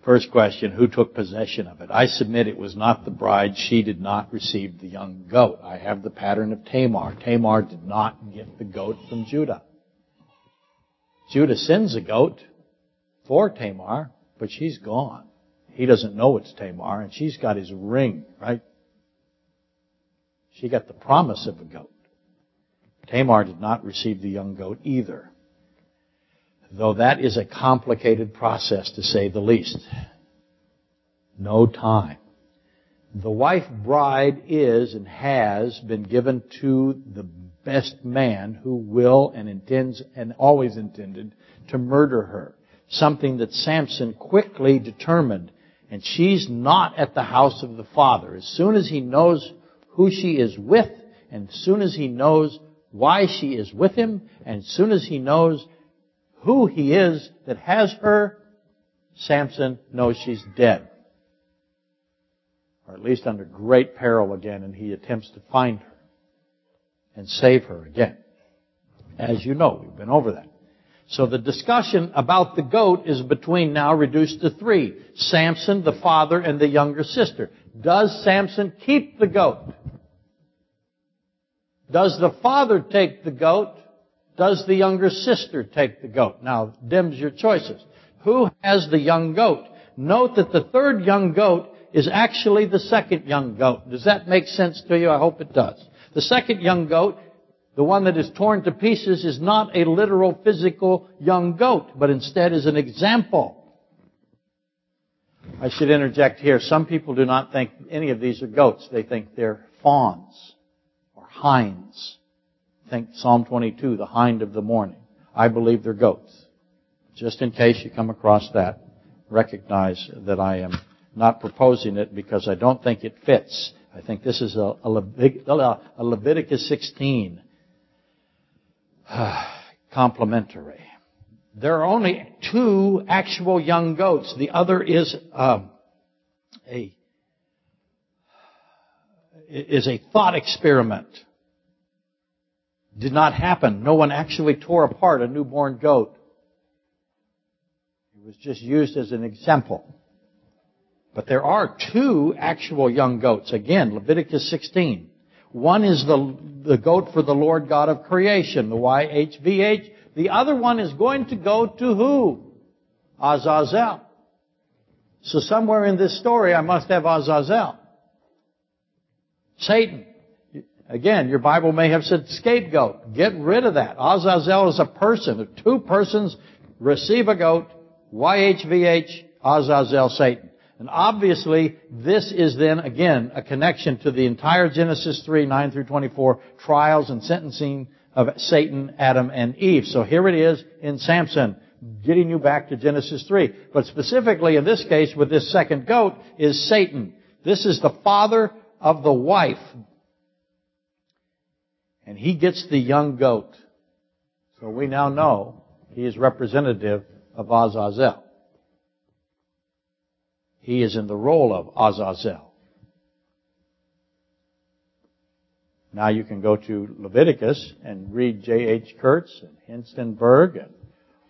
First 0.04 0.32
question, 0.32 0.72
who 0.72 0.88
took 0.88 1.16
possession 1.16 1.66
of 1.66 1.80
it? 1.80 1.90
I 1.90 2.08
submit 2.08 2.48
it 2.48 2.58
was 2.58 2.76
not 2.76 3.06
the 3.06 3.12
bride. 3.12 3.54
She 3.56 3.84
did 3.84 4.02
not 4.02 4.34
receive 4.34 4.80
the 4.80 4.88
young 4.88 5.28
goat. 5.32 5.60
I 5.64 5.78
have 5.78 6.04
the 6.04 6.10
pattern 6.10 6.52
of 6.52 6.66
Tamar. 6.66 7.16
Tamar 7.24 7.62
did 7.62 7.86
not 7.86 8.34
get 8.34 8.58
the 8.58 8.66
goat 8.66 8.98
from 9.08 9.26
Judah. 9.26 9.62
Judah 11.32 11.56
sends 11.56 11.96
a 11.96 12.02
goat 12.02 12.42
for 13.26 13.50
Tamar, 13.50 14.12
but 14.38 14.52
she's 14.52 14.78
gone. 14.78 15.26
He 15.72 15.86
doesn't 15.86 16.16
know 16.16 16.38
it's 16.38 16.54
Tamar, 16.54 17.02
and 17.02 17.14
she's 17.14 17.38
got 17.38 17.56
his 17.56 17.72
ring, 17.72 18.26
right? 18.42 18.62
She 20.54 20.70
got 20.70 20.88
the 20.88 20.94
promise 20.94 21.48
of 21.48 21.60
a 21.60 21.64
goat. 21.64 21.90
Tamar 23.08 23.44
did 23.44 23.60
not 23.60 23.84
receive 23.84 24.22
the 24.22 24.30
young 24.30 24.56
goat 24.56 24.80
either. 24.84 25.32
Though 26.72 26.94
that 26.96 27.20
is 27.20 27.38
a 27.38 27.46
complicated 27.46 28.34
process 28.34 28.92
to 28.92 29.04
say 29.04 29.30
the 29.30 29.40
least. 29.40 29.78
No 31.38 31.68
time. 31.68 32.18
The 33.16 33.30
wife 33.30 33.70
bride 33.70 34.44
is 34.48 34.94
and 34.94 35.08
has 35.08 35.80
been 35.80 36.04
given 36.04 36.42
to 36.62 37.02
the 37.14 37.28
best 37.64 38.04
man 38.04 38.60
who 38.64 38.76
will 38.76 39.32
and 39.36 39.48
intends 39.48 40.02
and 40.16 40.34
always 40.38 40.78
intended 40.78 41.36
to 41.70 41.78
murder 41.78 42.24
her. 42.24 42.56
Something 42.90 43.38
that 43.38 43.54
Samson 43.54 44.14
quickly 44.14 44.80
determined. 44.80 45.52
And 45.92 46.04
she's 46.04 46.48
not 46.50 46.98
at 46.98 47.14
the 47.14 47.24
house 47.24 47.62
of 47.62 47.78
the 47.78 47.84
father. 47.84 48.36
As 48.36 48.46
soon 48.46 48.76
as 48.76 48.90
he 48.90 49.00
knows 49.00 49.52
who 49.94 50.12
she 50.12 50.34
is 50.34 50.58
with, 50.58 50.90
and 51.32 51.50
soon 51.52 51.82
as 51.82 51.96
he 51.96 52.08
knows 52.08 52.60
why 52.92 53.26
she 53.26 53.54
is 53.54 53.74
with 53.74 53.94
him, 53.94 54.30
and 54.46 54.64
soon 54.64 54.92
as 54.92 55.06
he 55.06 55.20
knows 55.20 55.66
who 56.42 56.68
he 56.68 56.94
is 56.94 57.30
that 57.48 57.58
has 57.58 57.94
her, 58.02 58.38
Samson 59.16 59.80
knows 59.92 60.18
she's 60.18 60.44
dead. 60.56 60.90
Or 62.88 62.96
at 62.96 63.04
least 63.04 63.26
under 63.26 63.46
great 63.46 63.96
peril 63.96 64.34
again, 64.34 64.64
and 64.64 64.76
he 64.76 64.92
attempts 64.92 65.30
to 65.32 65.42
find 65.52 65.80
her 65.80 65.94
and 67.16 67.28
save 67.28 67.66
her 67.66 67.86
again. 67.86 68.18
As 69.18 69.46
you 69.46 69.54
know, 69.54 69.80
we've 69.84 69.96
been 69.96 70.10
over 70.10 70.34
that. 70.34 70.48
So 71.08 71.26
the 71.26 71.38
discussion 71.38 72.12
about 72.16 72.56
the 72.56 72.62
goat 72.62 73.04
is 73.06 73.22
between 73.22 73.74
now 73.74 73.94
reduced 73.94 74.42
to 74.42 74.50
three. 74.50 74.98
Samson, 75.16 75.84
the 75.84 76.00
father, 76.02 76.40
and 76.40 76.60
the 76.60 76.68
younger 76.68 77.04
sister. 77.04 77.52
Does 77.80 78.24
Samson 78.24 78.74
keep 78.86 79.20
the 79.20 79.28
goat? 79.28 79.74
Does 81.92 82.18
the 82.20 82.32
father 82.42 82.80
take 82.80 83.24
the 83.24 83.32
goat? 83.32 83.76
Does 84.38 84.66
the 84.66 84.76
younger 84.76 85.10
sister 85.10 85.64
take 85.64 86.02
the 86.02 86.08
goat? 86.08 86.42
Now, 86.42 86.74
dims 86.88 87.20
your 87.20 87.30
choices. 87.30 87.84
Who 88.24 88.50
has 88.62 88.88
the 88.90 89.00
young 89.00 89.34
goat? 89.34 89.66
Note 89.96 90.36
that 90.38 90.52
the 90.52 90.64
third 90.64 91.04
young 91.04 91.34
goat 91.34 91.70
is 91.94 92.10
actually 92.12 92.66
the 92.66 92.80
second 92.80 93.28
young 93.28 93.56
goat. 93.58 93.90
Does 93.90 94.06
that 94.06 94.28
make 94.28 94.48
sense 94.48 94.82
to 94.88 94.98
you? 94.98 95.12
I 95.12 95.20
hope 95.20 95.40
it 95.42 95.54
does. 95.54 95.86
The 96.16 96.22
second 96.22 96.62
young 96.62 96.88
goat, 96.88 97.20
the 97.76 97.84
one 97.84 98.04
that 98.04 98.18
is 98.18 98.30
torn 98.36 98.64
to 98.64 98.72
pieces, 98.72 99.26
is 99.26 99.42
not 99.42 99.76
a 99.76 99.86
literal 99.86 100.40
physical 100.44 101.10
young 101.20 101.56
goat, 101.58 101.88
but 101.96 102.10
instead 102.10 102.54
is 102.54 102.68
an 102.68 102.78
example. 102.78 103.60
I 105.60 105.70
should 105.70 105.90
interject 105.90 106.40
here. 106.40 106.60
Some 106.60 106.86
people 106.86 107.16
do 107.16 107.26
not 107.26 107.52
think 107.52 107.72
any 107.90 108.12
of 108.12 108.20
these 108.20 108.44
are 108.44 108.48
goats. 108.48 108.88
They 108.92 109.04
think 109.04 109.36
they're 109.36 109.66
fawns 109.82 110.56
or 111.16 111.26
hinds. 111.26 112.18
Think 112.90 113.10
Psalm 113.14 113.46
22, 113.46 113.98
the 113.98 114.06
hind 114.06 114.42
of 114.42 114.54
the 114.54 114.62
morning. 114.62 114.98
I 115.36 115.48
believe 115.48 115.84
they're 115.84 115.94
goats. 115.94 116.46
Just 117.16 117.42
in 117.42 117.52
case 117.52 117.82
you 117.84 117.90
come 117.90 118.10
across 118.10 118.50
that, 118.54 118.82
recognize 119.30 120.12
that 120.28 120.40
I 120.40 120.60
am 120.60 120.74
not 121.16 121.40
proposing 121.40 121.98
it 121.98 122.14
because 122.14 122.48
I 122.48 122.56
don't 122.56 122.84
think 122.84 123.04
it 123.04 123.16
fits. 123.26 123.74
I 123.96 124.02
think 124.02 124.24
this 124.24 124.42
is 124.42 124.56
a, 124.56 124.76
a, 124.84 125.80
a 125.98 126.04
Leviticus 126.04 126.68
16 126.70 127.42
complementary. 129.94 130.82
There 131.56 131.76
are 131.78 131.86
only 131.86 132.28
two 132.52 133.04
actual 133.08 133.60
young 133.60 133.96
goats. 133.96 134.34
The 134.38 134.50
other 134.52 134.82
is 134.82 135.16
um, 135.34 135.70
a 136.68 136.96
is 139.48 139.88
a 139.88 140.02
thought 140.12 140.36
experiment. 140.36 141.08
Did 142.98 143.12
not 143.12 143.34
happen. 143.34 143.84
No 143.84 143.96
one 143.96 144.12
actually 144.12 144.56
tore 144.56 144.84
apart 144.86 145.22
a 145.22 145.28
newborn 145.28 145.78
goat. 145.78 146.16
It 148.16 148.26
was 148.26 148.36
just 148.38 148.62
used 148.62 148.98
as 148.98 149.12
an 149.12 149.24
example. 149.24 149.96
But 151.14 151.28
there 151.28 151.44
are 151.44 151.78
two 151.92 152.34
actual 152.38 152.90
young 152.90 153.20
goats. 153.20 153.54
Again, 153.54 153.94
Leviticus 153.94 154.50
16. 154.50 155.10
One 155.54 155.84
is 155.84 156.04
the, 156.06 156.36
the 156.66 156.78
goat 156.78 157.10
for 157.14 157.22
the 157.22 157.34
Lord 157.34 157.70
God 157.70 157.88
of 157.88 158.04
creation, 158.04 158.70
the 158.70 158.76
YHVH. 158.76 159.92
The 160.16 160.30
other 160.30 160.56
one 160.56 160.80
is 160.80 160.92
going 160.94 161.28
to 161.28 161.36
go 161.36 161.68
to 161.68 161.96
who? 161.96 162.54
Azazel. 163.22 164.02
So 165.22 165.40
somewhere 165.40 165.86
in 165.86 165.96
this 165.96 166.20
story 166.20 166.54
I 166.54 166.62
must 166.62 166.90
have 166.90 167.06
Azazel. 167.06 167.78
Satan. 169.60 170.06
Again, 170.90 171.30
your 171.30 171.40
Bible 171.40 171.72
may 171.72 171.90
have 171.92 172.04
said 172.04 172.28
scapegoat. 172.28 173.14
Get 173.14 173.34
rid 173.36 173.64
of 173.66 173.76
that. 173.76 173.96
Azazel 173.98 174.70
is 174.70 174.80
a 174.80 174.86
person. 174.86 175.40
If 175.40 175.64
two 175.64 175.80
persons 175.80 176.36
receive 176.80 177.28
a 177.28 177.36
goat, 177.36 177.68
YHVH, 178.14 179.24
Azazel, 179.44 180.10
Satan. 180.10 180.50
And 180.84 180.90
obviously, 180.92 181.78
this 181.90 182.34
is 182.34 182.58
then, 182.58 182.80
again, 182.80 183.32
a 183.34 183.42
connection 183.42 184.00
to 184.00 184.12
the 184.12 184.26
entire 184.26 184.68
Genesis 184.68 185.24
3, 185.26 185.46
9 185.46 185.72
through 185.72 185.86
24, 185.86 186.42
trials 186.66 187.10
and 187.10 187.24
sentencing 187.24 187.88
of 188.14 188.28
Satan, 188.36 188.94
Adam, 189.00 189.32
and 189.34 189.56
Eve. 189.56 189.86
So 189.86 190.04
here 190.04 190.28
it 190.28 190.36
is 190.36 190.62
in 190.82 191.00
Samson, 191.00 191.56
getting 192.06 192.30
you 192.30 192.38
back 192.38 192.68
to 192.68 192.76
Genesis 192.76 193.24
3. 193.30 193.54
But 193.74 193.86
specifically 193.86 194.58
in 194.58 194.66
this 194.66 194.84
case, 194.90 195.16
with 195.16 195.30
this 195.30 195.50
second 195.54 195.88
goat, 195.88 196.16
is 196.38 196.68
Satan. 196.68 197.14
This 197.46 197.66
is 197.66 197.80
the 197.80 197.98
father 198.04 198.52
of 198.82 199.04
the 199.04 199.14
wife. 199.14 199.64
And 202.06 202.18
he 202.18 202.36
gets 202.36 202.68
the 202.68 202.78
young 202.78 203.16
goat. 203.16 203.56
So 204.60 204.68
we 204.68 204.88
now 204.88 205.08
know 205.08 205.64
he 205.92 206.04
is 206.04 206.18
representative 206.18 207.06
of 207.38 207.50
Azazel. 207.50 208.23
He 210.64 210.82
is 210.82 210.96
in 210.96 211.08
the 211.08 211.16
role 211.16 211.54
of 211.54 211.70
Azazel. 211.76 212.54
Now 215.92 216.08
you 216.08 216.24
can 216.24 216.40
go 216.40 216.56
to 216.56 216.96
Leviticus 216.98 217.74
and 217.84 218.14
read 218.14 218.44
J.H. 218.44 218.96
Kurtz 219.00 219.42
and 219.42 219.58
Hengstenberg 219.70 220.64
and, 220.64 220.74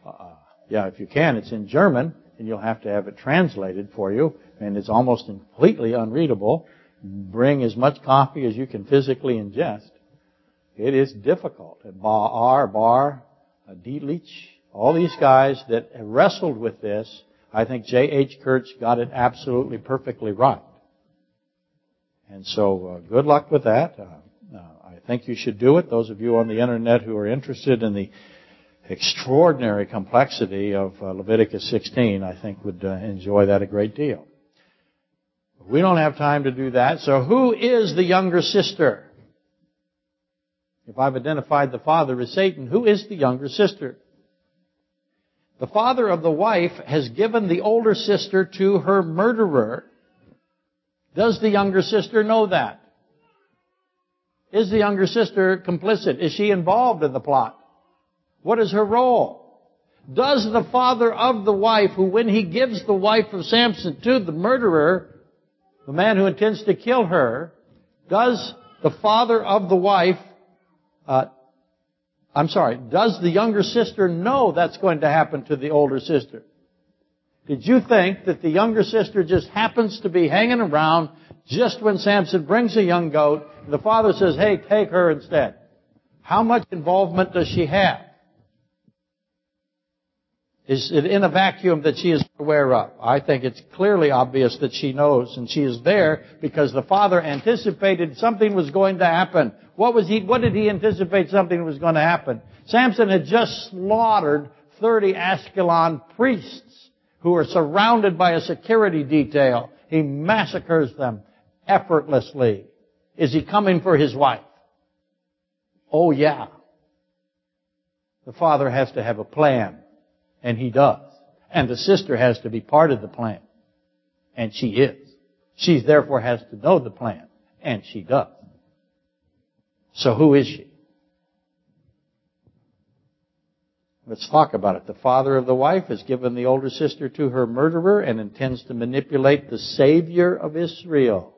uh, 0.05 0.35
yeah, 0.69 0.85
if 0.85 0.99
you 0.99 1.07
can, 1.07 1.35
it's 1.35 1.51
in 1.51 1.67
German 1.67 2.13
and 2.37 2.47
you'll 2.47 2.59
have 2.59 2.81
to 2.83 2.89
have 2.89 3.07
it 3.07 3.17
translated 3.17 3.89
for 3.95 4.13
you 4.13 4.35
and 4.61 4.77
it's 4.77 4.87
almost 4.87 5.25
completely 5.25 5.93
unreadable. 5.93 6.67
Bring 7.03 7.63
as 7.63 7.75
much 7.75 8.03
coffee 8.03 8.45
as 8.45 8.55
you 8.55 8.67
can 8.67 8.85
physically 8.85 9.33
ingest. 9.33 9.89
It 10.77 10.93
is 10.93 11.11
difficult. 11.11 11.83
Ba'ar, 11.83 12.71
Bar, 12.71 13.23
Dietrich, 13.83 14.29
all 14.71 14.93
these 14.93 15.15
guys 15.19 15.61
that 15.69 15.89
wrestled 15.99 16.57
with 16.57 16.81
this, 16.81 17.23
I 17.53 17.65
think 17.65 17.85
J.H. 17.85 18.39
Kurtz 18.43 18.73
got 18.79 18.97
it 18.97 19.09
absolutely 19.13 19.77
perfectly 19.77 20.31
right. 20.31 20.61
And 22.29 22.45
so, 22.45 22.87
uh, 22.87 22.99
good 22.99 23.25
luck 23.25 23.51
with 23.51 23.65
that. 23.65 23.99
Uh, 23.99 24.57
uh, 24.57 24.61
I 24.83 24.95
think 25.05 25.27
you 25.27 25.35
should 25.35 25.59
do 25.59 25.77
it. 25.77 25.87
Those 25.87 26.09
of 26.09 26.19
you 26.19 26.37
on 26.37 26.47
the 26.47 26.59
internet 26.59 27.03
who 27.03 27.15
are 27.15 27.27
interested 27.27 27.83
in 27.83 27.93
the 27.93 28.09
extraordinary 28.89 29.85
complexity 29.85 30.73
of 30.73 30.93
uh, 30.99 31.11
Leviticus 31.11 31.69
16, 31.69 32.23
I 32.23 32.41
think 32.41 32.65
would 32.65 32.83
uh, 32.83 32.93
enjoy 32.93 33.45
that 33.45 33.61
a 33.61 33.67
great 33.67 33.95
deal. 33.95 34.25
We 35.65 35.79
don't 35.79 35.97
have 35.97 36.17
time 36.17 36.45
to 36.45 36.51
do 36.51 36.71
that. 36.71 36.99
So 36.99 37.23
who 37.23 37.53
is 37.53 37.95
the 37.95 38.03
younger 38.03 38.41
sister? 38.41 39.05
If 40.87 40.97
I've 40.97 41.15
identified 41.15 41.71
the 41.71 41.79
father 41.79 42.19
as 42.19 42.33
Satan, 42.33 42.67
who 42.67 42.85
is 42.85 43.07
the 43.07 43.15
younger 43.15 43.47
sister? 43.47 43.97
The 45.59 45.67
father 45.67 46.07
of 46.07 46.21
the 46.21 46.31
wife 46.31 46.73
has 46.85 47.09
given 47.09 47.47
the 47.47 47.61
older 47.61 47.95
sister 47.95 48.49
to 48.57 48.79
her 48.79 49.03
murderer. 49.03 49.85
Does 51.15 51.39
the 51.39 51.49
younger 51.49 51.81
sister 51.81 52.23
know 52.23 52.47
that? 52.47 52.81
Is 54.51 54.69
the 54.69 54.77
younger 54.77 55.07
sister 55.07 55.63
complicit? 55.65 56.19
Is 56.19 56.33
she 56.33 56.51
involved 56.51 57.03
in 57.03 57.13
the 57.13 57.19
plot? 57.19 57.57
What 58.41 58.59
is 58.59 58.71
her 58.71 58.85
role? 58.85 59.43
Does 60.11 60.45
the 60.51 60.67
father 60.71 61.13
of 61.13 61.45
the 61.45 61.53
wife, 61.53 61.91
who 61.95 62.03
when 62.03 62.27
he 62.27 62.43
gives 62.43 62.85
the 62.85 62.93
wife 62.93 63.31
of 63.31 63.45
Samson 63.45 64.01
to 64.01 64.19
the 64.19 64.33
murderer, 64.33 65.21
the 65.85 65.93
man 65.93 66.17
who 66.17 66.25
intends 66.25 66.63
to 66.65 66.75
kill 66.75 67.05
her, 67.05 67.53
does 68.09 68.53
the 68.81 68.91
father 69.01 69.41
of 69.43 69.69
the 69.69 69.75
wife 69.75 70.19
uh, 71.07 71.25
I'm 72.35 72.47
sorry, 72.47 72.77
does 72.77 73.19
the 73.21 73.29
younger 73.29 73.61
sister 73.61 74.07
know 74.07 74.51
that's 74.51 74.77
going 74.77 75.01
to 75.01 75.09
happen 75.09 75.43
to 75.45 75.55
the 75.55 75.69
older 75.69 75.99
sister? 75.99 76.43
Did 77.45 77.65
you 77.65 77.79
think 77.81 78.25
that 78.25 78.41
the 78.41 78.49
younger 78.49 78.83
sister 78.83 79.23
just 79.23 79.49
happens 79.49 79.99
to 80.01 80.09
be 80.09 80.27
hanging 80.27 80.61
around 80.61 81.09
just 81.45 81.81
when 81.81 81.97
Samson 81.97 82.45
brings 82.45 82.75
a 82.77 82.83
young 82.83 83.11
goat 83.11 83.43
and 83.63 83.73
the 83.73 83.79
father 83.79 84.13
says, 84.13 84.35
hey, 84.35 84.57
take 84.57 84.89
her 84.89 85.11
instead? 85.11 85.55
How 86.21 86.41
much 86.41 86.65
involvement 86.71 87.33
does 87.33 87.49
she 87.49 87.65
have? 87.65 87.99
Is 90.65 90.91
it 90.93 91.05
in 91.05 91.23
a 91.23 91.29
vacuum 91.29 91.81
that 91.81 91.97
she 91.97 92.11
is 92.11 92.23
aware 92.39 92.73
of? 92.73 92.91
I 93.01 93.19
think 93.19 93.43
it's 93.43 93.61
clearly 93.75 94.11
obvious 94.11 94.57
that 94.61 94.73
she 94.73 94.93
knows 94.93 95.35
and 95.35 95.49
she 95.49 95.61
is 95.61 95.83
there 95.83 96.23
because 96.39 96.71
the 96.71 96.83
father 96.83 97.21
anticipated 97.21 98.17
something 98.17 98.55
was 98.55 98.71
going 98.71 98.99
to 98.99 99.05
happen. 99.05 99.51
What 99.75 99.93
was 99.93 100.07
he, 100.07 100.21
what 100.21 100.41
did 100.41 100.55
he 100.55 100.69
anticipate 100.69 101.29
something 101.29 101.65
was 101.65 101.79
going 101.79 101.95
to 101.95 102.01
happen? 102.01 102.41
Samson 102.67 103.09
had 103.09 103.25
just 103.25 103.71
slaughtered 103.71 104.49
30 104.79 105.13
Ashkelon 105.13 106.01
priests 106.15 106.89
who 107.19 107.31
were 107.31 107.45
surrounded 107.45 108.17
by 108.17 108.31
a 108.31 108.41
security 108.41 109.03
detail. 109.03 109.69
He 109.89 110.01
massacres 110.01 110.95
them 110.95 111.23
effortlessly. 111.67 112.65
Is 113.17 113.33
he 113.33 113.43
coming 113.43 113.81
for 113.81 113.97
his 113.97 114.15
wife? 114.15 114.41
Oh 115.91 116.11
yeah. 116.11 116.47
The 118.25 118.33
father 118.33 118.69
has 118.69 118.89
to 118.93 119.03
have 119.03 119.19
a 119.19 119.25
plan. 119.25 119.82
And 120.43 120.57
he 120.57 120.69
does. 120.69 120.99
And 121.49 121.69
the 121.69 121.77
sister 121.77 122.17
has 122.17 122.39
to 122.39 122.49
be 122.49 122.61
part 122.61 122.91
of 122.91 123.01
the 123.01 123.07
plan. 123.07 123.39
And 124.35 124.53
she 124.53 124.67
is. 124.67 125.09
She 125.55 125.81
therefore 125.81 126.19
has 126.21 126.41
to 126.49 126.57
know 126.57 126.79
the 126.79 126.91
plan. 126.91 127.27
And 127.61 127.83
she 127.85 128.01
does. 128.01 128.27
So 129.93 130.15
who 130.15 130.33
is 130.33 130.47
she? 130.47 130.67
Let's 134.05 134.29
talk 134.29 134.53
about 134.53 134.75
it. 134.75 134.85
The 134.85 134.95
father 134.95 135.37
of 135.37 135.45
the 135.45 135.55
wife 135.55 135.85
has 135.85 136.03
given 136.03 136.35
the 136.35 136.47
older 136.47 136.69
sister 136.69 137.07
to 137.07 137.29
her 137.29 137.47
murderer 137.47 138.01
and 138.01 138.19
intends 138.19 138.63
to 138.65 138.73
manipulate 138.73 139.49
the 139.49 139.57
savior 139.57 140.35
of 140.35 140.57
Israel, 140.57 141.33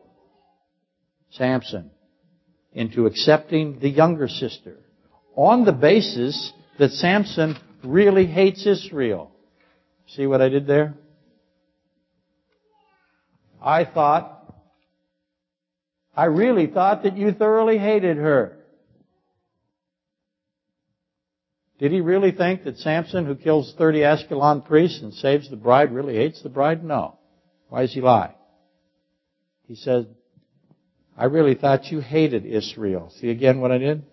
Samson, 1.30 1.91
into 2.74 3.06
accepting 3.06 3.80
the 3.80 3.89
younger 3.89 4.28
sister 4.28 4.78
on 5.36 5.66
the 5.66 5.74
basis 5.74 6.53
that 6.80 6.91
Samson 6.91 7.56
really 7.86 8.26
hates 8.26 8.66
Israel. 8.66 9.32
See 10.08 10.28
what 10.28 10.42
I 10.42 10.50
did 10.50 10.68
there? 10.68 10.96
I 13.62 13.86
thought, 13.86 14.54
I 16.16 16.26
really 16.26 16.68
thought 16.68 17.04
that 17.04 17.18
you 17.18 17.32
thoroughly 17.32 17.78
hated 17.78 18.18
her. 18.18 18.58
Did 21.80 21.92
he 21.92 22.00
really 22.00 22.32
think 22.32 22.64
that 22.64 22.78
Samson, 22.78 23.26
who 23.26 23.36
kills 23.36 23.74
30 23.78 24.00
Ashkelon 24.00 24.66
priests 24.66 25.02
and 25.02 25.14
saves 25.14 25.50
the 25.50 25.58
bride, 25.58 25.92
really 25.92 26.16
hates 26.16 26.42
the 26.42 26.50
bride? 26.50 26.84
No. 26.84 27.18
Why 27.68 27.82
does 27.82 27.94
he 27.94 28.02
lie? 28.02 28.36
He 29.68 29.76
says, 29.76 30.06
I 31.18 31.26
really 31.26 31.56
thought 31.56 31.92
you 31.92 32.00
hated 32.00 32.46
Israel. 32.46 33.12
See 33.20 33.30
again 33.30 33.60
what 33.60 33.72
I 33.72 33.78
did? 33.78 34.04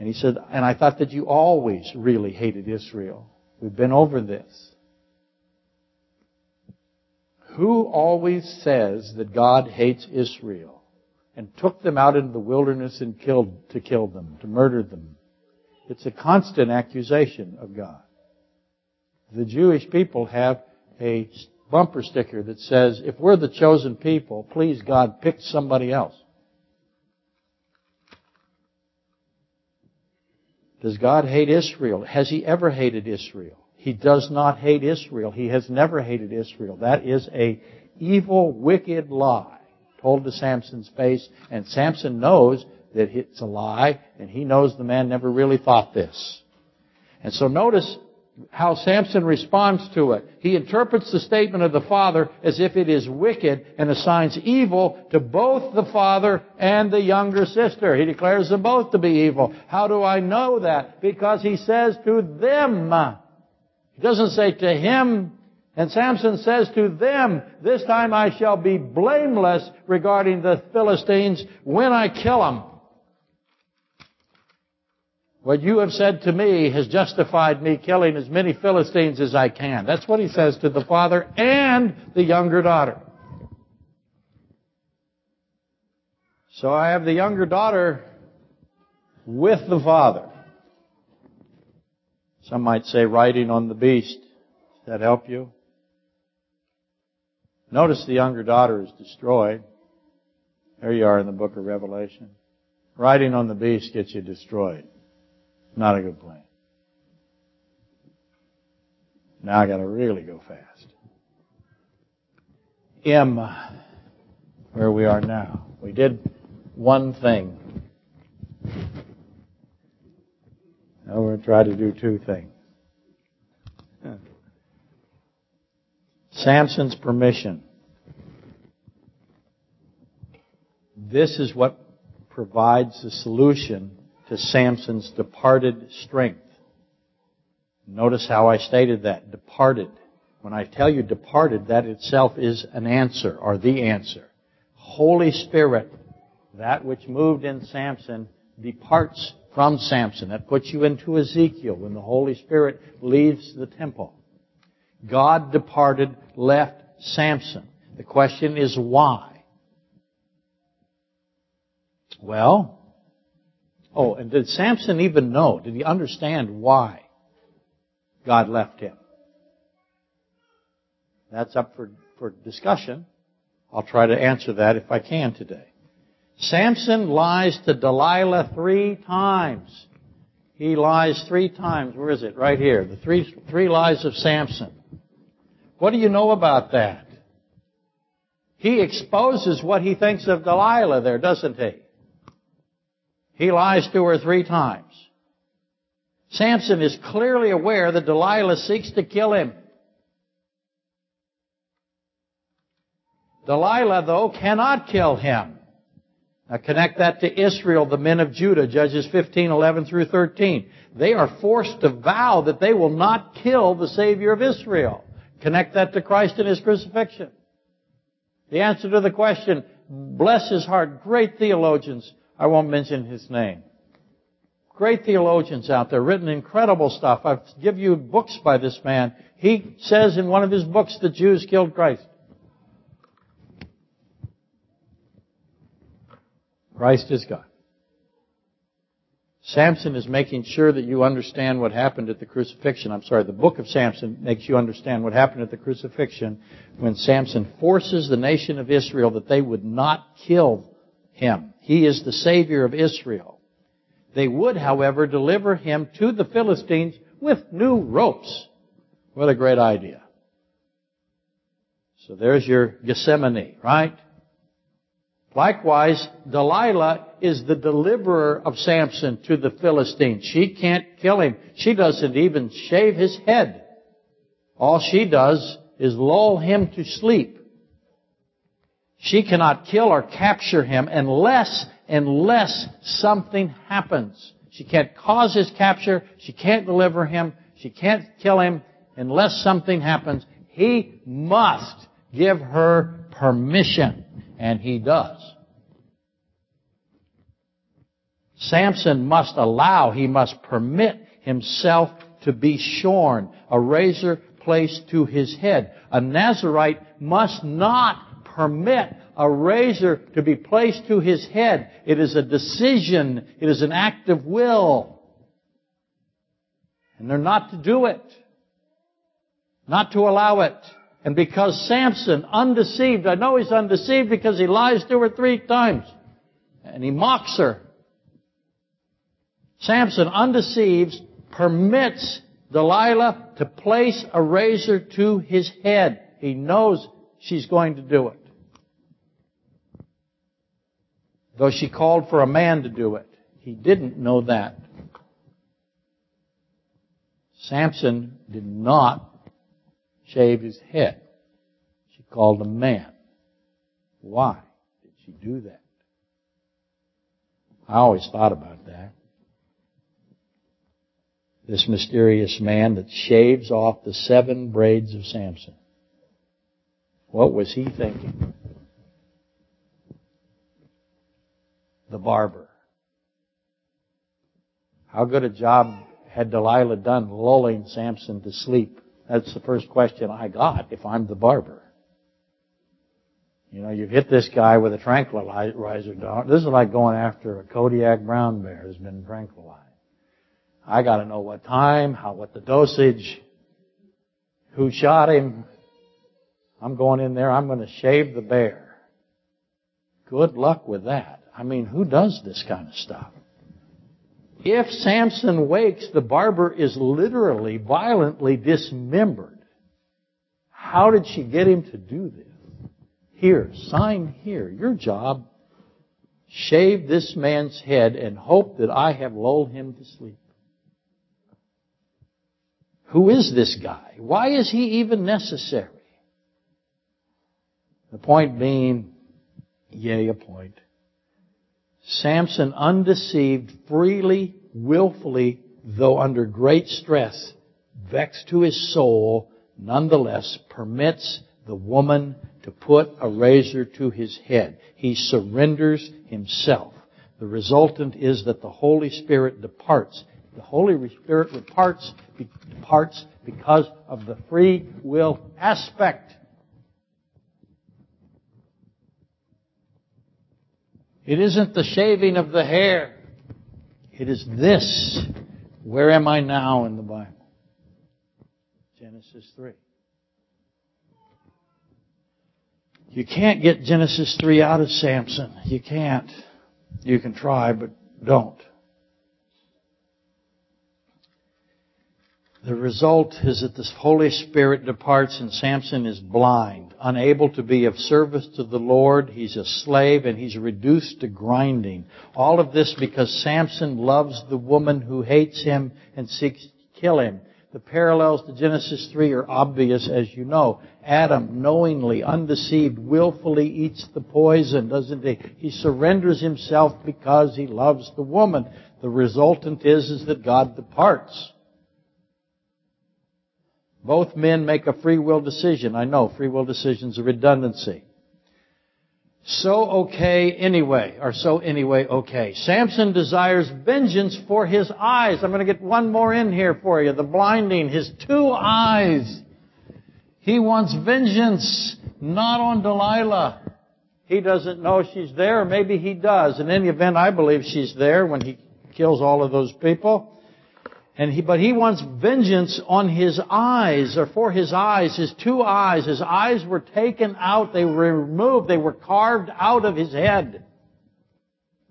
And 0.00 0.08
he 0.08 0.14
said, 0.14 0.38
and 0.50 0.64
I 0.64 0.72
thought 0.72 0.98
that 1.00 1.12
you 1.12 1.26
always 1.26 1.92
really 1.94 2.32
hated 2.32 2.66
Israel. 2.66 3.26
We've 3.60 3.76
been 3.76 3.92
over 3.92 4.22
this. 4.22 4.72
Who 7.56 7.82
always 7.82 8.48
says 8.64 9.12
that 9.18 9.34
God 9.34 9.68
hates 9.68 10.06
Israel 10.10 10.82
and 11.36 11.54
took 11.58 11.82
them 11.82 11.98
out 11.98 12.16
into 12.16 12.32
the 12.32 12.38
wilderness 12.38 13.02
and 13.02 13.20
killed, 13.20 13.68
to 13.70 13.80
kill 13.80 14.06
them, 14.06 14.38
to 14.40 14.46
murder 14.46 14.82
them? 14.82 15.16
It's 15.90 16.06
a 16.06 16.10
constant 16.10 16.70
accusation 16.70 17.58
of 17.60 17.76
God. 17.76 18.00
The 19.32 19.44
Jewish 19.44 19.88
people 19.90 20.24
have 20.26 20.62
a 20.98 21.28
bumper 21.70 22.02
sticker 22.02 22.42
that 22.42 22.58
says, 22.60 23.02
if 23.04 23.20
we're 23.20 23.36
the 23.36 23.48
chosen 23.50 23.96
people, 23.96 24.48
please 24.50 24.80
God, 24.80 25.20
pick 25.20 25.36
somebody 25.40 25.92
else. 25.92 26.14
Does 30.80 30.98
God 30.98 31.24
hate 31.26 31.48
Israel? 31.48 32.04
Has 32.04 32.28
He 32.28 32.44
ever 32.44 32.70
hated 32.70 33.06
Israel? 33.06 33.56
He 33.76 33.92
does 33.92 34.30
not 34.30 34.58
hate 34.58 34.84
Israel. 34.84 35.30
He 35.30 35.48
has 35.48 35.70
never 35.70 36.02
hated 36.02 36.32
Israel. 36.32 36.76
That 36.76 37.04
is 37.06 37.28
a 37.32 37.62
evil, 37.98 38.52
wicked 38.52 39.10
lie 39.10 39.58
told 40.00 40.24
to 40.24 40.32
Samson's 40.32 40.90
face, 40.96 41.28
and 41.50 41.66
Samson 41.66 42.20
knows 42.20 42.64
that 42.94 43.16
it's 43.16 43.40
a 43.40 43.46
lie, 43.46 44.00
and 44.18 44.28
he 44.30 44.44
knows 44.44 44.76
the 44.76 44.84
man 44.84 45.08
never 45.08 45.30
really 45.30 45.58
thought 45.58 45.94
this. 45.94 46.42
And 47.22 47.32
so 47.32 47.48
notice 47.48 47.98
how 48.50 48.74
Samson 48.74 49.24
responds 49.24 49.88
to 49.94 50.12
it. 50.12 50.24
He 50.38 50.56
interprets 50.56 51.12
the 51.12 51.20
statement 51.20 51.62
of 51.62 51.72
the 51.72 51.80
father 51.82 52.30
as 52.42 52.58
if 52.58 52.76
it 52.76 52.88
is 52.88 53.08
wicked 53.08 53.66
and 53.76 53.90
assigns 53.90 54.38
evil 54.38 55.06
to 55.10 55.20
both 55.20 55.74
the 55.74 55.90
father 55.92 56.42
and 56.58 56.90
the 56.90 57.00
younger 57.00 57.44
sister. 57.44 57.96
He 57.96 58.04
declares 58.06 58.48
them 58.48 58.62
both 58.62 58.92
to 58.92 58.98
be 58.98 59.26
evil. 59.26 59.54
How 59.68 59.88
do 59.88 60.02
I 60.02 60.20
know 60.20 60.60
that? 60.60 61.00
Because 61.00 61.42
he 61.42 61.56
says 61.56 61.96
to 62.04 62.22
them. 62.22 62.92
He 63.96 64.02
doesn't 64.02 64.30
say 64.30 64.52
to 64.52 64.74
him. 64.74 65.32
And 65.76 65.90
Samson 65.90 66.38
says 66.38 66.68
to 66.74 66.88
them, 66.88 67.42
this 67.62 67.84
time 67.84 68.12
I 68.12 68.36
shall 68.36 68.56
be 68.56 68.76
blameless 68.76 69.68
regarding 69.86 70.42
the 70.42 70.62
Philistines 70.72 71.42
when 71.64 71.92
I 71.92 72.08
kill 72.08 72.40
them. 72.40 72.64
What 75.42 75.62
you 75.62 75.78
have 75.78 75.92
said 75.92 76.22
to 76.22 76.32
me 76.32 76.70
has 76.70 76.86
justified 76.88 77.62
me 77.62 77.78
killing 77.78 78.16
as 78.16 78.28
many 78.28 78.52
Philistines 78.52 79.20
as 79.20 79.34
I 79.34 79.48
can. 79.48 79.86
That's 79.86 80.06
what 80.06 80.20
he 80.20 80.28
says 80.28 80.58
to 80.58 80.68
the 80.68 80.84
father 80.84 81.26
and 81.36 81.94
the 82.14 82.22
younger 82.22 82.60
daughter. 82.60 83.00
So 86.52 86.70
I 86.70 86.90
have 86.90 87.06
the 87.06 87.14
younger 87.14 87.46
daughter 87.46 88.04
with 89.24 89.60
the 89.68 89.80
father. 89.80 90.28
Some 92.42 92.60
might 92.60 92.84
say 92.84 93.06
riding 93.06 93.50
on 93.50 93.68
the 93.68 93.74
beast. 93.74 94.18
Does 94.18 94.86
that 94.88 95.00
help 95.00 95.26
you? 95.26 95.52
Notice 97.70 98.04
the 98.06 98.12
younger 98.12 98.42
daughter 98.42 98.82
is 98.82 98.90
destroyed. 98.98 99.62
There 100.82 100.92
you 100.92 101.06
are 101.06 101.18
in 101.18 101.26
the 101.26 101.32
book 101.32 101.56
of 101.56 101.64
Revelation. 101.64 102.30
Riding 102.96 103.32
on 103.32 103.48
the 103.48 103.54
beast 103.54 103.94
gets 103.94 104.14
you 104.14 104.20
destroyed. 104.20 104.89
Not 105.80 105.96
a 105.96 106.02
good 106.02 106.20
plan. 106.20 106.42
Now 109.42 109.60
I 109.60 109.66
gotta 109.66 109.86
really 109.86 110.20
go 110.20 110.42
fast. 110.46 110.92
M, 113.02 113.40
where 114.74 114.92
we 114.92 115.06
are 115.06 115.22
now. 115.22 115.64
We 115.80 115.92
did 115.92 116.18
one 116.74 117.14
thing. 117.14 117.56
Now 121.06 121.22
we're 121.22 121.38
to 121.38 121.42
try 121.42 121.62
to 121.62 121.74
do 121.74 121.92
two 121.98 122.20
things. 122.26 122.52
Samson's 126.30 126.94
permission. 126.94 127.62
This 130.94 131.38
is 131.38 131.54
what 131.54 131.80
provides 132.28 133.02
the 133.02 133.10
solution 133.10 133.99
to 134.30 134.38
Samson's 134.38 135.10
departed 135.10 135.88
strength. 136.04 136.40
Notice 137.84 138.26
how 138.28 138.48
I 138.48 138.58
stated 138.58 139.02
that. 139.02 139.32
Departed. 139.32 139.90
When 140.40 140.54
I 140.54 140.64
tell 140.64 140.88
you 140.88 141.02
departed, 141.02 141.66
that 141.66 141.84
itself 141.84 142.38
is 142.38 142.64
an 142.72 142.86
answer 142.86 143.36
or 143.36 143.58
the 143.58 143.82
answer. 143.82 144.28
Holy 144.74 145.32
Spirit, 145.32 145.92
that 146.54 146.84
which 146.84 147.08
moved 147.08 147.44
in 147.44 147.64
Samson, 147.66 148.28
departs 148.60 149.34
from 149.52 149.78
Samson. 149.78 150.28
That 150.28 150.46
puts 150.46 150.72
you 150.72 150.84
into 150.84 151.18
Ezekiel 151.18 151.74
when 151.74 151.92
the 151.92 152.00
Holy 152.00 152.36
Spirit 152.36 152.80
leaves 153.02 153.56
the 153.56 153.66
temple. 153.66 154.14
God 155.04 155.50
departed, 155.50 156.16
left 156.36 156.80
Samson. 157.00 157.66
The 157.96 158.04
question 158.04 158.56
is 158.56 158.78
why? 158.78 159.42
Well, 162.22 162.79
Oh, 163.94 164.14
and 164.14 164.30
did 164.30 164.48
Samson 164.48 165.00
even 165.00 165.32
know? 165.32 165.60
Did 165.62 165.74
he 165.74 165.84
understand 165.84 166.60
why 166.60 167.02
God 168.24 168.48
left 168.48 168.80
him? 168.80 168.96
That's 171.32 171.56
up 171.56 171.74
for, 171.76 171.90
for 172.18 172.30
discussion. 172.30 173.06
I'll 173.72 173.82
try 173.82 174.06
to 174.06 174.20
answer 174.20 174.54
that 174.54 174.76
if 174.76 174.90
I 174.90 174.98
can 174.98 175.34
today. 175.34 175.66
Samson 176.38 177.08
lies 177.08 177.58
to 177.66 177.74
Delilah 177.74 178.50
three 178.54 178.96
times. 178.96 179.86
He 180.54 180.76
lies 180.76 181.24
three 181.28 181.48
times. 181.48 181.96
Where 181.96 182.10
is 182.10 182.22
it? 182.22 182.36
Right 182.36 182.58
here. 182.58 182.84
The 182.84 182.96
three, 182.96 183.34
three 183.48 183.68
lies 183.68 184.04
of 184.04 184.14
Samson. 184.14 184.72
What 185.78 185.92
do 185.92 185.98
you 185.98 186.08
know 186.08 186.30
about 186.30 186.72
that? 186.72 187.06
He 188.56 188.80
exposes 188.82 189.62
what 189.62 189.82
he 189.82 189.94
thinks 189.94 190.28
of 190.28 190.44
Delilah 190.44 191.00
there, 191.00 191.18
doesn't 191.18 191.56
he? 191.56 191.76
He 193.40 193.50
lies 193.52 193.88
to 193.94 194.04
her 194.04 194.18
three 194.18 194.44
times. 194.44 194.92
Samson 196.28 196.82
is 196.82 196.98
clearly 197.06 197.48
aware 197.48 197.90
that 197.90 198.04
Delilah 198.04 198.58
seeks 198.58 198.90
to 198.92 199.02
kill 199.02 199.32
him. 199.32 199.54
Delilah, 203.46 204.04
though, 204.04 204.28
cannot 204.28 204.88
kill 204.88 205.16
him. 205.16 205.58
Now 206.50 206.58
connect 206.58 206.98
that 206.98 207.20
to 207.20 207.40
Israel, 207.40 207.86
the 207.86 207.96
men 207.96 208.20
of 208.20 208.32
Judah, 208.32 208.66
Judges 208.66 209.08
15, 209.10 209.50
11 209.50 209.86
through 209.86 210.04
13. 210.04 210.70
They 210.94 211.14
are 211.14 211.38
forced 211.40 211.80
to 211.80 211.88
vow 211.88 212.42
that 212.42 212.60
they 212.60 212.74
will 212.74 212.90
not 212.90 213.36
kill 213.42 213.74
the 213.74 213.88
Savior 213.88 214.32
of 214.32 214.42
Israel. 214.42 215.02
Connect 215.40 215.72
that 215.74 215.94
to 215.94 216.02
Christ 216.02 216.34
and 216.36 216.46
His 216.46 216.60
crucifixion. 216.60 217.30
The 218.50 218.60
answer 218.60 218.90
to 218.90 219.00
the 219.00 219.10
question, 219.10 219.64
bless 219.88 220.50
his 220.50 220.66
heart, 220.66 221.02
great 221.02 221.38
theologians 221.38 222.12
I 222.40 222.46
won't 222.46 222.70
mention 222.70 223.04
his 223.04 223.28
name. 223.28 223.62
Great 224.70 225.04
theologians 225.04 225.68
out 225.68 225.90
there, 225.90 226.00
written 226.00 226.26
incredible 226.26 226.88
stuff. 226.88 227.20
I 227.26 227.38
give 227.62 227.76
you 227.76 227.96
books 227.96 228.38
by 228.42 228.56
this 228.56 228.80
man. 228.82 229.14
He 229.36 229.76
says 229.80 230.16
in 230.16 230.26
one 230.26 230.42
of 230.42 230.50
his 230.50 230.64
books 230.64 230.98
the 231.02 231.10
Jews 231.10 231.46
killed 231.48 231.74
Christ. 231.74 232.02
Christ 236.74 237.10
is 237.10 237.26
God. 237.26 237.44
Samson 239.42 239.94
is 239.94 240.08
making 240.08 240.44
sure 240.44 240.72
that 240.72 240.84
you 240.84 241.02
understand 241.02 241.60
what 241.60 241.72
happened 241.72 242.08
at 242.08 242.20
the 242.20 242.26
crucifixion. 242.26 242.90
I'm 242.90 243.02
sorry, 243.02 243.24
the 243.24 243.32
book 243.32 243.58
of 243.58 243.66
Samson 243.66 244.16
makes 244.22 244.48
you 244.48 244.56
understand 244.56 245.04
what 245.04 245.12
happened 245.12 245.42
at 245.42 245.50
the 245.50 245.58
crucifixion 245.58 246.40
when 246.78 246.94
Samson 246.94 247.52
forces 247.60 248.08
the 248.08 248.16
nation 248.16 248.58
of 248.58 248.70
Israel 248.70 249.10
that 249.10 249.28
they 249.28 249.42
would 249.42 249.64
not 249.64 250.06
kill 250.26 250.69
him. 251.20 251.52
He 251.60 251.86
is 251.86 252.02
the 252.02 252.12
Savior 252.12 252.64
of 252.64 252.74
Israel. 252.74 253.38
They 254.14 254.26
would, 254.26 254.56
however, 254.56 255.06
deliver 255.06 255.54
him 255.54 255.88
to 255.98 256.12
the 256.12 256.24
Philistines 256.24 256.94
with 257.20 257.52
new 257.52 257.80
ropes. 257.80 258.48
What 259.12 259.28
a 259.28 259.34
great 259.34 259.58
idea. 259.58 260.02
So 262.06 262.16
there's 262.16 262.46
your 262.46 262.68
Gethsemane, 262.84 263.56
right? 263.62 263.96
Likewise, 265.34 266.08
Delilah 266.28 267.06
is 267.20 267.44
the 267.46 267.54
deliverer 267.54 268.42
of 268.44 268.56
Samson 268.56 269.22
to 269.26 269.36
the 269.36 269.50
Philistines. 269.50 270.24
She 270.24 270.54
can't 270.54 270.86
kill 271.00 271.20
him. 271.20 271.36
She 271.54 271.74
doesn't 271.74 272.16
even 272.16 272.50
shave 272.68 272.96
his 272.96 273.16
head. 273.26 273.64
All 274.56 274.80
she 274.80 275.04
does 275.04 275.58
is 275.78 275.94
lull 275.94 276.38
him 276.38 276.68
to 276.72 276.84
sleep. 276.84 277.39
She 279.02 279.22
cannot 279.22 279.64
kill 279.64 279.86
or 279.86 280.02
capture 280.02 280.62
him 280.62 280.86
unless, 280.88 281.66
unless 281.88 282.68
something 282.82 283.48
happens. 283.66 284.32
She 284.50 284.64
can't 284.64 284.94
cause 284.94 285.34
his 285.34 285.50
capture. 285.56 286.04
She 286.18 286.34
can't 286.34 286.66
deliver 286.66 287.06
him. 287.06 287.32
She 287.56 287.70
can't 287.70 288.04
kill 288.22 288.40
him 288.40 288.62
unless 288.96 289.42
something 289.42 289.80
happens. 289.80 290.26
He 290.48 291.00
must 291.06 291.86
give 292.14 292.40
her 292.40 293.06
permission. 293.12 294.04
And 294.38 294.60
he 294.60 294.78
does. 294.78 295.18
Samson 298.36 299.06
must 299.06 299.36
allow, 299.36 299.92
he 299.92 300.06
must 300.06 300.42
permit 300.42 300.98
himself 301.22 301.90
to 302.22 302.32
be 302.32 302.58
shorn, 302.58 303.30
a 303.50 303.58
razor 303.58 304.20
placed 304.40 304.88
to 304.90 305.06
his 305.06 305.36
head. 305.38 305.74
A 305.90 306.00
Nazarite 306.00 306.80
must 307.00 307.44
not 307.44 308.09
permit 308.34 308.94
a 309.16 309.30
razor 309.30 309.96
to 310.14 310.22
be 310.22 310.36
placed 310.36 310.86
to 310.88 311.00
his 311.00 311.26
head. 311.28 311.70
It 311.86 311.98
is 311.98 312.16
a 312.16 312.22
decision. 312.22 313.26
It 313.40 313.48
is 313.48 313.62
an 313.62 313.72
act 313.72 314.08
of 314.08 314.24
will. 314.24 315.00
And 316.98 317.10
they're 317.10 317.18
not 317.18 317.50
to 317.50 317.56
do 317.56 317.86
it. 317.86 318.02
Not 319.66 319.92
to 319.92 320.00
allow 320.00 320.40
it. 320.40 320.56
And 321.04 321.16
because 321.16 321.66
Samson, 321.66 322.24
undeceived, 322.24 323.06
I 323.06 323.14
know 323.14 323.36
he's 323.36 323.52
undeceived 323.52 324.10
because 324.10 324.38
he 324.38 324.46
lies 324.46 324.84
to 324.84 324.98
her 324.98 325.08
three 325.08 325.38
times. 325.38 325.84
And 326.64 326.84
he 326.84 326.90
mocks 326.90 327.38
her. 327.38 327.62
Samson, 329.60 330.08
undeceived, 330.08 330.94
permits 331.30 332.20
Delilah 332.52 333.30
to 333.36 333.46
place 333.46 334.04
a 334.12 334.22
razor 334.22 334.80
to 334.80 335.18
his 335.18 335.50
head. 335.62 336.00
He 336.18 336.34
knows 336.34 336.86
she's 337.20 337.46
going 337.46 337.76
to 337.76 337.82
do 337.82 338.08
it. 338.08 338.18
Though 341.38 341.50
she 341.50 341.70
called 341.70 342.10
for 342.10 342.20
a 342.20 342.26
man 342.26 342.64
to 342.64 342.68
do 342.68 342.96
it. 342.96 343.06
He 343.38 343.52
didn't 343.52 343.96
know 343.96 344.22
that. 344.22 344.58
Samson 347.38 348.18
did 348.30 348.44
not 348.44 349.08
shave 350.04 350.42
his 350.42 350.58
head. 350.70 351.00
She 351.96 352.02
called 352.10 352.42
a 352.42 352.48
man. 352.48 352.92
Why 354.02 354.38
did 354.82 354.92
she 355.06 355.12
do 355.12 355.40
that? 355.42 355.62
I 357.66 357.76
always 357.76 358.06
thought 358.12 358.32
about 358.32 358.66
that 358.66 358.92
this 361.50 361.66
mysterious 361.68 362.38
man 362.40 362.76
that 362.76 362.88
shaves 362.88 363.50
off 363.50 363.82
the 363.84 363.92
seven 363.92 364.52
braids 364.52 364.94
of 364.94 365.04
Samson. 365.04 365.54
What 367.10 367.32
was 367.32 367.52
he 367.52 367.64
thinking? 367.64 368.34
The 371.90 371.98
barber. 371.98 372.48
How 374.86 375.04
good 375.04 375.24
a 375.24 375.28
job 375.28 375.86
had 376.08 376.30
Delilah 376.30 376.76
done 376.76 377.10
lulling 377.10 377.66
Samson 377.66 378.20
to 378.22 378.32
sleep? 378.32 378.80
That's 379.08 379.32
the 379.34 379.40
first 379.40 379.68
question 379.68 380.10
I 380.10 380.28
got 380.28 380.72
if 380.72 380.86
I'm 380.86 381.06
the 381.06 381.14
barber. 381.14 381.62
You 383.52 383.62
know, 383.62 383.70
you've 383.70 383.90
hit 383.90 384.08
this 384.08 384.28
guy 384.32 384.58
with 384.58 384.72
a 384.72 384.78
tranquilizer 384.78 385.94
dart. 385.94 386.28
This 386.28 386.42
is 386.42 386.46
like 386.46 386.70
going 386.70 386.96
after 386.96 387.40
a 387.40 387.44
Kodiak 387.44 388.02
brown 388.06 388.42
bear 388.42 388.62
who's 388.64 388.76
been 388.76 389.04
tranquilized. 389.04 389.58
I 390.64 390.82
got 390.82 390.98
to 390.98 391.04
know 391.04 391.20
what 391.20 391.44
time, 391.44 391.94
how, 391.94 392.12
what 392.12 392.32
the 392.32 392.40
dosage, 392.40 393.20
who 394.52 394.70
shot 394.70 395.08
him. 395.08 395.44
I'm 396.60 396.76
going 396.76 397.00
in 397.00 397.14
there. 397.14 397.30
I'm 397.30 397.46
going 397.46 397.60
to 397.60 397.68
shave 397.68 398.14
the 398.14 398.20
bear. 398.20 398.76
Good 400.06 400.34
luck 400.34 400.68
with 400.68 400.84
that. 400.84 401.22
I 401.36 401.42
mean, 401.42 401.66
who 401.66 401.84
does 401.84 402.20
this 402.24 402.44
kind 402.46 402.68
of 402.68 402.74
stuff? 402.74 403.12
If 404.42 404.68
Samson 404.70 405.48
wakes, 405.48 405.86
the 405.92 406.00
barber 406.00 406.52
is 406.52 406.76
literally 406.76 407.58
violently 407.58 408.36
dismembered. 408.36 409.38
How 410.50 410.90
did 410.90 411.06
she 411.06 411.24
get 411.24 411.46
him 411.46 411.64
to 411.70 411.76
do 411.76 412.10
this? 412.10 412.26
Here, 413.14 413.50
sign 413.54 414.14
here. 414.22 414.48
Your 414.48 414.74
job, 414.74 415.26
shave 416.26 416.88
this 416.88 417.14
man's 417.16 417.60
head 417.60 417.96
and 417.96 418.16
hope 418.16 418.58
that 418.58 418.70
I 418.70 418.92
have 418.92 419.12
lulled 419.12 419.52
him 419.52 419.74
to 419.74 419.84
sleep. 419.84 420.18
Who 422.86 423.10
is 423.10 423.32
this 423.34 423.58
guy? 423.62 423.94
Why 423.98 424.30
is 424.30 424.50
he 424.50 424.80
even 424.80 425.04
necessary? 425.04 425.79
The 427.92 427.98
point 427.98 428.38
being, 428.38 428.92
yea, 429.70 430.08
a 430.08 430.14
point. 430.14 430.54
Samson, 431.82 432.52
undeceived, 432.54 433.52
freely, 433.68 434.36
willfully, 434.54 435.40
though 435.64 435.98
under 435.98 436.24
great 436.26 436.68
stress, 436.68 437.32
vexed 437.90 438.28
to 438.28 438.42
his 438.42 438.72
soul, 438.72 439.30
nonetheless 439.58 440.38
permits 440.48 441.20
the 441.46 441.54
woman 441.54 442.14
to 442.42 442.50
put 442.50 442.90
a 443.00 443.08
razor 443.08 443.64
to 443.64 443.90
his 443.90 444.18
head. 444.26 444.58
He 444.76 444.94
surrenders 444.94 445.90
himself. 446.06 446.74
The 447.18 447.26
resultant 447.26 447.96
is 447.96 448.24
that 448.24 448.40
the 448.40 448.50
Holy 448.50 448.90
Spirit 448.90 449.40
departs. 449.42 450.04
The 450.34 450.42
Holy 450.42 450.88
Spirit 451.02 451.32
departs 451.32 451.92
departs 452.48 453.04
because 453.24 453.66
of 453.88 454.06
the 454.06 454.16
free 454.28 454.68
will 454.82 455.20
aspect. 455.38 456.14
It 461.10 461.18
isn't 461.18 461.54
the 461.54 461.64
shaving 461.64 462.16
of 462.16 462.30
the 462.30 462.44
hair. 462.44 462.94
It 463.90 464.08
is 464.08 464.24
this. 464.28 465.04
Where 465.64 465.90
am 465.90 466.06
I 466.06 466.20
now 466.20 466.66
in 466.66 466.76
the 466.76 466.84
Bible? 466.84 467.26
Genesis 468.78 469.28
3. 469.34 469.50
You 472.90 473.04
can't 473.04 473.42
get 473.42 473.64
Genesis 473.64 474.16
3 474.20 474.40
out 474.40 474.60
of 474.60 474.70
Samson. 474.70 475.36
You 475.46 475.60
can't. 475.60 476.08
You 476.84 477.00
can 477.00 477.12
try, 477.12 477.54
but 477.54 477.70
don't. 478.04 478.40
The 482.46 482.54
result 482.54 483.16
is 483.24 483.40
that 483.40 483.56
the 483.56 483.68
Holy 483.76 484.10
Spirit 484.10 484.64
departs 484.64 485.18
and 485.18 485.32
Samson 485.32 485.86
is 485.86 485.98
blind, 485.98 486.69
unable 486.80 487.30
to 487.30 487.42
be 487.42 487.66
of 487.66 487.76
service 487.76 488.26
to 488.36 488.44
the 488.44 488.58
Lord. 488.58 489.10
He's 489.10 489.36
a 489.36 489.44
slave 489.44 490.06
and 490.06 490.18
he's 490.18 490.36
reduced 490.36 491.00
to 491.00 491.08
grinding. 491.08 491.84
All 492.14 492.40
of 492.40 492.52
this 492.52 492.74
because 492.78 493.22
Samson 493.22 493.78
loves 493.78 494.22
the 494.28 494.36
woman 494.36 494.80
who 494.80 495.02
hates 495.02 495.42
him 495.42 495.72
and 495.96 496.08
seeks 496.08 496.42
to 496.42 496.80
kill 496.80 496.98
him. 496.98 497.20
The 497.52 497.58
parallels 497.58 498.24
to 498.26 498.32
Genesis 498.32 498.90
3 498.92 499.12
are 499.12 499.28
obvious 499.28 499.88
as 499.88 500.14
you 500.14 500.24
know. 500.24 500.60
Adam 500.84 501.42
knowingly, 501.42 502.04
undeceived, 502.04 502.78
willfully 502.78 503.48
eats 503.48 503.88
the 503.92 504.00
poison, 504.00 504.68
doesn't 504.68 505.04
he? 505.04 505.18
He 505.38 505.50
surrenders 505.50 506.20
himself 506.20 506.74
because 506.84 507.34
he 507.34 507.48
loves 507.48 507.90
the 507.96 508.02
woman. 508.02 508.46
The 508.82 508.88
resultant 508.88 509.66
is, 509.66 509.90
is 509.90 510.06
that 510.06 510.24
God 510.24 510.54
departs. 510.54 511.32
Both 513.82 514.14
men 514.16 514.44
make 514.44 514.66
a 514.66 514.72
free 514.72 514.98
will 514.98 515.20
decision. 515.20 515.74
I 515.74 515.84
know 515.84 516.12
free 516.16 516.28
will 516.28 516.44
decisions 516.44 516.98
are 516.98 517.02
redundancy. 517.02 517.84
So 519.24 519.70
okay 519.70 520.32
anyway, 520.32 520.96
or 521.00 521.12
so 521.12 521.38
anyway 521.38 521.86
okay. 521.86 522.34
Samson 522.34 522.92
desires 522.92 523.50
vengeance 523.64 524.18
for 524.26 524.46
his 524.46 524.70
eyes. 524.78 525.18
I'm 525.22 525.30
going 525.30 525.46
to 525.46 525.52
get 525.52 525.62
one 525.62 525.92
more 525.92 526.12
in 526.12 526.32
here 526.32 526.58
for 526.62 526.82
you. 526.82 526.92
The 526.92 527.02
blinding, 527.02 527.68
his 527.68 527.90
two 528.06 528.30
eyes. 528.30 529.22
He 530.20 530.38
wants 530.38 530.74
vengeance, 530.74 531.76
not 532.00 532.40
on 532.40 532.62
Delilah. 532.62 533.40
He 534.04 534.20
doesn't 534.20 534.60
know 534.60 534.82
she's 534.92 535.14
there, 535.14 535.44
maybe 535.44 535.78
he 535.78 535.94
does. 535.94 536.40
In 536.40 536.50
any 536.50 536.68
event, 536.68 536.96
I 536.96 537.10
believe 537.10 537.42
she's 537.44 537.74
there 537.78 538.06
when 538.06 538.20
he 538.20 538.38
kills 538.74 539.00
all 539.00 539.22
of 539.22 539.30
those 539.30 539.52
people. 539.52 540.19
And 541.00 541.10
he, 541.10 541.22
but 541.22 541.40
he 541.40 541.54
wants 541.54 541.80
vengeance 541.80 542.60
on 542.68 542.90
his 542.90 543.18
eyes, 543.30 543.96
or 543.96 544.04
for 544.04 544.30
his 544.30 544.52
eyes, 544.52 544.94
his 544.94 545.14
two 545.24 545.40
eyes. 545.40 545.86
His 545.86 546.02
eyes 546.02 546.44
were 546.44 546.60
taken 546.60 547.16
out, 547.18 547.54
they 547.54 547.64
were 547.64 548.02
removed, 548.02 548.48
they 548.48 548.58
were 548.58 548.74
carved 548.74 549.30
out 549.34 549.64
of 549.64 549.76
his 549.76 549.94
head. 549.94 550.44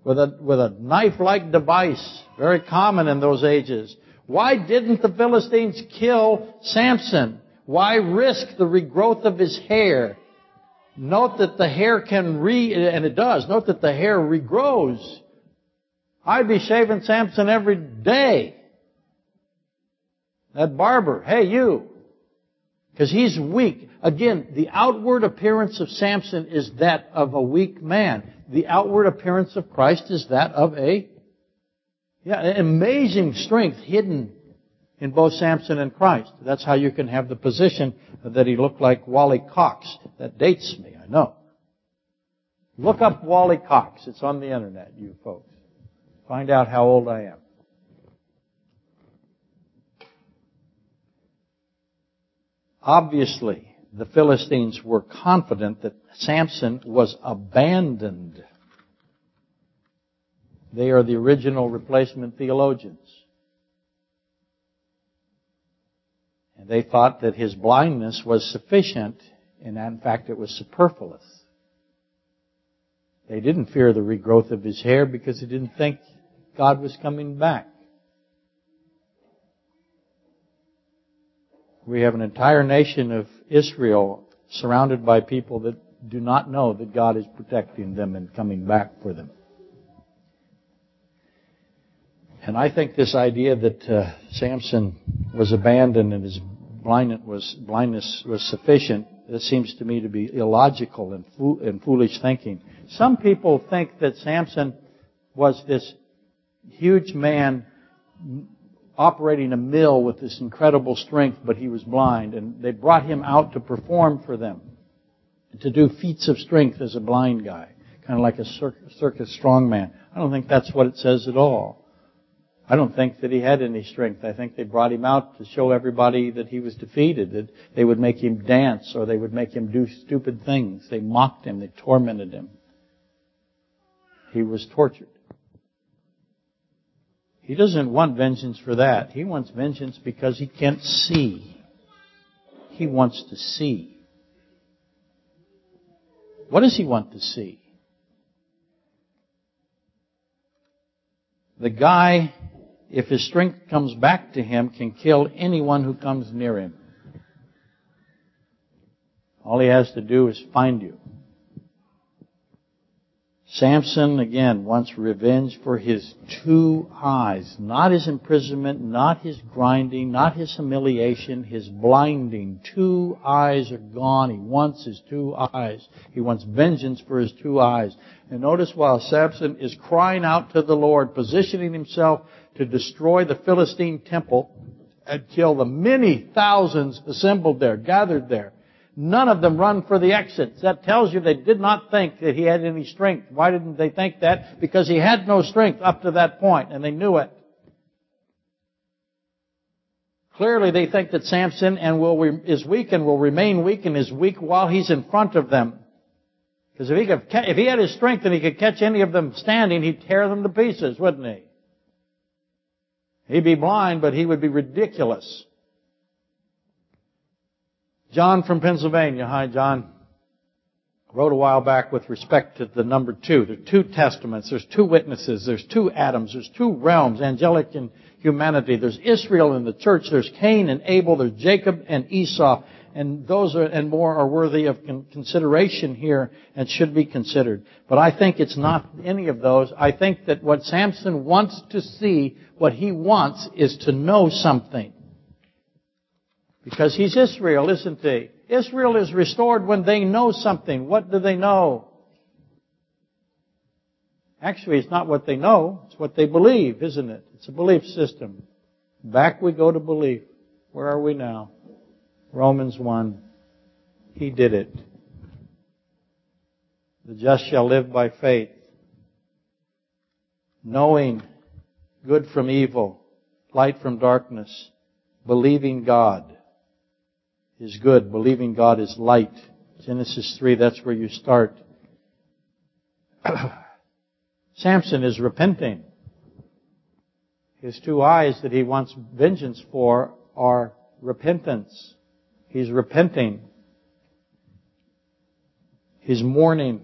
With 0.02 0.18
a, 0.18 0.36
with 0.40 0.58
a 0.58 0.74
knife-like 0.80 1.52
device, 1.52 2.24
very 2.36 2.58
common 2.58 3.06
in 3.06 3.20
those 3.20 3.44
ages. 3.44 3.96
Why 4.26 4.56
didn't 4.56 5.00
the 5.00 5.12
Philistines 5.12 5.80
kill 5.96 6.52
Samson? 6.62 7.40
Why 7.66 7.94
risk 7.98 8.56
the 8.58 8.64
regrowth 8.64 9.24
of 9.26 9.38
his 9.38 9.60
hair? 9.68 10.16
Note 10.96 11.38
that 11.38 11.56
the 11.56 11.68
hair 11.68 12.00
can 12.00 12.40
re, 12.40 12.74
and 12.74 13.04
it 13.04 13.14
does, 13.14 13.48
note 13.48 13.66
that 13.66 13.80
the 13.80 13.92
hair 13.92 14.18
regrows. 14.18 15.20
I'd 16.26 16.48
be 16.48 16.58
shaving 16.58 17.02
Samson 17.02 17.48
every 17.48 17.76
day. 17.76 18.56
That 20.54 20.76
barber, 20.76 21.22
hey 21.22 21.44
you. 21.44 21.88
Because 22.92 23.10
he's 23.10 23.38
weak. 23.38 23.88
Again, 24.02 24.48
the 24.54 24.68
outward 24.70 25.24
appearance 25.24 25.80
of 25.80 25.88
Samson 25.88 26.46
is 26.46 26.70
that 26.80 27.10
of 27.12 27.34
a 27.34 27.40
weak 27.40 27.82
man. 27.82 28.30
The 28.48 28.66
outward 28.66 29.06
appearance 29.06 29.56
of 29.56 29.70
Christ 29.70 30.10
is 30.10 30.26
that 30.30 30.52
of 30.52 30.76
a, 30.76 31.08
yeah, 32.24 32.40
amazing 32.40 33.34
strength 33.34 33.78
hidden 33.78 34.32
in 34.98 35.12
both 35.12 35.32
Samson 35.34 35.78
and 35.78 35.94
Christ. 35.94 36.32
That's 36.42 36.64
how 36.64 36.74
you 36.74 36.90
can 36.90 37.08
have 37.08 37.28
the 37.28 37.36
position 37.36 37.94
that 38.24 38.46
he 38.46 38.56
looked 38.56 38.80
like 38.80 39.06
Wally 39.06 39.42
Cox. 39.52 39.96
That 40.18 40.36
dates 40.36 40.76
me, 40.78 40.94
I 41.02 41.06
know. 41.06 41.36
Look 42.76 43.00
up 43.00 43.24
Wally 43.24 43.58
Cox. 43.58 44.06
It's 44.06 44.22
on 44.22 44.40
the 44.40 44.46
internet, 44.46 44.92
you 44.98 45.14
folks. 45.22 45.48
Find 46.28 46.50
out 46.50 46.68
how 46.68 46.84
old 46.84 47.08
I 47.08 47.22
am. 47.22 47.38
Obviously, 52.82 53.66
the 53.92 54.06
Philistines 54.06 54.80
were 54.82 55.02
confident 55.02 55.82
that 55.82 55.94
Samson 56.14 56.80
was 56.84 57.16
abandoned. 57.22 58.42
They 60.72 60.90
are 60.90 61.02
the 61.02 61.16
original 61.16 61.68
replacement 61.68 62.38
theologians. 62.38 62.98
And 66.56 66.68
they 66.68 66.82
thought 66.82 67.22
that 67.22 67.34
his 67.34 67.54
blindness 67.54 68.22
was 68.24 68.50
sufficient, 68.50 69.20
and 69.62 69.76
in 69.76 69.98
fact 69.98 70.30
it 70.30 70.38
was 70.38 70.50
superfluous. 70.50 71.24
They 73.28 73.40
didn't 73.40 73.66
fear 73.66 73.92
the 73.92 74.00
regrowth 74.00 74.50
of 74.50 74.62
his 74.62 74.82
hair 74.82 75.06
because 75.06 75.40
they 75.40 75.46
didn't 75.46 75.76
think 75.76 76.00
God 76.56 76.80
was 76.80 76.96
coming 77.00 77.38
back. 77.38 77.68
We 81.90 82.02
have 82.02 82.14
an 82.14 82.20
entire 82.20 82.62
nation 82.62 83.10
of 83.10 83.26
Israel 83.48 84.22
surrounded 84.48 85.04
by 85.04 85.22
people 85.22 85.58
that 85.60 86.08
do 86.08 86.20
not 86.20 86.48
know 86.48 86.72
that 86.72 86.94
God 86.94 87.16
is 87.16 87.24
protecting 87.36 87.96
them 87.96 88.14
and 88.14 88.32
coming 88.32 88.64
back 88.64 89.02
for 89.02 89.12
them. 89.12 89.28
And 92.46 92.56
I 92.56 92.72
think 92.72 92.94
this 92.94 93.16
idea 93.16 93.56
that 93.56 93.82
uh, 93.88 94.12
Samson 94.30 95.00
was 95.34 95.50
abandoned 95.50 96.12
and 96.12 96.22
his 96.22 96.38
blindness 96.38 97.22
was, 97.26 97.56
blindness 97.58 98.22
was 98.24 98.48
sufficient, 98.48 99.08
this 99.28 99.50
seems 99.50 99.74
to 99.78 99.84
me 99.84 99.98
to 100.02 100.08
be 100.08 100.32
illogical 100.32 101.12
and, 101.12 101.24
and 101.60 101.82
foolish 101.82 102.20
thinking. 102.22 102.62
Some 102.90 103.16
people 103.16 103.64
think 103.68 103.98
that 103.98 104.14
Samson 104.18 104.74
was 105.34 105.60
this 105.66 105.92
huge 106.68 107.14
man 107.14 107.66
operating 109.00 109.54
a 109.54 109.56
mill 109.56 110.02
with 110.02 110.20
this 110.20 110.40
incredible 110.42 110.94
strength, 110.94 111.38
but 111.42 111.56
he 111.56 111.68
was 111.68 111.82
blind, 111.82 112.34
and 112.34 112.62
they 112.62 112.70
brought 112.70 113.06
him 113.06 113.24
out 113.24 113.54
to 113.54 113.58
perform 113.58 114.22
for 114.26 114.36
them, 114.36 114.60
to 115.58 115.70
do 115.70 115.88
feats 115.88 116.28
of 116.28 116.36
strength 116.36 116.82
as 116.82 116.94
a 116.94 117.00
blind 117.00 117.42
guy, 117.42 117.70
kind 118.06 118.18
of 118.18 118.22
like 118.22 118.38
a 118.38 118.44
circus 118.44 119.40
strongman. 119.42 119.90
I 120.14 120.18
don't 120.18 120.30
think 120.30 120.48
that's 120.48 120.74
what 120.74 120.86
it 120.86 120.98
says 120.98 121.28
at 121.28 121.36
all. 121.38 121.82
I 122.68 122.76
don't 122.76 122.94
think 122.94 123.22
that 123.22 123.32
he 123.32 123.40
had 123.40 123.62
any 123.62 123.84
strength. 123.84 124.22
I 124.22 124.34
think 124.34 124.54
they 124.54 124.64
brought 124.64 124.92
him 124.92 125.06
out 125.06 125.38
to 125.38 125.46
show 125.46 125.70
everybody 125.70 126.30
that 126.32 126.48
he 126.48 126.60
was 126.60 126.74
defeated, 126.74 127.32
that 127.32 127.48
they 127.74 127.84
would 127.84 127.98
make 127.98 128.18
him 128.18 128.44
dance 128.44 128.92
or 128.94 129.06
they 129.06 129.16
would 129.16 129.32
make 129.32 129.52
him 129.54 129.72
do 129.72 129.86
stupid 130.04 130.44
things. 130.44 130.86
They 130.90 131.00
mocked 131.00 131.46
him, 131.46 131.58
they 131.58 131.68
tormented 131.68 132.34
him. 132.34 132.50
He 134.34 134.42
was 134.42 134.66
tortured. 134.74 135.08
He 137.42 137.54
doesn't 137.54 137.90
want 137.90 138.16
vengeance 138.16 138.58
for 138.58 138.76
that. 138.76 139.10
He 139.10 139.24
wants 139.24 139.50
vengeance 139.50 139.98
because 140.02 140.38
he 140.38 140.46
can't 140.46 140.80
see. 140.82 141.56
He 142.70 142.86
wants 142.86 143.24
to 143.30 143.36
see. 143.36 143.96
What 146.48 146.60
does 146.60 146.76
he 146.76 146.84
want 146.84 147.12
to 147.12 147.20
see? 147.20 147.60
The 151.60 151.70
guy, 151.70 152.32
if 152.90 153.06
his 153.06 153.26
strength 153.26 153.68
comes 153.68 153.94
back 153.94 154.32
to 154.32 154.42
him, 154.42 154.70
can 154.70 154.92
kill 154.92 155.28
anyone 155.36 155.84
who 155.84 155.94
comes 155.94 156.32
near 156.32 156.58
him. 156.58 156.74
All 159.44 159.60
he 159.60 159.68
has 159.68 159.90
to 159.92 160.00
do 160.00 160.28
is 160.28 160.42
find 160.52 160.80
you. 160.80 160.98
Samson, 163.54 164.20
again, 164.20 164.64
wants 164.64 164.96
revenge 164.96 165.58
for 165.64 165.76
his 165.76 166.14
two 166.44 166.88
eyes. 166.94 167.56
Not 167.58 167.90
his 167.90 168.06
imprisonment, 168.06 168.80
not 168.80 169.22
his 169.22 169.40
grinding, 169.52 170.12
not 170.12 170.36
his 170.36 170.54
humiliation, 170.54 171.42
his 171.42 171.68
blinding. 171.68 172.60
Two 172.76 173.18
eyes 173.24 173.72
are 173.72 173.78
gone. 173.78 174.30
He 174.30 174.38
wants 174.38 174.84
his 174.84 175.02
two 175.10 175.34
eyes. 175.34 175.88
He 176.12 176.20
wants 176.20 176.44
vengeance 176.44 177.02
for 177.08 177.18
his 177.18 177.32
two 177.42 177.58
eyes. 177.58 177.96
And 178.30 178.40
notice 178.40 178.72
while 178.76 179.00
Samson 179.00 179.56
is 179.58 179.74
crying 179.74 180.24
out 180.24 180.52
to 180.52 180.62
the 180.62 180.76
Lord, 180.76 181.16
positioning 181.16 181.72
himself 181.72 182.22
to 182.54 182.64
destroy 182.64 183.24
the 183.24 183.34
Philistine 183.34 183.98
temple 183.98 184.54
and 185.04 185.28
kill 185.28 185.56
the 185.56 185.64
many 185.64 186.28
thousands 186.32 187.02
assembled 187.04 187.58
there, 187.58 187.76
gathered 187.76 188.28
there, 188.28 188.52
None 189.02 189.30
of 189.30 189.40
them 189.40 189.56
run 189.56 189.84
for 189.84 189.98
the 189.98 190.12
exits. 190.12 190.60
That 190.60 190.84
tells 190.84 191.14
you 191.14 191.20
they 191.20 191.32
did 191.32 191.58
not 191.58 191.90
think 191.90 192.20
that 192.20 192.34
he 192.36 192.42
had 192.42 192.62
any 192.62 192.84
strength. 192.84 193.28
Why 193.30 193.50
didn't 193.50 193.78
they 193.78 193.88
think 193.88 194.20
that? 194.20 194.60
Because 194.60 194.86
he 194.86 194.98
had 194.98 195.26
no 195.26 195.40
strength 195.40 195.80
up 195.80 196.02
to 196.02 196.10
that 196.10 196.38
point, 196.38 196.70
and 196.70 196.84
they 196.84 196.90
knew 196.90 197.16
it. 197.16 197.30
Clearly 200.34 200.70
they 200.70 200.84
think 200.84 201.12
that 201.12 201.24
Samson 201.24 201.78
and 201.78 201.98
will, 201.98 202.22
is 202.44 202.66
weak 202.66 202.92
and 202.92 203.06
will 203.06 203.16
remain 203.16 203.64
weak 203.64 203.86
and 203.86 203.96
is 203.96 204.12
weak 204.12 204.36
while 204.36 204.68
he's 204.68 204.90
in 204.90 205.04
front 205.04 205.34
of 205.34 205.48
them. 205.48 205.78
Because 206.72 206.90
if 206.90 206.98
he, 206.98 207.06
could, 207.06 207.22
if 207.32 207.56
he 207.56 207.64
had 207.64 207.78
his 207.78 207.94
strength 207.94 208.26
and 208.26 208.34
he 208.34 208.40
could 208.40 208.58
catch 208.58 208.82
any 208.82 209.00
of 209.00 209.12
them 209.12 209.32
standing, 209.34 209.82
he'd 209.82 210.02
tear 210.02 210.28
them 210.28 210.42
to 210.42 210.50
pieces, 210.50 210.98
wouldn't 210.98 211.24
he? 211.24 211.42
He'd 213.28 213.44
be 213.44 213.54
blind, 213.54 214.02
but 214.02 214.12
he 214.12 214.26
would 214.26 214.42
be 214.42 214.48
ridiculous. 214.48 215.46
John 218.12 218.42
from 218.42 218.60
Pennsylvania. 218.60 219.24
Hi, 219.24 219.46
John. 219.46 219.88
Wrote 221.12 221.32
a 221.32 221.36
while 221.36 221.60
back 221.60 221.92
with 221.92 222.08
respect 222.08 222.58
to 222.58 222.66
the 222.66 222.82
number 222.82 223.12
two. 223.12 223.44
There 223.44 223.56
are 223.56 223.70
two 223.70 223.84
testaments. 223.84 224.50
There's 224.50 224.66
two 224.66 224.84
witnesses. 224.84 225.46
There's 225.46 225.64
two 225.64 225.92
Adams. 225.92 226.32
There's 226.32 226.50
two 226.56 226.72
realms, 226.72 227.20
angelic 227.20 227.74
and 227.74 227.90
humanity. 228.18 228.76
There's 228.76 228.98
Israel 228.98 229.52
and 229.52 229.64
the 229.64 229.72
church. 229.72 230.04
There's 230.10 230.30
Cain 230.40 230.68
and 230.68 230.82
Abel. 230.84 231.16
There's 231.16 231.32
Jacob 231.32 231.84
and 231.88 232.10
Esau. 232.10 232.64
And 232.96 233.28
those 233.28 233.54
are, 233.54 233.62
and 233.62 233.88
more 233.88 234.16
are 234.16 234.26
worthy 234.26 234.66
of 234.66 234.78
consideration 235.12 235.94
here 235.94 236.32
and 236.56 236.68
should 236.68 236.92
be 236.92 237.04
considered. 237.04 237.64
But 237.88 237.98
I 237.98 238.16
think 238.16 238.40
it's 238.40 238.56
not 238.56 238.88
any 239.04 239.28
of 239.28 239.38
those. 239.38 239.72
I 239.76 239.92
think 239.92 240.26
that 240.26 240.42
what 240.42 240.64
Samson 240.64 241.24
wants 241.24 241.60
to 241.70 241.80
see, 241.80 242.36
what 242.58 242.72
he 242.72 242.90
wants 242.90 243.48
is 243.54 243.78
to 243.84 243.92
know 243.92 244.28
something. 244.28 244.92
Because 246.64 246.94
he's 246.94 247.16
Israel, 247.16 247.70
isn't 247.70 248.00
he? 248.00 248.30
Israel 248.48 248.96
is 248.96 249.12
restored 249.12 249.66
when 249.66 249.84
they 249.84 250.00
know 250.00 250.30
something. 250.32 250.86
What 250.86 251.10
do 251.10 251.18
they 251.18 251.36
know? 251.36 251.88
Actually, 254.42 254.78
it's 254.78 254.90
not 254.90 255.06
what 255.06 255.26
they 255.26 255.36
know, 255.36 255.82
it's 255.86 255.98
what 255.98 256.16
they 256.16 256.26
believe, 256.26 256.82
isn't 256.82 257.10
it? 257.10 257.24
It's 257.34 257.48
a 257.48 257.52
belief 257.52 257.84
system. 257.84 258.42
Back 259.04 259.42
we 259.42 259.52
go 259.52 259.70
to 259.70 259.80
belief. 259.80 260.22
Where 260.72 260.88
are 260.88 261.00
we 261.00 261.14
now? 261.14 261.50
Romans 262.32 262.78
1. 262.78 263.22
He 264.14 264.30
did 264.30 264.54
it. 264.54 264.74
The 267.04 267.14
just 267.14 267.48
shall 267.50 267.66
live 267.66 267.92
by 267.92 268.10
faith. 268.10 268.50
Knowing 270.62 271.22
good 272.06 272.26
from 272.32 272.50
evil, 272.50 273.00
light 273.52 273.80
from 273.80 273.98
darkness, 273.98 274.70
believing 275.26 275.84
God 275.84 276.36
is 277.60 277.76
good. 277.76 278.10
Believing 278.10 278.54
God 278.54 278.80
is 278.80 278.96
light. 278.98 279.34
Genesis 279.84 280.36
3, 280.38 280.56
that's 280.56 280.80
where 280.82 280.94
you 280.94 281.08
start. 281.08 281.54
Samson 284.54 285.04
is 285.04 285.20
repenting. 285.20 285.84
His 287.60 287.78
two 287.84 288.00
eyes 288.00 288.40
that 288.42 288.52
he 288.52 288.62
wants 288.62 288.94
vengeance 289.14 289.62
for 289.70 290.14
are 290.34 290.72
repentance. 291.02 291.94
He's 292.48 292.70
repenting. 292.70 293.40
He's 296.00 296.22
mourning 296.22 296.80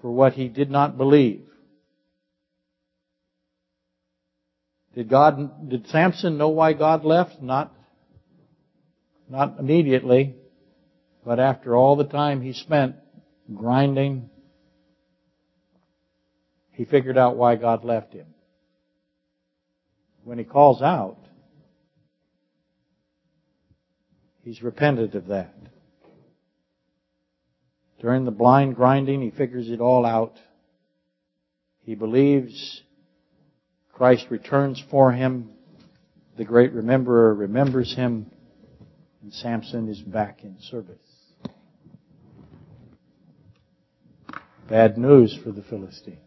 for 0.00 0.12
what 0.12 0.34
he 0.34 0.48
did 0.48 0.70
not 0.70 0.96
believe. 0.96 1.42
Did 4.94 5.08
God, 5.08 5.68
did 5.68 5.88
Samson 5.88 6.38
know 6.38 6.48
why 6.48 6.72
God 6.72 7.04
left? 7.04 7.42
Not 7.42 7.72
not 9.28 9.58
immediately, 9.58 10.34
but 11.24 11.38
after 11.38 11.76
all 11.76 11.96
the 11.96 12.04
time 12.04 12.40
he 12.40 12.52
spent 12.52 12.96
grinding, 13.54 14.30
he 16.72 16.84
figured 16.84 17.18
out 17.18 17.36
why 17.36 17.56
God 17.56 17.84
left 17.84 18.12
him. 18.12 18.26
When 20.24 20.38
he 20.38 20.44
calls 20.44 20.82
out, 20.82 21.18
he's 24.42 24.62
repented 24.62 25.14
of 25.14 25.26
that. 25.28 25.54
During 28.00 28.24
the 28.24 28.30
blind 28.30 28.76
grinding, 28.76 29.22
he 29.22 29.30
figures 29.30 29.68
it 29.68 29.80
all 29.80 30.06
out. 30.06 30.36
He 31.82 31.94
believes 31.94 32.82
Christ 33.92 34.26
returns 34.30 34.82
for 34.90 35.10
him. 35.10 35.50
The 36.36 36.44
great 36.44 36.72
rememberer 36.72 37.34
remembers 37.34 37.92
him 37.94 38.30
and 39.28 39.34
Samson 39.34 39.90
is 39.90 40.00
back 40.00 40.42
in 40.42 40.56
service. 40.58 40.96
Bad 44.70 44.96
news 44.96 45.38
for 45.44 45.50
the 45.52 45.60
Philistine. 45.60 46.20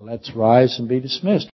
Let's 0.00 0.30
rise 0.36 0.78
and 0.78 0.88
be 0.88 1.00
dismissed. 1.00 1.46